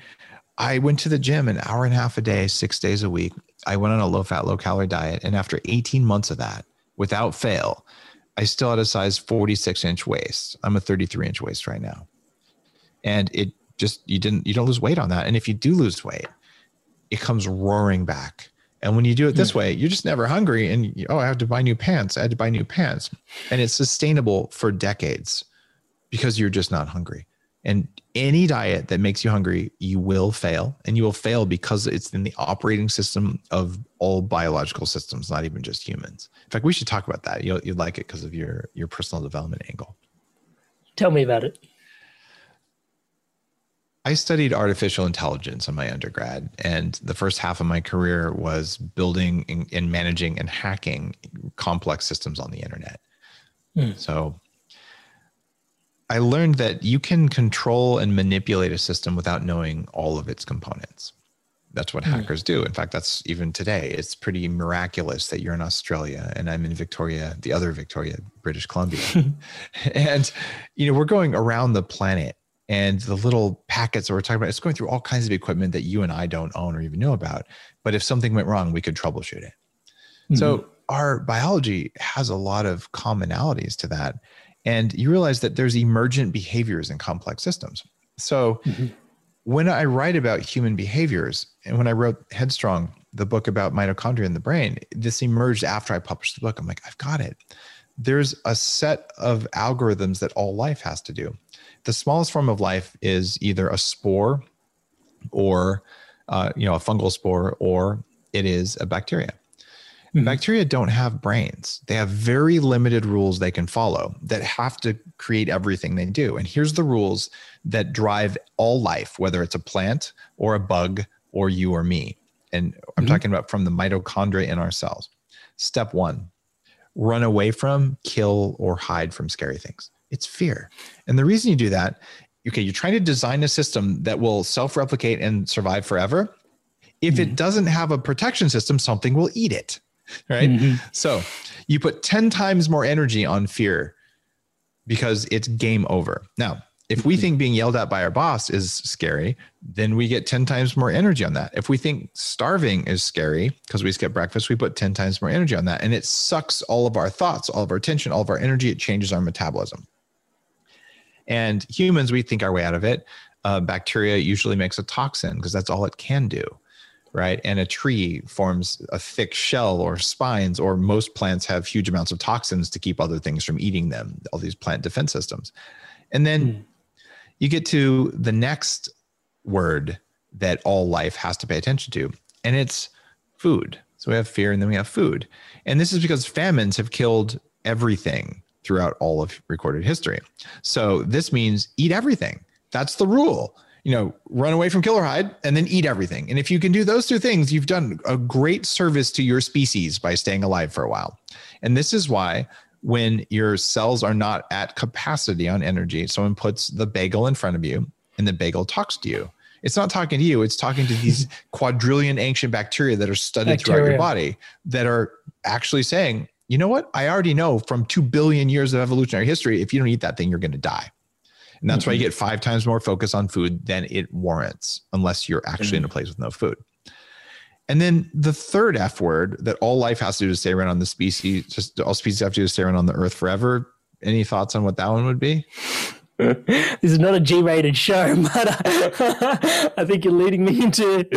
I 0.57 0.77
went 0.77 0.99
to 0.99 1.09
the 1.09 1.17
gym 1.17 1.47
an 1.47 1.59
hour 1.63 1.85
and 1.85 1.93
a 1.93 1.97
half 1.97 2.17
a 2.17 2.21
day, 2.21 2.47
six 2.47 2.77
days 2.77 3.03
a 3.03 3.09
week. 3.09 3.33
I 3.65 3.77
went 3.77 3.93
on 3.93 3.99
a 3.99 4.07
low 4.07 4.23
fat, 4.23 4.45
low 4.45 4.57
calorie 4.57 4.85
diet. 4.85 5.23
And 5.23 5.35
after 5.35 5.59
18 5.65 6.05
months 6.05 6.29
of 6.29 6.37
that, 6.37 6.65
without 6.97 7.33
fail, 7.33 7.85
I 8.37 8.43
still 8.43 8.69
had 8.69 8.79
a 8.79 8.85
size 8.85 9.17
46 9.17 9.83
inch 9.83 10.05
waist. 10.05 10.55
I'm 10.63 10.75
a 10.75 10.79
33 10.79 11.27
inch 11.27 11.41
waist 11.41 11.65
right 11.65 11.81
now. 11.81 12.07
And 13.03 13.31
it 13.33 13.53
just, 13.77 14.07
you 14.07 14.19
didn't, 14.19 14.45
you 14.45 14.53
don't 14.53 14.67
lose 14.67 14.79
weight 14.79 14.99
on 14.99 15.09
that. 15.09 15.25
And 15.25 15.35
if 15.35 15.47
you 15.47 15.55
do 15.55 15.73
lose 15.73 16.03
weight, 16.03 16.27
it 17.09 17.19
comes 17.19 17.47
roaring 17.47 18.05
back. 18.05 18.50
And 18.83 18.95
when 18.95 19.05
you 19.05 19.13
do 19.13 19.27
it 19.27 19.33
this 19.33 19.51
hmm. 19.51 19.59
way, 19.59 19.71
you're 19.71 19.89
just 19.89 20.05
never 20.05 20.27
hungry. 20.27 20.71
And 20.71 20.95
you, 20.97 21.05
oh, 21.09 21.19
I 21.19 21.27
have 21.27 21.37
to 21.39 21.47
buy 21.47 21.61
new 21.61 21.75
pants. 21.75 22.17
I 22.17 22.21
had 22.21 22.31
to 22.31 22.37
buy 22.37 22.49
new 22.49 22.65
pants. 22.65 23.09
And 23.51 23.61
it's 23.61 23.73
sustainable 23.73 24.49
for 24.51 24.71
decades 24.71 25.45
because 26.09 26.39
you're 26.39 26.49
just 26.49 26.71
not 26.71 26.87
hungry. 26.87 27.27
And 27.63 27.87
any 28.15 28.47
diet 28.47 28.87
that 28.87 28.99
makes 28.99 29.23
you 29.23 29.29
hungry, 29.29 29.71
you 29.77 29.99
will 29.99 30.31
fail. 30.31 30.75
And 30.85 30.97
you 30.97 31.03
will 31.03 31.13
fail 31.13 31.45
because 31.45 31.85
it's 31.85 32.09
in 32.09 32.23
the 32.23 32.33
operating 32.37 32.89
system 32.89 33.39
of 33.51 33.77
all 33.99 34.23
biological 34.23 34.87
systems, 34.87 35.29
not 35.29 35.45
even 35.45 35.61
just 35.61 35.87
humans. 35.87 36.29
In 36.45 36.49
fact, 36.49 36.65
we 36.65 36.73
should 36.73 36.87
talk 36.87 37.07
about 37.07 37.21
that. 37.23 37.43
You'll, 37.43 37.59
you'd 37.63 37.77
like 37.77 37.99
it 37.99 38.07
because 38.07 38.23
of 38.23 38.33
your, 38.33 38.69
your 38.73 38.87
personal 38.87 39.21
development 39.21 39.61
angle. 39.69 39.95
Tell 40.95 41.11
me 41.11 41.21
about 41.21 41.43
it. 41.43 41.59
I 44.03 44.15
studied 44.15 44.51
artificial 44.51 45.05
intelligence 45.05 45.67
in 45.67 45.75
my 45.75 45.91
undergrad, 45.91 46.49
and 46.59 46.95
the 47.03 47.13
first 47.13 47.37
half 47.37 47.59
of 47.59 47.67
my 47.67 47.81
career 47.81 48.33
was 48.33 48.77
building 48.77 49.67
and 49.71 49.91
managing 49.91 50.39
and 50.39 50.49
hacking 50.49 51.15
complex 51.55 52.05
systems 52.05 52.39
on 52.39 52.49
the 52.49 52.59
internet. 52.59 52.99
Hmm. 53.75 53.91
So 53.95 54.39
I 56.09 56.17
learned 56.17 56.55
that 56.55 56.83
you 56.83 56.99
can 56.99 57.29
control 57.29 57.99
and 57.99 58.15
manipulate 58.15 58.71
a 58.71 58.77
system 58.77 59.15
without 59.15 59.45
knowing 59.45 59.87
all 59.93 60.17
of 60.17 60.27
its 60.27 60.43
components. 60.43 61.13
That's 61.73 61.93
what 61.93 62.03
mm. 62.03 62.07
hackers 62.07 62.43
do. 62.43 62.63
In 62.63 62.73
fact, 62.73 62.91
that's 62.91 63.23
even 63.27 63.53
today. 63.53 63.91
It's 63.97 64.13
pretty 64.13 64.49
miraculous 64.49 65.27
that 65.27 65.41
you're 65.41 65.53
in 65.53 65.61
Australia 65.61 66.33
and 66.35 66.49
I'm 66.49 66.65
in 66.65 66.73
Victoria, 66.73 67.37
the 67.39 67.53
other 67.53 67.71
Victoria, 67.71 68.17
British 68.41 68.65
Columbia. 68.65 68.99
and, 69.95 70.29
you 70.75 70.91
know, 70.91 70.97
we're 70.97 71.05
going 71.05 71.33
around 71.33 71.73
the 71.73 71.83
planet 71.83 72.35
and 72.71 73.01
the 73.01 73.15
little 73.15 73.63
packets 73.67 74.07
that 74.07 74.13
we're 74.13 74.21
talking 74.21 74.37
about, 74.37 74.49
it's 74.49 74.59
going 74.59 74.75
through 74.75 74.89
all 74.89 75.01
kinds 75.01 75.25
of 75.25 75.31
equipment 75.31 75.73
that 75.73 75.81
you 75.81 76.03
and 76.03 76.11
I 76.11 76.25
don't 76.25 76.51
own 76.55 76.75
or 76.75 76.81
even 76.81 76.99
know 76.99 77.13
about. 77.13 77.47
But 77.83 77.95
if 77.95 78.01
something 78.01 78.33
went 78.33 78.47
wrong, 78.47 78.71
we 78.71 78.81
could 78.81 78.95
troubleshoot 78.95 79.43
it. 79.43 79.53
Mm-hmm. 79.53 80.35
So 80.35 80.65
our 80.87 81.19
biology 81.19 81.91
has 81.97 82.29
a 82.29 82.35
lot 82.35 82.65
of 82.65 82.91
commonalities 82.91 83.75
to 83.77 83.87
that 83.87 84.15
and 84.65 84.93
you 84.93 85.09
realize 85.09 85.39
that 85.39 85.55
there's 85.55 85.75
emergent 85.75 86.33
behaviors 86.33 86.89
in 86.89 86.97
complex 86.97 87.43
systems. 87.43 87.83
So 88.17 88.61
mm-hmm. 88.65 88.87
when 89.43 89.67
I 89.67 89.85
write 89.85 90.15
about 90.15 90.41
human 90.41 90.75
behaviors, 90.75 91.47
and 91.65 91.77
when 91.77 91.87
I 91.87 91.93
wrote 91.93 92.23
Headstrong, 92.31 92.93
the 93.13 93.25
book 93.25 93.47
about 93.47 93.73
mitochondria 93.73 94.25
in 94.25 94.33
the 94.33 94.39
brain, 94.39 94.77
this 94.91 95.21
emerged 95.21 95.63
after 95.63 95.93
I 95.93 95.99
published 95.99 96.35
the 96.35 96.41
book. 96.41 96.59
I'm 96.59 96.67
like, 96.67 96.81
I've 96.85 96.97
got 96.97 97.19
it. 97.19 97.37
There's 97.97 98.35
a 98.45 98.55
set 98.55 99.11
of 99.17 99.47
algorithms 99.53 100.19
that 100.19 100.31
all 100.33 100.55
life 100.55 100.81
has 100.81 101.01
to 101.03 101.13
do. 101.13 101.35
The 101.83 101.93
smallest 101.93 102.31
form 102.31 102.49
of 102.49 102.59
life 102.59 102.95
is 103.01 103.37
either 103.41 103.67
a 103.69 103.77
spore 103.77 104.43
or 105.31 105.83
uh, 106.29 106.51
you 106.55 106.65
know 106.65 106.75
a 106.75 106.79
fungal 106.79 107.11
spore 107.11 107.57
or 107.59 108.03
it 108.33 108.45
is 108.45 108.77
a 108.81 108.85
bacteria 108.85 109.33
Mm-hmm. 110.13 110.25
Bacteria 110.25 110.65
don't 110.65 110.89
have 110.89 111.21
brains. 111.21 111.79
They 111.87 111.95
have 111.95 112.09
very 112.09 112.59
limited 112.59 113.05
rules 113.05 113.39
they 113.39 113.49
can 113.49 113.65
follow 113.65 114.13
that 114.23 114.41
have 114.43 114.75
to 114.81 114.97
create 115.17 115.47
everything 115.47 115.95
they 115.95 116.05
do. 116.05 116.35
And 116.35 116.45
here's 116.45 116.73
the 116.73 116.83
rules 116.83 117.29
that 117.63 117.93
drive 117.93 118.37
all 118.57 118.81
life, 118.81 119.17
whether 119.19 119.41
it's 119.41 119.55
a 119.55 119.59
plant 119.59 120.11
or 120.35 120.53
a 120.53 120.59
bug 120.59 121.05
or 121.31 121.49
you 121.49 121.71
or 121.71 121.83
me. 121.83 122.17
And 122.51 122.75
I'm 122.97 123.05
Mm-hmm. 123.05 123.13
talking 123.13 123.31
about 123.31 123.49
from 123.49 123.63
the 123.63 123.71
mitochondria 123.71 124.49
in 124.49 124.59
our 124.59 124.71
cells. 124.71 125.07
Step 125.55 125.93
one 125.93 126.29
run 126.95 127.23
away 127.23 127.51
from, 127.51 127.97
kill, 128.03 128.57
or 128.59 128.75
hide 128.75 129.13
from 129.13 129.29
scary 129.29 129.57
things. 129.57 129.91
It's 130.11 130.25
fear. 130.25 130.69
And 131.07 131.17
the 131.17 131.25
reason 131.25 131.49
you 131.49 131.55
do 131.55 131.69
that, 131.69 132.01
okay, 132.47 132.61
you're 132.61 132.73
trying 132.73 132.93
to 132.93 132.99
design 132.99 133.43
a 133.43 133.47
system 133.47 134.03
that 134.03 134.19
will 134.19 134.43
self 134.43 134.77
replicate 134.77 135.19
and 135.19 135.49
survive 135.49 135.85
forever. 135.85 136.33
If 137.01 137.17
it 137.17 137.29
mm-hmm. 137.29 137.35
doesn't 137.35 137.65
have 137.65 137.89
a 137.91 137.97
protection 137.97 138.49
system, 138.49 138.77
something 138.77 139.15
will 139.15 139.31
eat 139.33 139.51
it. 139.51 139.79
Right. 140.29 140.49
Mm-hmm. 140.49 140.75
So 140.91 141.21
you 141.67 141.79
put 141.79 142.03
10 142.03 142.29
times 142.29 142.69
more 142.69 142.85
energy 142.85 143.25
on 143.25 143.47
fear 143.47 143.95
because 144.85 145.27
it's 145.31 145.47
game 145.47 145.87
over. 145.89 146.23
Now, 146.37 146.61
if 146.89 147.05
we 147.05 147.13
mm-hmm. 147.13 147.21
think 147.21 147.37
being 147.37 147.53
yelled 147.53 147.77
at 147.77 147.89
by 147.89 148.03
our 148.03 148.11
boss 148.11 148.49
is 148.49 148.73
scary, 148.73 149.37
then 149.61 149.95
we 149.95 150.09
get 150.09 150.27
10 150.27 150.45
times 150.45 150.75
more 150.75 150.91
energy 150.91 151.23
on 151.23 151.31
that. 151.33 151.51
If 151.55 151.69
we 151.69 151.77
think 151.77 152.09
starving 152.13 152.85
is 152.85 153.01
scary 153.01 153.57
because 153.65 153.83
we 153.83 153.93
skip 153.93 154.11
breakfast, 154.11 154.49
we 154.49 154.57
put 154.57 154.75
10 154.75 154.93
times 154.93 155.21
more 155.21 155.31
energy 155.31 155.55
on 155.55 155.65
that. 155.65 155.81
And 155.81 155.93
it 155.93 156.05
sucks 156.05 156.61
all 156.63 156.85
of 156.87 156.97
our 156.97 157.09
thoughts, 157.09 157.49
all 157.49 157.63
of 157.63 157.71
our 157.71 157.77
attention, 157.77 158.11
all 158.11 158.21
of 158.21 158.29
our 158.29 158.37
energy. 158.37 158.69
It 158.69 158.79
changes 158.79 159.13
our 159.13 159.21
metabolism. 159.21 159.87
And 161.31 161.65
humans, 161.69 162.11
we 162.11 162.23
think 162.23 162.43
our 162.43 162.51
way 162.51 162.65
out 162.65 162.73
of 162.73 162.83
it. 162.83 163.05
Uh, 163.45 163.61
bacteria 163.61 164.17
usually 164.17 164.57
makes 164.57 164.77
a 164.77 164.83
toxin 164.83 165.37
because 165.37 165.53
that's 165.53 165.69
all 165.69 165.85
it 165.85 165.95
can 165.95 166.27
do. 166.27 166.43
Right. 167.13 167.39
And 167.45 167.57
a 167.57 167.65
tree 167.65 168.19
forms 168.27 168.81
a 168.89 168.99
thick 168.99 169.33
shell 169.33 169.79
or 169.79 169.97
spines, 169.97 170.59
or 170.59 170.75
most 170.75 171.15
plants 171.15 171.45
have 171.45 171.65
huge 171.65 171.87
amounts 171.87 172.11
of 172.11 172.19
toxins 172.19 172.69
to 172.69 172.79
keep 172.79 172.99
other 172.99 173.17
things 173.17 173.45
from 173.45 173.59
eating 173.59 173.89
them, 173.89 174.21
all 174.31 174.39
these 174.39 174.55
plant 174.55 174.81
defense 174.83 175.13
systems. 175.13 175.53
And 176.11 176.25
then 176.25 176.65
you 177.39 177.47
get 177.47 177.65
to 177.67 178.11
the 178.13 178.31
next 178.31 178.89
word 179.45 179.97
that 180.33 180.61
all 180.65 180.89
life 180.89 181.15
has 181.15 181.37
to 181.37 181.47
pay 181.47 181.57
attention 181.57 181.91
to, 181.93 182.11
and 182.43 182.55
it's 182.55 182.89
food. 183.37 183.79
So 183.97 184.11
we 184.11 184.17
have 184.17 184.27
fear 184.27 184.51
and 184.51 184.61
then 184.61 184.69
we 184.69 184.75
have 184.75 184.87
food. 184.87 185.27
And 185.65 185.79
this 185.79 185.93
is 185.93 186.01
because 186.01 186.25
famines 186.25 186.77
have 186.77 186.91
killed 186.91 187.39
everything 187.65 188.40
throughout 188.63 188.97
all 188.99 189.21
of 189.21 189.41
recorded 189.47 189.83
history. 189.83 190.19
So 190.61 191.03
this 191.03 191.33
means 191.33 191.67
eat 191.77 191.91
everything. 191.91 192.43
That's 192.71 192.95
the 192.95 193.07
rule. 193.07 193.55
You 193.83 193.93
know, 193.93 194.15
run 194.29 194.53
away 194.53 194.69
from 194.69 194.81
killer 194.81 195.03
hide 195.03 195.35
and 195.43 195.57
then 195.57 195.67
eat 195.67 195.85
everything. 195.85 196.29
And 196.29 196.37
if 196.37 196.51
you 196.51 196.59
can 196.59 196.71
do 196.71 196.83
those 196.83 197.07
two 197.07 197.17
things, 197.17 197.51
you've 197.51 197.65
done 197.65 197.99
a 198.05 198.15
great 198.15 198.65
service 198.65 199.11
to 199.13 199.23
your 199.23 199.41
species 199.41 199.97
by 199.97 200.13
staying 200.13 200.43
alive 200.43 200.71
for 200.71 200.83
a 200.83 200.89
while. 200.89 201.17
And 201.63 201.75
this 201.75 201.91
is 201.91 202.07
why 202.07 202.47
when 202.83 203.25
your 203.29 203.57
cells 203.57 204.03
are 204.03 204.13
not 204.13 204.45
at 204.51 204.75
capacity 204.75 205.49
on 205.49 205.63
energy, 205.63 206.05
someone 206.07 206.35
puts 206.35 206.67
the 206.67 206.85
bagel 206.85 207.27
in 207.27 207.33
front 207.33 207.55
of 207.55 207.65
you 207.65 207.89
and 208.17 208.27
the 208.27 208.33
bagel 208.33 208.65
talks 208.65 208.97
to 208.97 209.09
you. 209.09 209.31
It's 209.63 209.77
not 209.77 209.89
talking 209.89 210.19
to 210.19 210.25
you, 210.25 210.41
it's 210.41 210.55
talking 210.55 210.87
to 210.87 210.93
these 210.95 211.27
quadrillion 211.51 212.17
ancient 212.17 212.51
bacteria 212.51 212.95
that 212.97 213.09
are 213.09 213.15
studied 213.15 213.61
throughout 213.61 213.85
your 213.85 213.97
body 213.97 214.37
that 214.65 214.87
are 214.87 215.11
actually 215.43 215.83
saying, 215.83 216.27
you 216.51 216.57
know 216.57 216.67
what? 216.67 216.89
I 216.93 217.07
already 217.07 217.33
know 217.33 217.59
from 217.59 217.85
2 217.85 218.01
billion 218.01 218.49
years 218.49 218.73
of 218.73 218.81
evolutionary 218.81 219.25
history, 219.25 219.61
if 219.61 219.73
you 219.73 219.79
don't 219.79 219.87
eat 219.87 220.01
that 220.01 220.17
thing, 220.17 220.29
you're 220.29 220.37
going 220.37 220.51
to 220.51 220.57
die. 220.57 220.91
And 221.61 221.69
that's 221.69 221.87
why 221.87 221.93
you 221.93 221.99
get 221.99 222.13
five 222.13 222.41
times 222.41 222.67
more 222.67 222.81
focus 222.81 223.13
on 223.13 223.29
food 223.29 223.65
than 223.65 223.87
it 223.89 224.13
warrants, 224.13 224.81
unless 224.91 225.29
you're 225.29 225.43
actually 225.47 225.77
in 225.77 225.85
a 225.85 225.87
place 225.87 226.09
with 226.09 226.19
no 226.19 226.29
food. 226.29 226.57
And 227.69 227.79
then 227.79 228.11
the 228.13 228.33
third 228.33 228.75
F 228.75 228.99
word 228.99 229.37
that 229.39 229.59
all 229.61 229.77
life 229.77 229.99
has 229.99 230.17
to 230.17 230.25
do 230.25 230.29
to 230.29 230.35
stay 230.35 230.51
around 230.51 230.67
on 230.67 230.79
the 230.79 230.85
species, 230.85 231.47
just 231.47 231.79
all 231.79 231.93
species 231.93 232.19
have 232.19 232.33
to 232.33 232.41
do 232.41 232.45
to 232.45 232.49
stay 232.49 232.63
around 232.63 232.75
on 232.75 232.85
the 232.85 232.95
earth 232.95 233.13
forever. 233.13 233.71
Any 234.03 234.25
thoughts 234.25 234.53
on 234.53 234.65
what 234.65 234.75
that 234.75 234.89
one 234.89 235.05
would 235.05 235.19
be? 235.19 235.45
this 236.17 236.77
is 236.81 236.99
not 236.99 237.15
a 237.15 237.21
G-rated 237.21 237.77
show, 237.77 238.13
but 238.33 238.47
uh, 238.49 239.37
I 239.77 239.85
think 239.85 240.03
you're 240.03 240.13
leading 240.13 240.43
me 240.43 240.61
into 240.61 241.07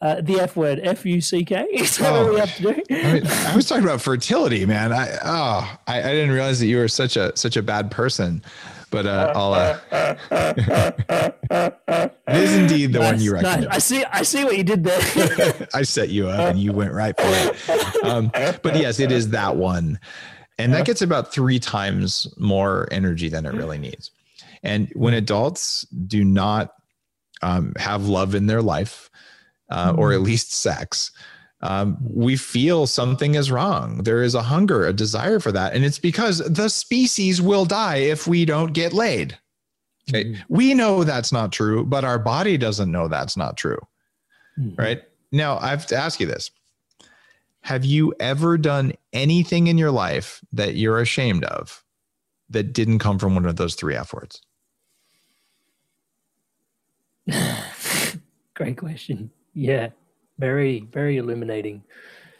uh, 0.00 0.20
the 0.20 0.40
F 0.40 0.56
word, 0.56 0.80
F-U-C-K. 0.82 1.66
Is 1.72 1.98
that 1.98 2.12
what 2.12 2.32
we 2.32 2.40
have 2.40 2.54
to 2.56 2.62
do? 2.62 2.82
I, 2.90 3.12
mean, 3.12 3.26
I 3.26 3.54
was 3.54 3.68
talking 3.68 3.84
about 3.84 4.00
fertility, 4.00 4.64
man. 4.66 4.92
I 4.92 5.10
oh, 5.24 5.78
I, 5.86 5.98
I 5.98 6.12
didn't 6.12 6.30
realize 6.30 6.58
that 6.60 6.66
you 6.66 6.78
were 6.78 6.88
such 6.88 7.16
a 7.16 7.36
such 7.36 7.56
a 7.56 7.62
bad 7.62 7.90
person. 7.90 8.42
But 8.90 9.06
uh, 9.06 9.32
I'll. 9.36 9.54
Uh, 9.54 9.78
it 12.28 12.36
is 12.36 12.54
indeed 12.54 12.92
the 12.92 12.98
one 12.98 13.20
you 13.20 13.34
Nice, 13.34 13.42
nice. 13.42 13.44
recommend. 13.44 13.72
I 13.72 13.78
see. 13.78 14.04
I 14.04 14.22
see 14.22 14.44
what 14.44 14.56
you 14.56 14.64
did 14.64 14.82
there. 14.82 15.68
I 15.74 15.82
set 15.82 16.08
you 16.08 16.28
up 16.28 16.50
and 16.50 16.58
you 16.58 16.72
went 16.72 16.92
right 16.92 17.16
for 17.16 17.26
it. 17.26 18.04
Um, 18.04 18.30
but 18.32 18.76
yes, 18.76 18.98
it 18.98 19.12
is 19.12 19.30
that 19.30 19.56
one. 19.56 20.00
And 20.58 20.74
that 20.74 20.84
gets 20.84 21.02
about 21.02 21.32
three 21.32 21.58
times 21.58 22.26
more 22.36 22.88
energy 22.90 23.28
than 23.28 23.46
it 23.46 23.54
really 23.54 23.78
needs. 23.78 24.10
And 24.62 24.90
when 24.94 25.14
adults 25.14 25.86
do 26.06 26.22
not 26.22 26.74
um, 27.40 27.72
have 27.78 28.08
love 28.08 28.34
in 28.34 28.46
their 28.46 28.60
life, 28.60 29.08
uh, 29.70 29.94
or 29.96 30.12
at 30.12 30.20
least 30.20 30.52
sex, 30.52 31.10
um, 31.62 31.98
we 32.02 32.36
feel 32.36 32.86
something 32.86 33.34
is 33.34 33.50
wrong. 33.50 33.98
There 34.04 34.22
is 34.22 34.34
a 34.34 34.42
hunger, 34.42 34.86
a 34.86 34.92
desire 34.92 35.40
for 35.40 35.52
that. 35.52 35.74
And 35.74 35.84
it's 35.84 35.98
because 35.98 36.38
the 36.38 36.68
species 36.68 37.42
will 37.42 37.64
die 37.64 37.96
if 37.96 38.26
we 38.26 38.44
don't 38.44 38.72
get 38.72 38.92
laid. 38.92 39.38
Okay. 40.08 40.36
We 40.48 40.74
know 40.74 41.04
that's 41.04 41.32
not 41.32 41.52
true, 41.52 41.84
but 41.84 42.04
our 42.04 42.18
body 42.18 42.56
doesn't 42.56 42.90
know 42.90 43.08
that's 43.08 43.36
not 43.36 43.56
true. 43.56 43.78
Right. 44.76 45.02
Now, 45.32 45.58
I 45.58 45.68
have 45.68 45.86
to 45.86 45.96
ask 45.96 46.20
you 46.20 46.26
this 46.26 46.50
Have 47.62 47.84
you 47.84 48.14
ever 48.20 48.58
done 48.58 48.92
anything 49.12 49.68
in 49.68 49.78
your 49.78 49.90
life 49.90 50.40
that 50.52 50.74
you're 50.74 51.00
ashamed 51.00 51.44
of 51.44 51.84
that 52.50 52.72
didn't 52.72 52.98
come 52.98 53.18
from 53.18 53.34
one 53.34 53.46
of 53.46 53.56
those 53.56 53.74
three 53.74 53.94
F 53.94 54.12
words? 54.12 54.42
Great 58.54 58.76
question. 58.76 59.30
Yeah, 59.54 59.88
very, 60.38 60.88
very 60.92 61.16
illuminating. 61.16 61.82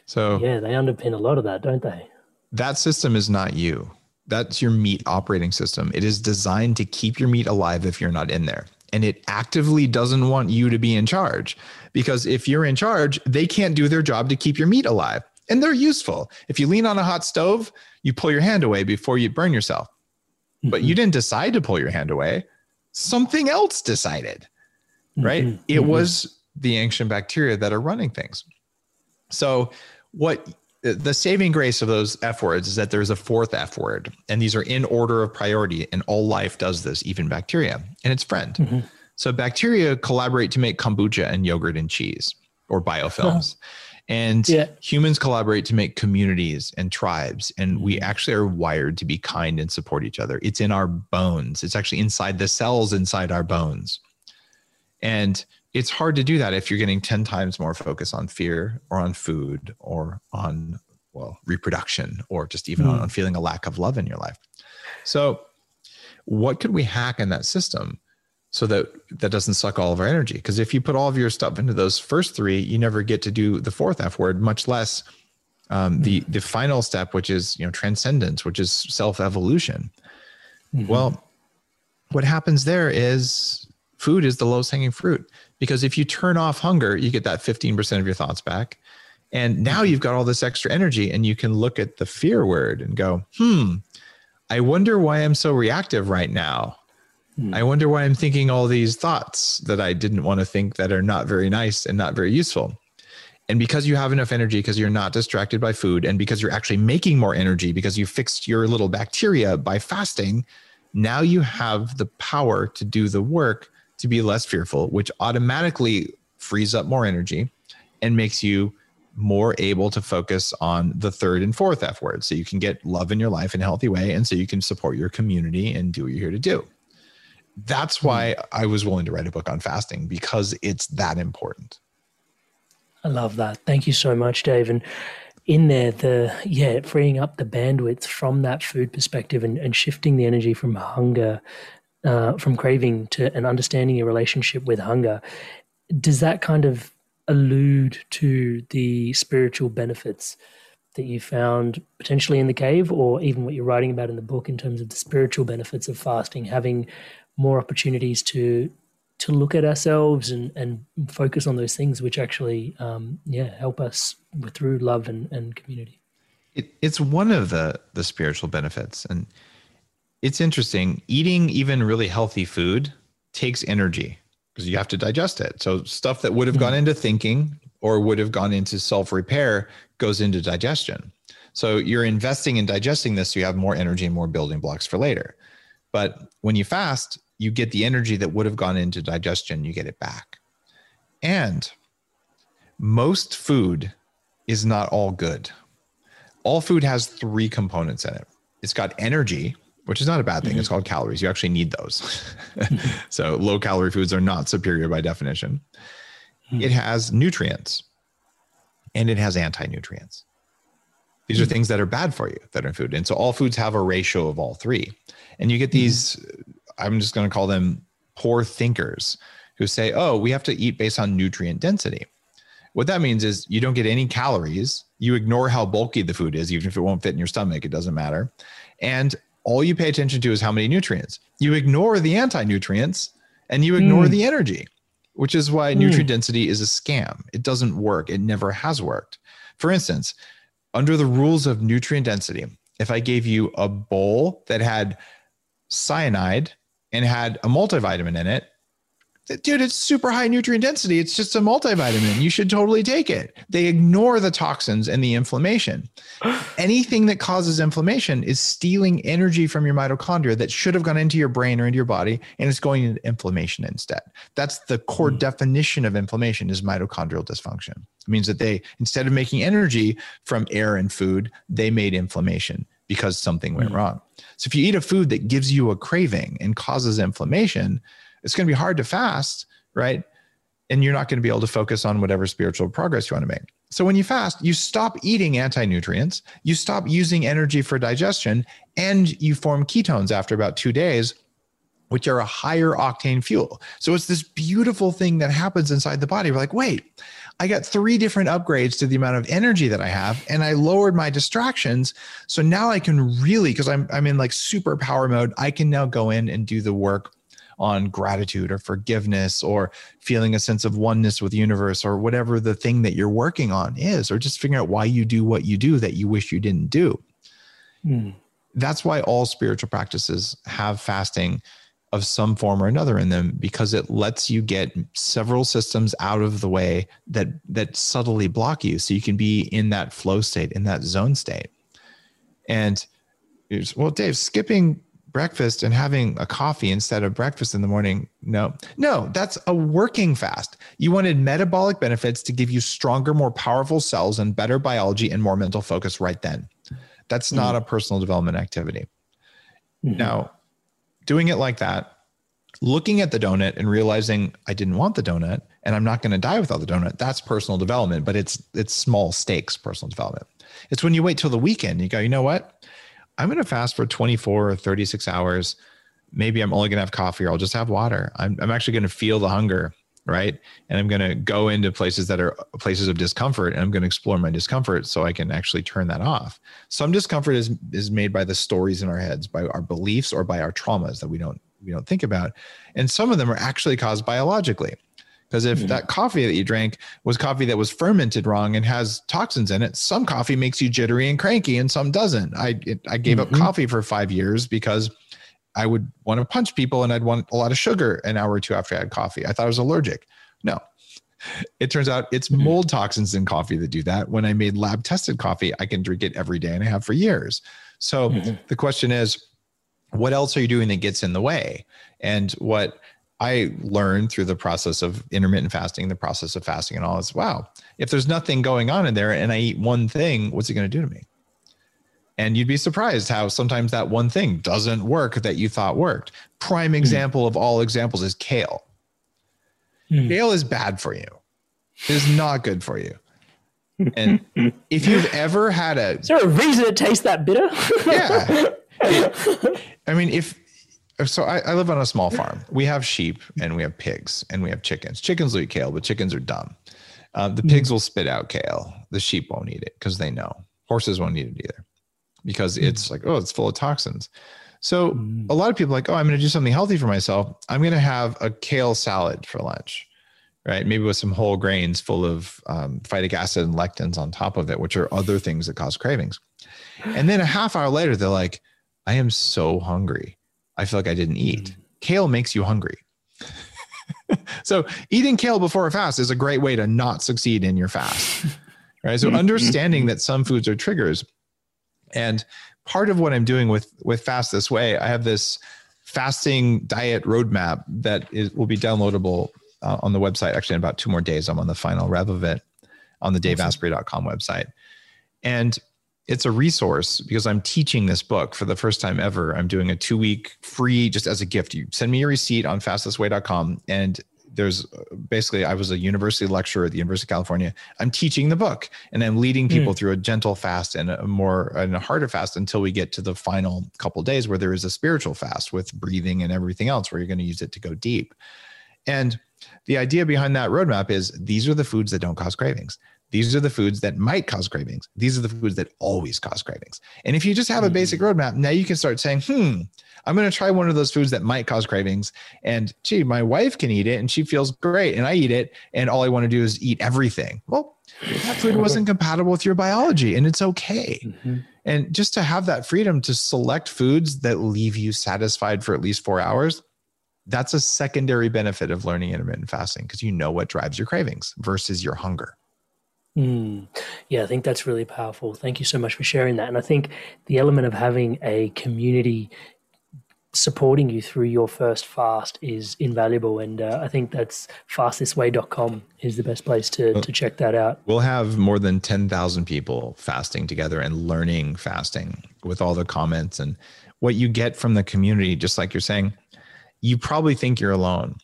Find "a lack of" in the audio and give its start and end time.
63.36-63.78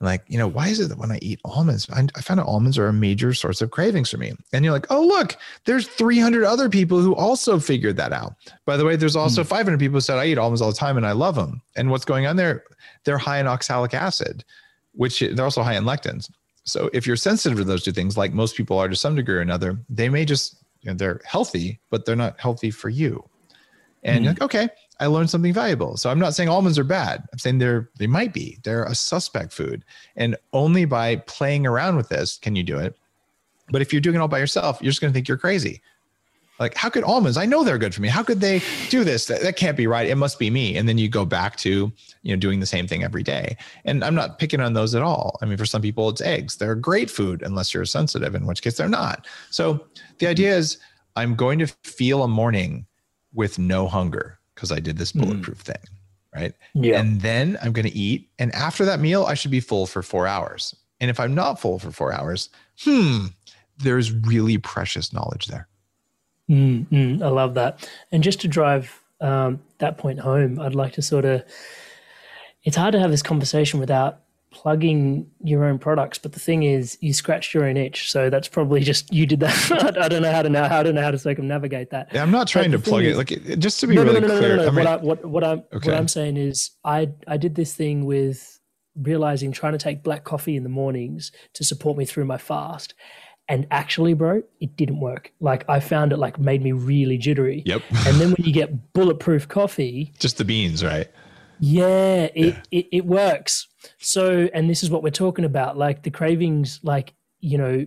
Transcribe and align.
Like, 0.00 0.24
you 0.26 0.36
know, 0.36 0.48
why 0.48 0.68
is 0.68 0.80
it 0.80 0.88
that 0.88 0.98
when 0.98 1.12
I 1.12 1.18
eat 1.22 1.40
almonds, 1.44 1.88
I, 1.90 2.06
I 2.16 2.20
found 2.20 2.40
out 2.40 2.46
almonds 2.46 2.76
are 2.78 2.88
a 2.88 2.92
major 2.92 3.32
source 3.32 3.62
of 3.62 3.70
cravings 3.70 4.10
for 4.10 4.18
me? 4.18 4.32
And 4.52 4.64
you're 4.64 4.74
like, 4.74 4.86
oh, 4.90 5.02
look, 5.06 5.36
there's 5.64 5.86
300 5.86 6.44
other 6.44 6.68
people 6.68 7.00
who 7.00 7.14
also 7.14 7.58
figured 7.58 7.96
that 7.96 8.12
out. 8.12 8.34
By 8.66 8.76
the 8.76 8.84
way, 8.84 8.96
there's 8.96 9.16
also 9.16 9.42
mm. 9.42 9.46
500 9.46 9.78
people 9.78 9.94
who 9.94 10.00
said, 10.00 10.18
I 10.18 10.26
eat 10.26 10.38
almonds 10.38 10.60
all 10.60 10.70
the 10.70 10.76
time 10.76 10.96
and 10.96 11.06
I 11.06 11.12
love 11.12 11.36
them. 11.36 11.62
And 11.76 11.90
what's 11.90 12.04
going 12.04 12.26
on 12.26 12.36
there? 12.36 12.64
They're 13.04 13.18
high 13.18 13.38
in 13.38 13.46
oxalic 13.46 13.94
acid, 13.94 14.44
which 14.92 15.20
they're 15.20 15.44
also 15.44 15.62
high 15.62 15.76
in 15.76 15.84
lectins. 15.84 16.30
So 16.64 16.90
if 16.92 17.06
you're 17.06 17.16
sensitive 17.16 17.58
to 17.58 17.64
those 17.64 17.84
two 17.84 17.92
things, 17.92 18.16
like 18.16 18.32
most 18.32 18.56
people 18.56 18.78
are 18.78 18.88
to 18.88 18.96
some 18.96 19.14
degree 19.14 19.36
or 19.36 19.40
another, 19.40 19.78
they 19.88 20.08
may 20.08 20.24
just, 20.24 20.56
you 20.82 20.90
know, 20.90 20.96
they're 20.96 21.20
healthy, 21.24 21.78
but 21.90 22.04
they're 22.04 22.16
not 22.16 22.38
healthy 22.40 22.70
for 22.70 22.88
you. 22.88 23.22
And 24.02 24.20
mm. 24.20 24.24
you're 24.24 24.32
like, 24.32 24.42
okay, 24.42 24.68
I 25.00 25.06
learned 25.06 25.30
something 25.30 25.52
valuable. 25.52 25.96
So 25.96 26.10
I'm 26.10 26.18
not 26.18 26.34
saying 26.34 26.48
almonds 26.48 26.78
are 26.78 26.84
bad. 26.84 27.24
I'm 27.32 27.38
saying 27.38 27.58
they're 27.58 27.90
they 27.98 28.06
might 28.06 28.32
be. 28.32 28.58
They're 28.62 28.84
a 28.84 28.94
suspect 28.94 29.52
food. 29.52 29.84
And 30.16 30.36
only 30.52 30.84
by 30.84 31.16
playing 31.16 31.66
around 31.66 31.96
with 31.96 32.08
this 32.08 32.38
can 32.38 32.54
you 32.54 32.62
do 32.62 32.78
it. 32.78 32.96
But 33.70 33.82
if 33.82 33.92
you're 33.92 34.00
doing 34.00 34.16
it 34.16 34.20
all 34.20 34.28
by 34.28 34.38
yourself, 34.38 34.78
you're 34.80 34.90
just 34.90 35.00
going 35.00 35.12
to 35.12 35.14
think 35.14 35.26
you're 35.26 35.38
crazy. 35.38 35.80
Like, 36.60 36.74
how 36.74 36.88
could 36.88 37.02
almonds? 37.02 37.36
I 37.36 37.46
know 37.46 37.64
they're 37.64 37.78
good 37.78 37.94
for 37.94 38.00
me. 38.00 38.08
How 38.08 38.22
could 38.22 38.40
they 38.40 38.62
do 38.88 39.02
this? 39.02 39.26
That, 39.26 39.40
that 39.42 39.56
can't 39.56 39.76
be 39.76 39.88
right. 39.88 40.06
It 40.06 40.14
must 40.14 40.38
be 40.38 40.50
me. 40.50 40.76
And 40.76 40.88
then 40.88 40.98
you 40.98 41.08
go 41.08 41.24
back 41.24 41.56
to, 41.56 41.92
you 42.22 42.36
know, 42.36 42.38
doing 42.38 42.60
the 42.60 42.66
same 42.66 42.86
thing 42.86 43.02
every 43.02 43.24
day. 43.24 43.56
And 43.84 44.04
I'm 44.04 44.14
not 44.14 44.38
picking 44.38 44.60
on 44.60 44.72
those 44.72 44.94
at 44.94 45.02
all. 45.02 45.36
I 45.42 45.46
mean, 45.46 45.56
for 45.56 45.66
some 45.66 45.82
people, 45.82 46.08
it's 46.10 46.20
eggs. 46.20 46.56
They're 46.56 46.76
great 46.76 47.10
food 47.10 47.42
unless 47.42 47.74
you're 47.74 47.84
sensitive, 47.84 48.36
in 48.36 48.46
which 48.46 48.62
case 48.62 48.76
they're 48.76 48.88
not. 48.88 49.26
So 49.50 49.84
the 50.18 50.28
idea 50.28 50.56
is 50.56 50.78
I'm 51.16 51.34
going 51.34 51.58
to 51.58 51.66
feel 51.82 52.22
a 52.22 52.28
morning 52.28 52.86
with 53.32 53.58
no 53.58 53.88
hunger 53.88 54.38
because 54.54 54.72
I 54.72 54.80
did 54.80 54.98
this 54.98 55.12
mm. 55.12 55.22
bulletproof 55.22 55.58
mm. 55.58 55.66
thing. 55.66 55.82
Right. 56.34 56.52
Yeah. 56.74 56.98
And 56.98 57.20
then 57.20 57.56
I'm 57.62 57.72
going 57.72 57.86
to 57.86 57.96
eat. 57.96 58.28
And 58.40 58.52
after 58.56 58.84
that 58.86 58.98
meal, 58.98 59.24
I 59.24 59.34
should 59.34 59.52
be 59.52 59.60
full 59.60 59.86
for 59.86 60.02
four 60.02 60.26
hours. 60.26 60.74
And 60.98 61.08
if 61.08 61.20
I'm 61.20 61.32
not 61.32 61.60
full 61.60 61.78
for 61.78 61.92
four 61.92 62.12
hours, 62.12 62.50
hmm, 62.80 63.26
there's 63.78 64.10
really 64.10 64.58
precious 64.58 65.12
knowledge 65.12 65.46
there. 65.46 65.68
Mm, 66.50 66.86
mm, 66.88 67.22
I 67.22 67.28
love 67.28 67.54
that. 67.54 67.88
And 68.10 68.24
just 68.24 68.40
to 68.40 68.48
drive 68.48 69.00
um, 69.20 69.62
that 69.78 69.96
point 69.96 70.18
home, 70.18 70.58
I'd 70.58 70.74
like 70.74 70.94
to 70.94 71.02
sort 71.02 71.24
of, 71.24 71.44
it's 72.64 72.76
hard 72.76 72.92
to 72.92 72.98
have 72.98 73.12
this 73.12 73.22
conversation 73.22 73.78
without 73.78 74.20
plugging 74.54 75.26
your 75.42 75.64
own 75.64 75.78
products. 75.78 76.16
But 76.16 76.32
the 76.32 76.40
thing 76.40 76.62
is, 76.62 76.96
you 77.00 77.12
scratched 77.12 77.52
your 77.52 77.64
own 77.64 77.76
itch. 77.76 78.10
So 78.10 78.30
that's 78.30 78.48
probably 78.48 78.80
just 78.80 79.12
you 79.12 79.26
did 79.26 79.40
that. 79.40 79.96
I 80.00 80.08
don't 80.08 80.22
know 80.22 80.32
how 80.32 80.42
to 80.42 80.48
know. 80.48 80.62
I 80.62 80.82
don't 80.82 80.94
know 80.94 81.02
how 81.02 81.10
to 81.10 81.18
circumnavigate 81.18 81.90
that. 81.90 82.08
Yeah, 82.12 82.22
I'm 82.22 82.30
not 82.30 82.48
trying 82.48 82.70
to 82.70 82.78
plug 82.78 83.02
is, 83.02 83.14
it. 83.14 83.16
Like 83.18 83.58
just 83.58 83.80
to 83.80 83.86
be 83.86 83.96
no, 83.96 84.04
really 84.04 84.20
no, 84.20 84.28
no, 84.28 84.38
clear. 84.38 84.56
No, 84.56 84.64
no, 84.64 84.70
no. 84.70 84.70
I 84.70 84.70
mean, 84.70 84.84
what, 84.84 84.86
I, 84.86 84.96
what, 84.96 85.24
what 85.24 85.44
I'm 85.44 85.58
okay. 85.74 85.90
what 85.90 85.98
I'm 85.98 86.08
saying 86.08 86.36
is, 86.36 86.70
I 86.84 87.10
I 87.26 87.36
did 87.36 87.56
this 87.56 87.74
thing 87.74 88.06
with 88.06 88.60
realizing 88.96 89.50
trying 89.50 89.72
to 89.72 89.78
take 89.78 90.02
black 90.02 90.24
coffee 90.24 90.56
in 90.56 90.62
the 90.62 90.68
mornings 90.68 91.32
to 91.54 91.64
support 91.64 91.98
me 91.98 92.04
through 92.04 92.24
my 92.24 92.38
fast. 92.38 92.94
And 93.48 93.66
actually, 93.70 94.14
bro, 94.14 94.42
it 94.60 94.76
didn't 94.76 95.00
work. 95.00 95.32
Like 95.40 95.68
I 95.68 95.80
found 95.80 96.12
it 96.12 96.16
like 96.16 96.38
made 96.38 96.62
me 96.62 96.72
really 96.72 97.18
jittery. 97.18 97.62
Yep. 97.66 97.82
and 98.06 98.20
then 98.20 98.28
when 98.28 98.46
you 98.46 98.52
get 98.52 98.92
bulletproof 98.94 99.48
coffee, 99.48 100.14
just 100.18 100.38
the 100.38 100.44
beans, 100.44 100.84
right? 100.84 101.08
Yeah, 101.60 102.28
it, 102.34 102.54
yeah. 102.54 102.62
It, 102.70 102.86
it 102.92 103.06
works. 103.06 103.68
So, 103.98 104.48
and 104.54 104.68
this 104.68 104.82
is 104.82 104.90
what 104.90 105.02
we're 105.02 105.10
talking 105.10 105.44
about, 105.44 105.76
like 105.76 106.02
the 106.02 106.10
cravings, 106.10 106.80
like, 106.82 107.14
you 107.40 107.58
know, 107.58 107.86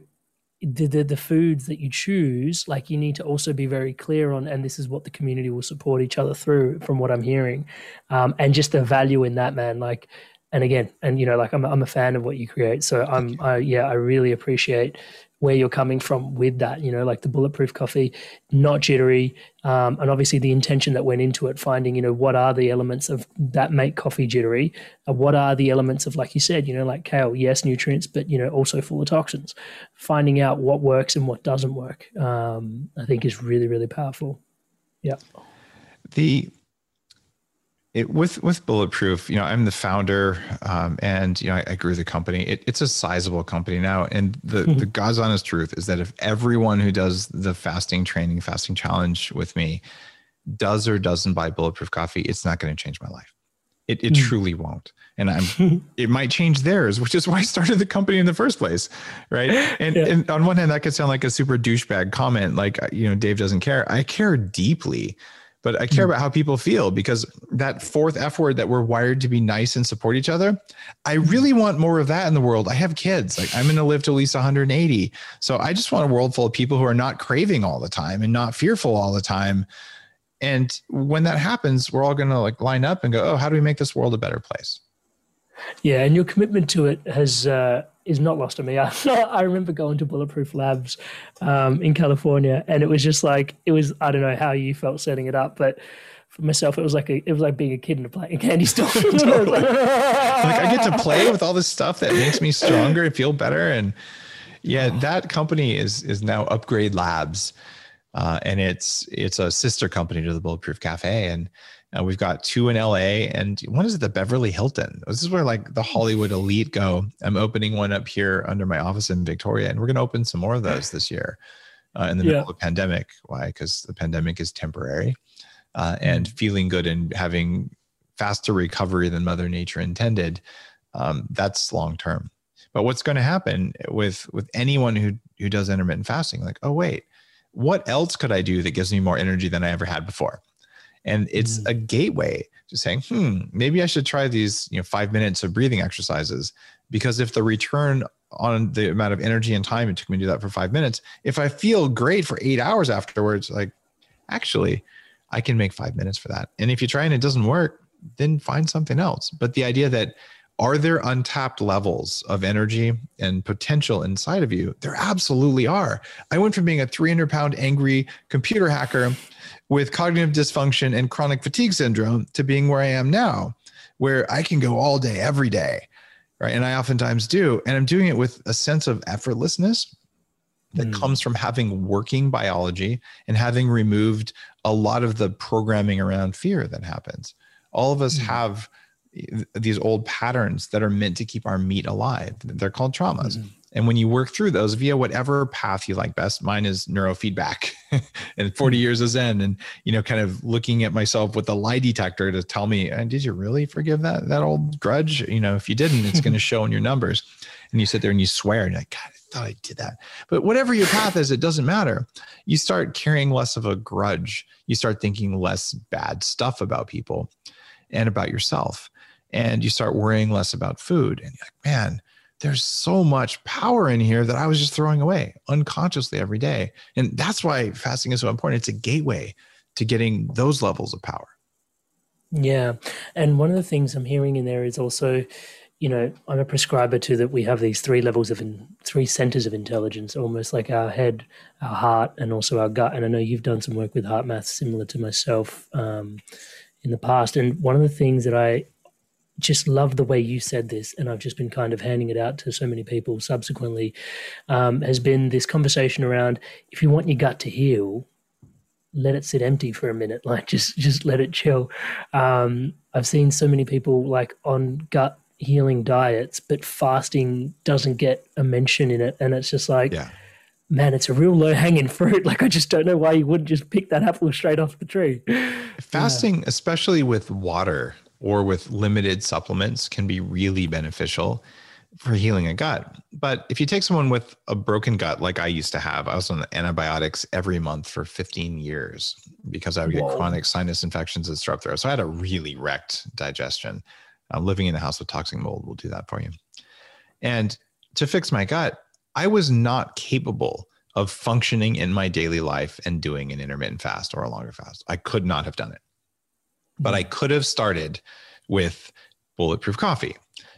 the, 0.62 0.88
the, 0.88 1.04
the 1.04 1.18
foods 1.18 1.68
that 1.68 1.80
you 1.80 1.89
choose, 1.89 2.68
like 2.68 2.89
you 2.89 2.98
need 2.98 3.16
to 3.18 3.24
also 3.24 3.54
be 3.54 3.68
very 3.68 3.93
clear 3.93 4.32
on, 4.32 4.48
and 4.48 4.66
this 4.66 4.80
is 4.80 4.89
what 4.89 5.04
the 5.04 5.12
community 5.12 5.50
will 5.50 5.62
support 5.62 6.02
each 6.02 6.18
other 6.18 6.34
through, 6.34 6.80
from 6.80 6.98
what 6.98 7.12
I'm 7.12 7.22
hearing, 7.22 7.66
um, 8.10 8.34
and 8.39 8.54
just 8.54 8.72
the 8.72 8.84
value 8.84 9.24
in 9.24 9.36
that, 9.36 9.54
man. 9.54 9.80
Like 9.80 10.08
and 10.52 10.64
again, 10.64 10.89
and 11.02 11.20
you 11.20 11.26
know, 11.26 11.38
like 11.38 11.54
I'm, 11.54 11.66
I'm 11.66 11.84
a 11.84 11.88
fan 11.88 12.16
of 12.16 12.24
what 12.24 12.38
you 12.38 12.48
create. 12.48 12.84
So 12.84 13.06
I'm, 13.06 13.39
I, 13.39 13.58
yeah, 13.58 13.82
I 13.82 13.93
really 13.93 14.32
appreciate 14.32 14.98
where 15.39 15.55
you're 15.55 15.69
coming 15.69 15.99
from 15.99 16.33
with 16.33 16.59
that. 16.59 16.81
You 16.81 16.91
know, 16.91 17.05
like 17.05 17.21
the 17.21 17.29
bulletproof 17.29 17.73
coffee, 17.73 18.13
not 18.51 18.81
jittery, 18.81 19.35
um, 19.63 19.97
and 19.99 20.09
obviously 20.09 20.39
the 20.39 20.51
intention 20.51 20.93
that 20.93 21.05
went 21.05 21.21
into 21.21 21.47
it. 21.47 21.59
Finding, 21.59 21.95
you 21.95 22.01
know, 22.01 22.13
what 22.13 22.35
are 22.35 22.53
the 22.53 22.69
elements 22.69 23.09
of 23.09 23.27
that 23.38 23.71
make 23.71 23.95
coffee 23.95 24.27
jittery? 24.27 24.73
Uh, 25.07 25.13
what 25.13 25.35
are 25.35 25.55
the 25.55 25.69
elements 25.69 26.05
of, 26.05 26.15
like 26.15 26.33
you 26.33 26.41
said, 26.41 26.67
you 26.67 26.73
know, 26.73 26.85
like 26.85 27.05
kale, 27.05 27.35
yes, 27.35 27.63
nutrients, 27.63 28.07
but 28.07 28.29
you 28.29 28.38
know, 28.38 28.49
also 28.49 28.81
full 28.81 29.01
of 29.01 29.07
toxins. 29.07 29.53
Finding 29.93 30.39
out 30.39 30.59
what 30.59 30.81
works 30.81 31.15
and 31.15 31.27
what 31.27 31.43
doesn't 31.43 31.75
work, 31.75 32.07
um, 32.19 32.89
I 32.97 33.05
think, 33.05 33.25
is 33.25 33.43
really, 33.43 33.67
really 33.67 33.88
powerful. 33.88 34.41
Yeah. 35.03 35.15
The 36.15 36.49
it, 37.98 38.12
with 38.12 38.41
with 38.43 38.64
bulletproof 38.66 39.30
you 39.30 39.36
know 39.36 39.43
i'm 39.43 39.66
the 39.66 39.72
founder 39.72 40.38
um, 40.62 40.98
and 41.02 41.41
you 41.41 41.50
know 41.50 41.56
I, 41.56 41.64
I, 41.68 41.76
grew 41.76 41.95
the 41.95 42.06
company 42.06 42.43
it, 42.43 42.64
it's 42.68 42.80
a 42.80 42.88
sizable 42.88 43.43
company 43.43 43.80
now 43.80 44.06
and 44.12 44.38
the 44.43 44.64
mm-hmm. 44.64 44.78
the 44.78 44.86
god's 44.86 45.18
honest 45.18 45.45
truth 45.45 45.74
is 45.76 45.88
that 45.88 46.00
if 46.00 46.14
everyone 46.20 46.80
who 46.80 46.91
does 46.91 47.28
the 47.30 47.56
fasting 47.56 48.06
training 48.06 48.39
fasting 48.41 48.76
challenge 48.76 49.32
with 49.32 49.56
me 49.56 49.82
does 50.56 50.88
or 50.88 51.00
doesn't 51.00 51.34
buy 51.34 51.50
bulletproof 51.50 51.89
coffee 51.89 52.22
it's 52.22 52.45
not 52.45 52.60
going 52.60 52.74
to 52.74 52.82
change 52.82 53.02
my 53.02 53.10
life 53.10 53.34
it, 53.88 54.04
it 54.04 54.14
mm-hmm. 54.14 54.28
truly 54.28 54.54
won't 54.54 54.93
and 55.18 55.32
i'm 55.32 55.84
it 55.98 56.10
might 56.10 56.30
change 56.30 56.62
theirs 56.62 57.02
which 57.02 57.16
is 57.16 57.28
why 57.28 57.39
i 57.39 57.41
started 57.41 57.80
the 57.80 57.86
company 57.86 58.20
in 58.20 58.28
the 58.28 58.34
first 58.34 58.60
place 58.60 58.89
right 59.32 59.50
and, 59.80 59.95
yeah. 59.95 60.06
and 60.06 60.30
on 60.30 60.45
one 60.45 60.56
hand 60.56 60.70
that 60.70 60.84
could 60.84 60.93
sound 60.93 61.10
like 61.10 61.24
a 61.24 61.32
super 61.32 61.58
douchebag 61.58 62.12
comment 62.12 62.56
like 62.56 62.78
you 62.91 63.10
know 63.10 63.16
dave 63.16 63.39
doesn't 63.39 63.62
care 63.62 63.91
i 63.91 64.04
care 64.04 64.38
deeply 64.38 65.18
but 65.64 65.80
I 65.82 65.88
care 65.88 66.05
hmm. 66.05 66.12
about 66.12 66.22
how 66.22 66.30
people 66.30 66.58
feel 66.58 66.91
because 66.91 67.26
that 67.51 67.82
fourth 67.82 68.18
F 68.18 68.39
word 68.39 68.58
that 68.58 68.70
we're 68.70 68.82
wired 68.82 69.22
to 69.22 69.28
be 69.28 69.41
nice 69.41 69.76
and 69.76 69.86
support 69.86 70.16
each 70.16 70.30
other. 70.30 70.60
I 71.05 71.16
hmm. 71.16 71.24
really 71.24 71.53
want 71.53 71.80
more 71.80 71.99
of 71.99 72.08
that 72.08 72.28
in 72.28 72.34
the 72.34 72.41
world. 72.41 72.68
I 72.68 72.74
have 72.74 72.95
kids. 72.95 73.38
Like 73.38 73.53
I'm 73.55 73.66
going 73.66 73.76
to 73.76 73.84
live 73.84 74.03
to 74.03 74.12
at 74.12 74.16
least 74.16 74.36
180. 74.36 75.12
So 75.39 75.58
I 75.58 75.74
just 75.74 75.91
want 75.91 76.10
a 76.10 76.14
world 76.14 76.36
full 76.36 76.45
of 76.45 76.53
people 76.53 76.78
who 76.78 76.86
are 76.86 76.93
not 76.93 77.20
craving 77.20 77.64
all 77.64 77.80
the 77.80 77.89
time 77.89 78.22
and 78.22 78.32
not 78.32 78.55
fearful 78.55 78.95
all 78.95 79.12
the 79.12 79.22
time. 79.22 79.66
And 80.39 80.80
when 80.89 81.24
that 81.24 81.39
happens, 81.39 81.91
we're 81.91 82.03
all 82.03 82.14
going 82.14 82.30
to 82.30 82.39
like 82.39 82.62
line 82.62 82.86
up 82.86 83.03
and 83.03 83.12
go, 83.12 83.24
"Oh, 83.24 83.38
how 83.38 83.49
do 83.49 83.55
we 83.55 83.62
make 83.62 83.78
this 83.78 83.95
world 83.95 84.14
a 84.14 84.20
better 84.20 84.39
place?" 84.39 84.82
Yeah, 85.82 86.03
and 86.03 86.16
your 86.16 86.26
commitment 86.26 86.70
to 86.72 86.86
it 86.86 86.99
has 87.08 87.47
uh, 87.47 87.84
is 88.08 88.20
not 88.20 88.38
lost 88.38 88.60
on 88.60 88.66
me. 88.66 88.78
I, 88.80 88.89
I 89.05 89.41
remember 89.41 89.72
going 89.72 89.97
to 89.99 90.05
Bulletproof 90.05 90.55
Labs 90.55 90.97
um, 91.41 91.82
in 91.82 91.93
California, 91.93 92.64
and 92.68 92.82
it 92.82 92.89
was 92.89 93.03
just 93.03 93.24
like 93.24 93.55
it 93.66 93.72
was. 93.72 93.93
I 94.01 94.12
don't 94.12 94.22
know 94.22 94.36
how 94.36 94.51
you 94.51 94.74
felt 94.74 95.01
setting 95.01 95.28
it 95.28 95.36
up, 95.36 95.58
but 95.58 95.80
for 96.30 96.41
myself, 96.41 96.78
it 96.78 96.82
was 96.82 96.93
like 96.93 97.10
a, 97.10 97.24
it 97.26 97.32
was 97.32 97.41
like 97.41 97.58
being 97.58 97.74
a 97.74 97.78
kid 97.78 97.99
in 97.99 98.05
a, 98.05 98.10
play, 98.10 98.30
a 98.32 98.38
candy 98.38 98.66
store. 98.66 98.88
totally. 98.91 99.60
like 99.60 99.64
I 99.70 100.76
get 100.76 100.84
to 100.91 100.97
play 100.97 101.30
with 101.32 101.43
all 101.43 101.53
this 101.53 101.68
stuff 101.68 101.99
that 101.99 102.14
makes 102.14 102.41
me 102.41 102.51
stronger 102.51 103.03
and 103.03 103.16
feel 103.16 103.34
better, 103.34 103.72
and 103.72 103.93
yeah, 104.62 104.89
that 104.99 105.30
company 105.30 105.78
is 105.78 106.03
is 106.03 106.24
now 106.24 106.45
Upgrade 106.45 106.95
Labs, 106.95 107.53
uh, 108.14 108.39
and 108.43 108.60
it's 108.60 109.08
it's 109.12 109.39
a 109.39 109.51
sister 109.51 109.89
company 109.89 110.22
to 110.24 110.34
the 110.34 110.41
Bulletproof 110.41 110.80
Cafe, 110.80 111.28
and 111.28 111.49
uh, 111.98 112.04
we've 112.04 112.18
got 112.18 112.43
two 112.43 112.70
in 112.70 112.76
LA 112.76 113.28
and 113.34 113.60
one 113.68 113.86
is 113.86 113.95
at 113.95 114.02
the 114.02 114.10
Beverly 114.10 114.52
Hilton. 114.52 115.02
This 115.08 115.24
is 115.24 115.30
where 115.30 115.43
like 115.43 115.74
the 115.74 115.84
Hollywood 115.84 116.32
elite 116.32 116.72
go. 116.72 117.06
I'm 117.22 117.38
opening 117.38 117.76
one 117.76 117.91
up 117.91 118.08
here 118.08 118.45
under 118.48 118.66
my 118.66 118.80
office 118.80 119.10
in 119.10 119.26
Victoria, 119.26 119.70
and 119.70 119.80
we're 119.80 119.88
going 119.88 119.95
to 119.95 120.02
open 120.02 120.26
some 120.26 120.41
more 120.41 120.56
of 120.56 120.64
those 120.64 120.91
this 120.91 121.10
year 121.10 121.38
uh, 121.95 122.08
in 122.12 122.18
the 122.18 122.24
yeah. 122.24 122.32
middle 122.32 122.41
of 122.41 122.48
the 122.48 122.54
pandemic. 122.56 123.10
Why? 123.26 123.48
Because 123.48 123.84
the 123.84 123.93
pandemic 123.93 124.39
is 124.39 124.52
temporary, 124.52 125.16
uh, 125.76 125.98
and 126.02 126.28
feeling 126.28 126.68
good 126.68 126.88
and 126.88 127.14
having 127.14 127.70
faster 128.18 128.54
recovery 128.54 129.10
than 129.10 129.24
Mother 129.24 129.50
Nature 129.50 129.80
intended. 129.80 130.41
Um, 130.93 131.28
that's 131.32 131.74
long 131.74 131.98
term. 131.98 132.32
But 132.74 132.84
what's 132.84 133.04
going 133.04 133.16
to 133.16 133.22
happen 133.22 133.74
with 133.89 134.32
with 134.34 134.50
anyone 134.54 134.95
who 134.95 135.14
who 135.39 135.50
does 135.50 135.70
intermittent 135.70 136.06
fasting? 136.06 136.43
Like, 136.43 136.60
oh 136.64 136.72
wait, 136.72 137.06
what 137.52 137.88
else 137.89 138.16
could 138.16 138.32
I 138.32 138.41
do 138.41 138.62
that 138.62 138.72
gives 138.72 138.91
me 138.91 139.00
more 139.00 139.18
energy 139.18 139.48
than 139.48 139.64
I 139.64 139.72
ever 139.72 139.86
had 139.86 140.06
before? 140.06 140.41
And 141.08 141.28
it's 141.32 141.60
mm. 141.60 141.70
a 141.70 141.74
gateway 141.74 142.47
to 142.68 142.78
saying 142.78 143.01
hmm 143.08 143.39
maybe 143.51 143.82
i 143.82 143.86
should 143.86 144.05
try 144.05 144.28
these 144.28 144.68
you 144.72 144.78
know 144.78 144.84
five 144.84 145.12
minutes 145.12 145.43
of 145.43 145.53
breathing 145.53 145.82
exercises 145.82 146.53
because 146.91 147.20
if 147.20 147.34
the 147.34 147.43
return 147.43 148.03
on 148.32 148.72
the 148.74 148.91
amount 148.91 149.14
of 149.14 149.22
energy 149.22 149.53
and 149.53 149.64
time 149.64 149.89
it 149.89 149.97
took 149.97 150.10
me 150.10 150.18
to 150.18 150.24
do 150.24 150.28
that 150.28 150.41
for 150.41 150.49
five 150.49 150.72
minutes 150.72 151.01
if 151.24 151.39
i 151.39 151.47
feel 151.47 151.88
great 151.88 152.26
for 152.26 152.38
eight 152.41 152.60
hours 152.60 152.89
afterwards 152.89 153.49
like 153.49 153.72
actually 154.30 154.84
i 155.32 155.41
can 155.41 155.58
make 155.58 155.74
five 155.74 155.95
minutes 155.95 156.18
for 156.18 156.28
that 156.28 156.49
and 156.60 156.70
if 156.70 156.82
you 156.82 156.88
try 156.88 157.03
and 157.03 157.14
it 157.14 157.22
doesn't 157.22 157.45
work 157.45 157.82
then 158.18 158.38
find 158.38 158.70
something 158.70 158.99
else 158.99 159.30
but 159.32 159.53
the 159.53 159.64
idea 159.64 159.89
that 159.89 160.16
are 160.60 160.78
there 160.78 160.99
untapped 161.03 161.62
levels 161.62 162.24
of 162.24 162.43
energy 162.43 162.93
and 163.20 163.45
potential 163.45 164.01
inside 164.01 164.41
of 164.41 164.51
you? 164.51 164.76
There 164.82 164.95
absolutely 164.97 165.68
are. 165.68 166.01
I 166.32 166.39
went 166.39 166.55
from 166.55 166.66
being 166.66 166.82
a 166.82 166.88
300 166.88 167.30
pound 167.30 167.58
angry 167.60 168.08
computer 168.30 168.68
hacker 168.68 169.14
with 169.70 169.91
cognitive 169.91 170.32
dysfunction 170.32 170.97
and 170.97 171.09
chronic 171.09 171.43
fatigue 171.43 171.74
syndrome 171.74 172.26
to 172.34 172.43
being 172.43 172.68
where 172.68 172.82
I 172.82 172.88
am 172.88 173.09
now, 173.09 173.55
where 173.97 174.30
I 174.32 174.43
can 174.43 174.59
go 174.59 174.78
all 174.78 174.99
day, 174.99 175.20
every 175.20 175.49
day. 175.49 175.88
Right. 176.39 176.53
And 176.53 176.63
I 176.63 176.76
oftentimes 176.76 177.28
do. 177.28 177.61
And 177.65 177.76
I'm 177.76 177.86
doing 177.86 178.07
it 178.07 178.18
with 178.18 178.41
a 178.45 178.53
sense 178.53 178.86
of 178.86 179.01
effortlessness 179.01 179.95
that 180.76 180.88
mm. 180.88 180.93
comes 180.93 181.20
from 181.20 181.34
having 181.34 181.88
working 181.88 182.30
biology 182.30 183.01
and 183.28 183.36
having 183.36 183.68
removed 183.68 184.34
a 184.63 184.72
lot 184.72 185.03
of 185.03 185.15
the 185.15 185.32
programming 185.32 185.99
around 185.99 186.36
fear 186.36 186.68
that 186.68 186.84
happens. 186.84 187.34
All 187.72 187.91
of 187.91 188.03
us 188.03 188.20
mm. 188.20 188.22
have 188.22 188.70
these 189.55 189.80
old 189.80 190.05
patterns 190.05 190.68
that 190.68 190.84
are 190.84 190.89
meant 190.89 191.18
to 191.18 191.26
keep 191.26 191.45
our 191.45 191.57
meat 191.57 191.88
alive. 191.88 192.36
They're 192.43 192.70
called 192.70 192.93
traumas. 192.93 193.38
Mm-hmm. 193.38 193.47
And 193.74 193.86
when 193.86 193.97
you 193.97 194.07
work 194.07 194.30
through 194.30 194.51
those 194.51 194.76
via 194.76 194.95
whatever 194.95 195.45
path 195.47 195.89
you 195.89 195.95
like 195.95 196.15
best, 196.15 196.41
mine 196.41 196.65
is 196.65 196.86
neurofeedback 196.86 197.72
and 198.38 198.55
40 198.55 198.78
hmm. 198.78 198.82
years 198.82 199.01
of 199.01 199.09
Zen 199.09 199.41
and, 199.41 199.57
you 199.84 199.91
know, 199.91 200.01
kind 200.01 200.22
of 200.22 200.43
looking 200.43 200.84
at 200.84 200.93
myself 200.93 201.36
with 201.36 201.49
a 201.49 201.53
lie 201.53 201.80
detector 201.80 202.32
to 202.32 202.43
tell 202.43 202.68
me, 202.68 202.91
uh, 202.91 203.03
did 203.03 203.24
you 203.24 203.34
really 203.34 203.65
forgive 203.65 204.01
that, 204.01 204.30
that 204.30 204.41
old 204.41 204.80
grudge? 204.80 205.22
You 205.28 205.41
know, 205.41 205.55
if 205.55 205.68
you 205.68 205.76
didn't, 205.76 206.05
it's 206.05 206.22
going 206.22 206.34
to 206.34 206.39
show 206.39 206.63
in 206.63 206.72
your 206.72 206.82
numbers. 206.82 207.24
And 207.72 207.82
you 207.82 207.86
sit 207.86 208.01
there 208.01 208.11
and 208.11 208.22
you 208.22 208.28
swear 208.28 208.63
and 208.63 208.72
you're 208.72 208.82
like, 208.82 208.91
God, 208.91 209.11
I 209.13 209.34
thought 209.34 209.47
I 209.47 209.55
did 209.61 209.78
that. 209.78 209.97
But 210.30 210.43
whatever 210.43 210.74
your 210.74 210.88
path 210.88 211.18
is, 211.18 211.32
it 211.32 211.41
doesn't 211.41 211.65
matter. 211.65 212.07
You 212.45 212.55
start 212.55 212.93
carrying 212.93 213.32
less 213.32 213.57
of 213.57 213.65
a 213.65 213.76
grudge. 213.76 214.45
You 214.68 214.76
start 214.76 215.01
thinking 215.01 215.38
less 215.38 215.74
bad 215.74 216.24
stuff 216.24 216.61
about 216.61 216.88
people 216.88 217.30
and 217.89 218.07
about 218.07 218.30
yourself. 218.30 218.89
And 219.32 219.61
you 219.61 219.70
start 219.70 219.95
worrying 219.95 220.30
less 220.30 220.53
about 220.53 220.80
food. 220.80 221.20
And 221.20 221.34
you're 221.34 221.45
like, 221.45 221.65
man, 221.65 222.01
there's 222.39 222.63
so 222.63 223.03
much 223.03 223.43
power 223.43 223.89
in 223.89 223.99
here 223.99 224.23
that 224.23 224.35
I 224.35 224.47
was 224.47 224.59
just 224.59 224.73
throwing 224.73 225.01
away 225.01 225.33
unconsciously 225.49 226.19
every 226.19 226.38
day. 226.38 226.71
And 226.95 227.17
that's 227.17 227.43
why 227.43 227.71
fasting 227.71 228.11
is 228.11 228.21
so 228.21 228.29
important. 228.29 228.61
It's 228.61 228.67
a 228.67 228.73
gateway 228.73 229.33
to 229.75 229.85
getting 229.85 230.27
those 230.33 230.61
levels 230.61 230.93
of 230.93 231.01
power. 231.01 231.27
Yeah. 232.31 232.73
And 233.15 233.39
one 233.39 233.49
of 233.49 233.55
the 233.55 233.63
things 233.63 233.95
I'm 233.95 234.05
hearing 234.05 234.35
in 234.35 234.45
there 234.45 234.65
is 234.65 234.77
also, 234.77 235.25
you 235.79 235.89
know, 235.89 236.11
I'm 236.27 236.39
a 236.39 236.45
prescriber 236.45 236.99
to 236.99 237.17
that 237.17 237.31
we 237.31 237.43
have 237.43 237.59
these 237.59 237.81
three 237.81 238.01
levels 238.01 238.29
of 238.29 238.41
in, 238.41 238.67
three 238.83 239.05
centers 239.05 239.45
of 239.45 239.53
intelligence, 239.53 240.15
almost 240.15 240.53
like 240.53 240.69
our 240.69 240.89
head, 240.89 241.25
our 241.61 241.75
heart, 241.75 242.13
and 242.17 242.33
also 242.33 242.59
our 242.59 242.69
gut. 242.69 242.95
And 242.95 243.05
I 243.05 243.07
know 243.07 243.17
you've 243.17 243.43
done 243.43 243.61
some 243.61 243.75
work 243.75 243.95
with 243.95 244.05
HeartMath 244.05 244.45
similar 244.45 244.85
to 244.85 244.99
myself 244.99 245.67
um, 245.73 246.17
in 246.83 246.91
the 246.91 246.97
past. 246.97 247.38
And 247.38 247.59
one 247.61 247.75
of 247.75 247.81
the 247.81 247.89
things 247.89 248.25
that 248.25 248.35
I 248.35 248.65
just 249.39 249.67
love 249.67 249.95
the 249.95 250.03
way 250.03 250.19
you 250.19 250.39
said 250.39 250.69
this, 250.69 250.93
and 250.97 251.09
I've 251.09 251.19
just 251.19 251.38
been 251.38 251.49
kind 251.49 251.73
of 251.73 251.81
handing 251.81 252.09
it 252.09 252.17
out 252.17 252.38
to 252.39 252.51
so 252.51 252.65
many 252.65 252.83
people 252.83 253.19
subsequently, 253.19 253.93
um, 254.49 254.81
has 254.81 254.99
been 254.99 255.29
this 255.29 255.45
conversation 255.45 256.03
around 256.03 256.39
if 256.71 256.81
you 256.81 256.89
want 256.89 257.07
your 257.07 257.17
gut 257.17 257.39
to 257.41 257.49
heal, 257.49 258.07
let 258.93 259.15
it 259.15 259.25
sit 259.25 259.41
empty 259.41 259.71
for 259.71 259.89
a 259.89 259.93
minute, 259.93 260.21
like 260.25 260.47
just 260.47 260.77
just 260.77 261.05
let 261.05 261.19
it 261.19 261.33
chill. 261.33 261.69
Um, 262.13 262.73
I've 262.93 263.07
seen 263.07 263.31
so 263.31 263.47
many 263.47 263.65
people 263.65 264.07
like 264.07 264.35
on 264.43 264.88
gut 264.89 265.19
healing 265.38 265.83
diets, 265.83 266.39
but 266.39 266.65
fasting 266.65 267.53
doesn't 267.63 267.97
get 267.97 268.25
a 268.38 268.43
mention 268.43 268.89
in 268.91 269.01
it, 269.01 269.15
and 269.19 269.33
it's 269.33 269.49
just 269.49 269.69
like. 269.69 269.93
Yeah. 269.93 270.09
Man, 270.69 270.93
it's 270.93 271.07
a 271.07 271.13
real 271.13 271.31
low 271.31 271.53
hanging 271.53 271.88
fruit. 271.88 272.25
Like, 272.25 272.43
I 272.43 272.49
just 272.49 272.69
don't 272.69 272.85
know 272.85 272.97
why 272.97 273.13
you 273.13 273.25
wouldn't 273.25 273.47
just 273.47 273.69
pick 273.69 273.89
that 273.89 274.03
apple 274.03 274.33
straight 274.33 274.59
off 274.59 274.77
the 274.79 274.83
tree. 274.83 275.21
Fasting, 275.79 276.39
yeah. 276.39 276.43
especially 276.45 277.03
with 277.03 277.31
water, 277.31 277.95
or 278.20 278.43
with 278.43 278.70
limited 278.70 279.24
supplements 279.24 279.88
can 279.88 280.07
be 280.07 280.20
really 280.20 280.68
beneficial 280.68 281.43
for 281.97 282.13
healing 282.13 282.47
a 282.47 282.53
gut. 282.53 282.97
But 283.13 283.45
if 283.49 283.59
you 283.59 283.65
take 283.65 283.82
someone 283.82 284.09
with 284.09 284.36
a 284.47 284.55
broken 284.55 284.97
gut, 284.97 285.22
like 285.22 285.39
I 285.39 285.47
used 285.47 285.72
to 285.72 285.80
have, 285.80 286.07
I 286.07 286.15
was 286.15 286.30
on 286.30 286.45
antibiotics 286.51 287.26
every 287.34 287.59
month 287.59 287.89
for 287.89 288.05
15 288.05 288.57
years 288.57 289.15
because 289.49 289.78
I 289.78 289.86
would 289.86 289.95
Whoa. 289.95 290.07
get 290.07 290.18
chronic 290.18 290.45
sinus 290.45 290.84
infections 290.84 291.30
and 291.30 291.38
strep 291.38 291.61
throat. 291.61 291.80
So 291.80 291.89
I 291.89 291.91
had 291.91 291.99
a 291.99 292.05
really 292.05 292.55
wrecked 292.55 293.15
digestion. 293.15 293.84
Living 294.38 294.68
in 294.68 294.76
a 294.76 294.80
house 294.80 294.99
with 294.99 295.07
toxic 295.07 295.39
mold 295.39 295.65
will 295.65 295.76
do 295.76 295.88
that 295.88 296.09
for 296.09 296.22
you. 296.22 296.30
And 297.22 297.57
to 297.95 298.05
fix 298.05 298.32
my 298.32 298.43
gut, 298.43 298.78
I 299.15 299.26
was 299.28 299.49
not 299.49 299.95
capable 299.95 300.68
of 300.95 301.09
functioning 301.09 301.78
in 301.78 301.93
my 301.93 302.09
daily 302.09 302.41
life 302.41 302.80
and 302.86 303.01
doing 303.01 303.32
an 303.32 303.39
intermittent 303.39 303.82
fast 303.82 304.13
or 304.13 304.24
a 304.24 304.30
longer 304.30 304.51
fast. 304.51 304.84
I 304.89 304.97
could 304.97 305.26
not 305.26 305.45
have 305.45 305.55
done 305.55 305.72
it 305.72 305.80
but 306.80 306.89
mm-hmm. 306.89 306.97
I 306.97 307.03
could 307.03 307.32
have 307.32 307.45
started 307.45 308.01
with 308.47 308.91
bulletproof 309.38 309.78
coffee. 309.78 310.15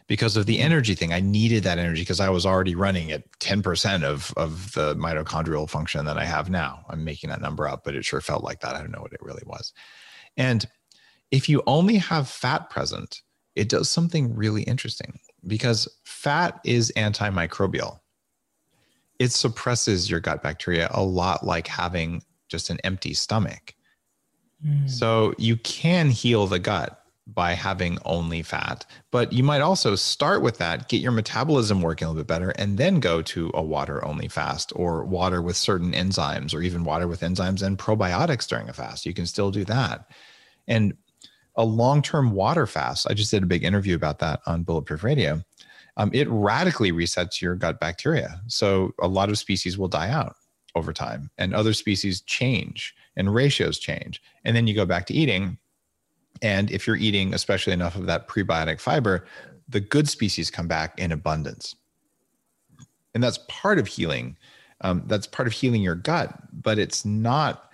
because 0.10 0.36
of 0.36 0.48
the 0.48 0.56
mm-hmm. 0.56 0.66
energy 0.66 0.96
thing. 0.96 1.14
I 1.14 1.22
needed 1.22 1.64
that 1.64 1.78
energy 1.78 2.02
because 2.02 2.20
I 2.20 2.30
was 2.30 2.46
already 2.46 2.76
running 2.76 3.12
at 3.12 3.30
10% 3.40 4.04
of, 4.04 4.34
of 4.36 4.74
the 4.74 4.96
mitochondrial 4.96 5.70
function 5.70 6.04
that 6.06 6.18
I 6.18 6.26
have 6.26 6.50
now. 6.50 6.84
I'm 6.90 7.04
making 7.04 7.30
that 7.30 7.42
number 7.42 7.68
up, 7.68 7.84
but 7.86 7.96
it 7.96 8.04
sure 8.04 8.20
felt 8.20 8.44
like 8.44 8.60
that. 8.62 8.76
I 8.76 8.80
don't 8.80 8.92
know 8.92 9.02
what 9.02 9.14
it 9.14 9.22
really 9.22 9.44
was. 9.46 9.72
And 10.36 10.68
if 11.32 11.48
you 11.48 11.62
only 11.68 11.98
have 11.98 12.28
fat 12.28 12.70
present, 12.72 13.22
it 13.56 13.70
does 13.70 13.88
something 13.88 14.36
really 14.36 14.64
interesting 14.64 15.20
because 15.46 15.88
fat 16.04 16.60
is 16.66 16.92
antimicrobial. 16.98 18.00
It 19.20 19.32
suppresses 19.32 20.10
your 20.10 20.22
gut 20.22 20.42
bacteria 20.42 20.90
a 20.92 21.04
lot 21.04 21.46
like 21.46 21.68
having 21.68 22.24
just 22.48 22.70
an 22.72 22.80
empty 22.84 23.14
stomach. 23.14 23.76
Mm. 24.66 24.90
So 24.90 25.34
you 25.38 25.58
can 25.58 26.10
heal 26.10 26.48
the 26.48 26.60
gut 26.60 27.00
by 27.34 27.54
having 27.54 28.00
only 28.06 28.42
fat. 28.42 28.86
But 29.12 29.32
you 29.32 29.44
might 29.44 29.62
also 29.62 29.96
start 29.96 30.42
with 30.42 30.58
that, 30.58 30.90
get 30.90 31.02
your 31.02 31.12
metabolism 31.12 31.82
working 31.82 32.08
a 32.08 32.10
little 32.10 32.24
bit 32.24 32.28
better, 32.28 32.50
and 32.52 32.78
then 32.78 33.00
go 33.00 33.22
to 33.22 33.52
a 33.54 33.62
water 33.62 34.04
only 34.04 34.28
fast 34.28 34.74
or 34.76 35.04
water 35.06 35.42
with 35.42 35.56
certain 35.56 35.92
enzymes 35.92 36.54
or 36.54 36.62
even 36.62 36.84
water 36.84 37.08
with 37.08 37.22
enzymes 37.22 37.62
and 37.62 37.78
probiotics 37.78 38.48
during 38.48 38.68
a 38.68 38.74
fast. 38.74 39.06
You 39.06 39.14
can 39.14 39.26
still 39.26 39.52
do 39.52 39.64
that. 39.66 40.10
And 40.68 40.96
a 41.56 41.64
long 41.64 42.02
term 42.02 42.32
water 42.32 42.66
fast, 42.66 43.08
I 43.10 43.14
just 43.14 43.32
did 43.32 43.44
a 43.44 43.48
big 43.48 43.64
interview 43.64 43.96
about 43.96 44.20
that 44.20 44.42
on 44.46 44.64
Bulletproof 44.64 45.04
Radio. 45.04 45.42
Um, 45.98 46.10
it 46.14 46.28
radically 46.30 46.92
resets 46.92 47.42
your 47.42 47.56
gut 47.56 47.80
bacteria. 47.80 48.42
So 48.48 48.94
a 49.02 49.08
lot 49.08 49.30
of 49.30 49.38
species 49.38 49.78
will 49.78 49.90
die 49.90 50.10
out 50.10 50.36
over 50.76 50.94
time 50.94 51.30
and 51.38 51.54
other 51.54 51.74
species 51.74 52.22
change 52.22 52.96
and 53.20 53.34
ratios 53.34 53.78
change. 53.78 54.20
And 54.44 54.56
then 54.56 54.66
you 54.66 54.74
go 54.74 54.86
back 54.86 55.06
to 55.08 55.14
eating 55.14 55.60
and 56.42 56.72
if 56.72 56.88
you're 56.88 56.96
eating, 56.96 57.34
especially 57.34 57.74
enough 57.74 57.96
of 57.96 58.06
that 58.06 58.28
prebiotic 58.28 58.80
fiber, 58.80 59.26
the 59.68 59.80
good 59.80 60.08
species 60.10 60.50
come 60.50 60.68
back 60.68 60.98
in 60.98 61.12
abundance. 61.12 61.76
And 63.14 63.24
that's 63.24 63.40
part 63.50 63.80
of 63.80 63.88
healing. 63.88 64.38
Um, 64.82 65.04
that's 65.08 65.28
part 65.28 65.48
of 65.48 65.54
healing 65.54 65.82
your 65.82 65.96
gut, 65.96 66.34
but 66.54 66.80
it's 66.80 67.04
not 67.04 67.72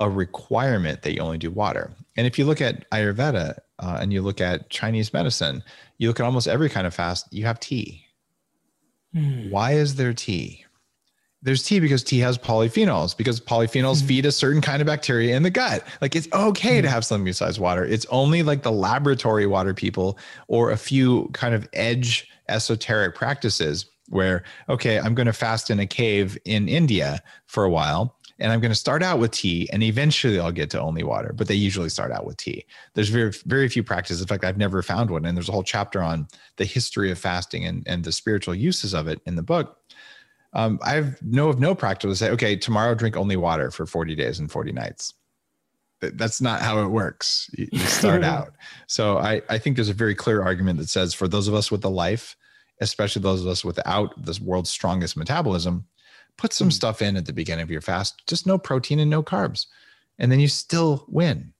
a 0.00 0.08
requirement 0.08 1.02
that 1.02 1.12
you 1.12 1.20
only 1.20 1.38
do 1.38 1.50
water. 1.50 1.92
And 2.16 2.26
if 2.26 2.38
you 2.38 2.44
look 2.44 2.60
at 2.60 2.88
Ayurveda 2.90 3.58
uh, 3.80 3.98
and 4.00 4.12
you 4.12 4.22
look 4.22 4.40
at 4.40 4.70
Chinese 4.70 5.12
medicine, 5.12 5.62
you 5.98 6.08
look 6.08 6.20
at 6.20 6.26
almost 6.26 6.46
every 6.46 6.68
kind 6.68 6.86
of 6.86 6.94
fast, 6.94 7.32
you 7.32 7.44
have 7.46 7.58
tea. 7.58 8.04
Mm. 9.14 9.50
Why 9.50 9.72
is 9.72 9.96
there 9.96 10.12
tea? 10.12 10.63
There's 11.44 11.62
tea 11.62 11.78
because 11.78 12.02
tea 12.02 12.18
has 12.18 12.36
polyphenols 12.36 13.16
because 13.16 13.38
polyphenols 13.38 13.98
mm-hmm. 13.98 14.08
feed 14.08 14.26
a 14.26 14.32
certain 14.32 14.62
kind 14.62 14.80
of 14.80 14.86
bacteria 14.86 15.36
in 15.36 15.42
the 15.42 15.50
gut. 15.50 15.86
Like 16.00 16.16
it's 16.16 16.26
okay 16.32 16.78
mm-hmm. 16.78 16.82
to 16.82 16.90
have 16.90 17.04
something 17.04 17.24
besides 17.24 17.60
water. 17.60 17.84
It's 17.84 18.06
only 18.06 18.42
like 18.42 18.62
the 18.62 18.72
laboratory 18.72 19.46
water 19.46 19.74
people 19.74 20.18
or 20.48 20.70
a 20.70 20.76
few 20.76 21.28
kind 21.34 21.54
of 21.54 21.68
edge 21.74 22.28
esoteric 22.48 23.14
practices 23.14 23.86
where, 24.08 24.42
okay, 24.68 24.98
I'm 24.98 25.14
going 25.14 25.26
to 25.26 25.32
fast 25.32 25.70
in 25.70 25.78
a 25.78 25.86
cave 25.86 26.36
in 26.44 26.68
India 26.68 27.22
for 27.46 27.64
a 27.64 27.70
while 27.70 28.16
and 28.38 28.50
I'm 28.50 28.60
going 28.60 28.72
to 28.72 28.78
start 28.78 29.02
out 29.02 29.18
with 29.18 29.30
tea 29.30 29.68
and 29.72 29.82
eventually 29.82 30.40
I'll 30.40 30.50
get 30.50 30.70
to 30.70 30.80
only 30.80 31.04
water, 31.04 31.32
but 31.34 31.46
they 31.46 31.54
usually 31.54 31.88
start 31.88 32.10
out 32.10 32.26
with 32.26 32.36
tea. 32.36 32.64
There's 32.94 33.08
very, 33.08 33.32
very 33.44 33.68
few 33.68 33.84
practices. 33.84 34.20
In 34.20 34.26
fact, 34.26 34.44
I've 34.44 34.58
never 34.58 34.82
found 34.82 35.10
one. 35.10 35.24
And 35.24 35.36
there's 35.36 35.48
a 35.48 35.52
whole 35.52 35.62
chapter 35.62 36.02
on 36.02 36.26
the 36.56 36.64
history 36.64 37.10
of 37.10 37.18
fasting 37.18 37.64
and, 37.64 37.82
and 37.86 38.02
the 38.02 38.12
spiritual 38.12 38.54
uses 38.54 38.94
of 38.94 39.08
it 39.08 39.20
in 39.26 39.36
the 39.36 39.42
book 39.42 39.78
um, 40.54 40.78
I 40.82 41.12
know 41.22 41.48
of 41.48 41.58
no 41.58 41.74
practice 41.74 42.10
to 42.10 42.16
say, 42.16 42.30
okay, 42.30 42.56
tomorrow 42.56 42.94
drink 42.94 43.16
only 43.16 43.36
water 43.36 43.70
for 43.70 43.86
40 43.86 44.14
days 44.14 44.38
and 44.38 44.50
40 44.50 44.72
nights. 44.72 45.14
That's 46.00 46.40
not 46.40 46.60
how 46.60 46.82
it 46.82 46.88
works. 46.88 47.50
You, 47.56 47.68
you 47.72 47.78
start 47.86 48.22
out. 48.22 48.52
So 48.86 49.18
I, 49.18 49.42
I 49.48 49.58
think 49.58 49.76
there's 49.76 49.88
a 49.88 49.94
very 49.94 50.14
clear 50.14 50.42
argument 50.42 50.78
that 50.78 50.88
says 50.88 51.14
for 51.14 51.26
those 51.26 51.48
of 51.48 51.54
us 51.54 51.70
with 51.70 51.80
the 51.80 51.90
life, 51.90 52.36
especially 52.80 53.22
those 53.22 53.40
of 53.40 53.48
us 53.48 53.64
without 53.64 54.12
this 54.22 54.40
world's 54.40 54.70
strongest 54.70 55.16
metabolism, 55.16 55.86
put 56.36 56.52
some 56.52 56.68
mm. 56.68 56.72
stuff 56.72 57.00
in 57.00 57.16
at 57.16 57.26
the 57.26 57.32
beginning 57.32 57.62
of 57.62 57.70
your 57.70 57.80
fast, 57.80 58.22
just 58.26 58.46
no 58.46 58.58
protein 58.58 59.00
and 59.00 59.10
no 59.10 59.22
carbs. 59.22 59.66
And 60.18 60.30
then 60.30 60.40
you 60.40 60.48
still 60.48 61.04
win. 61.08 61.53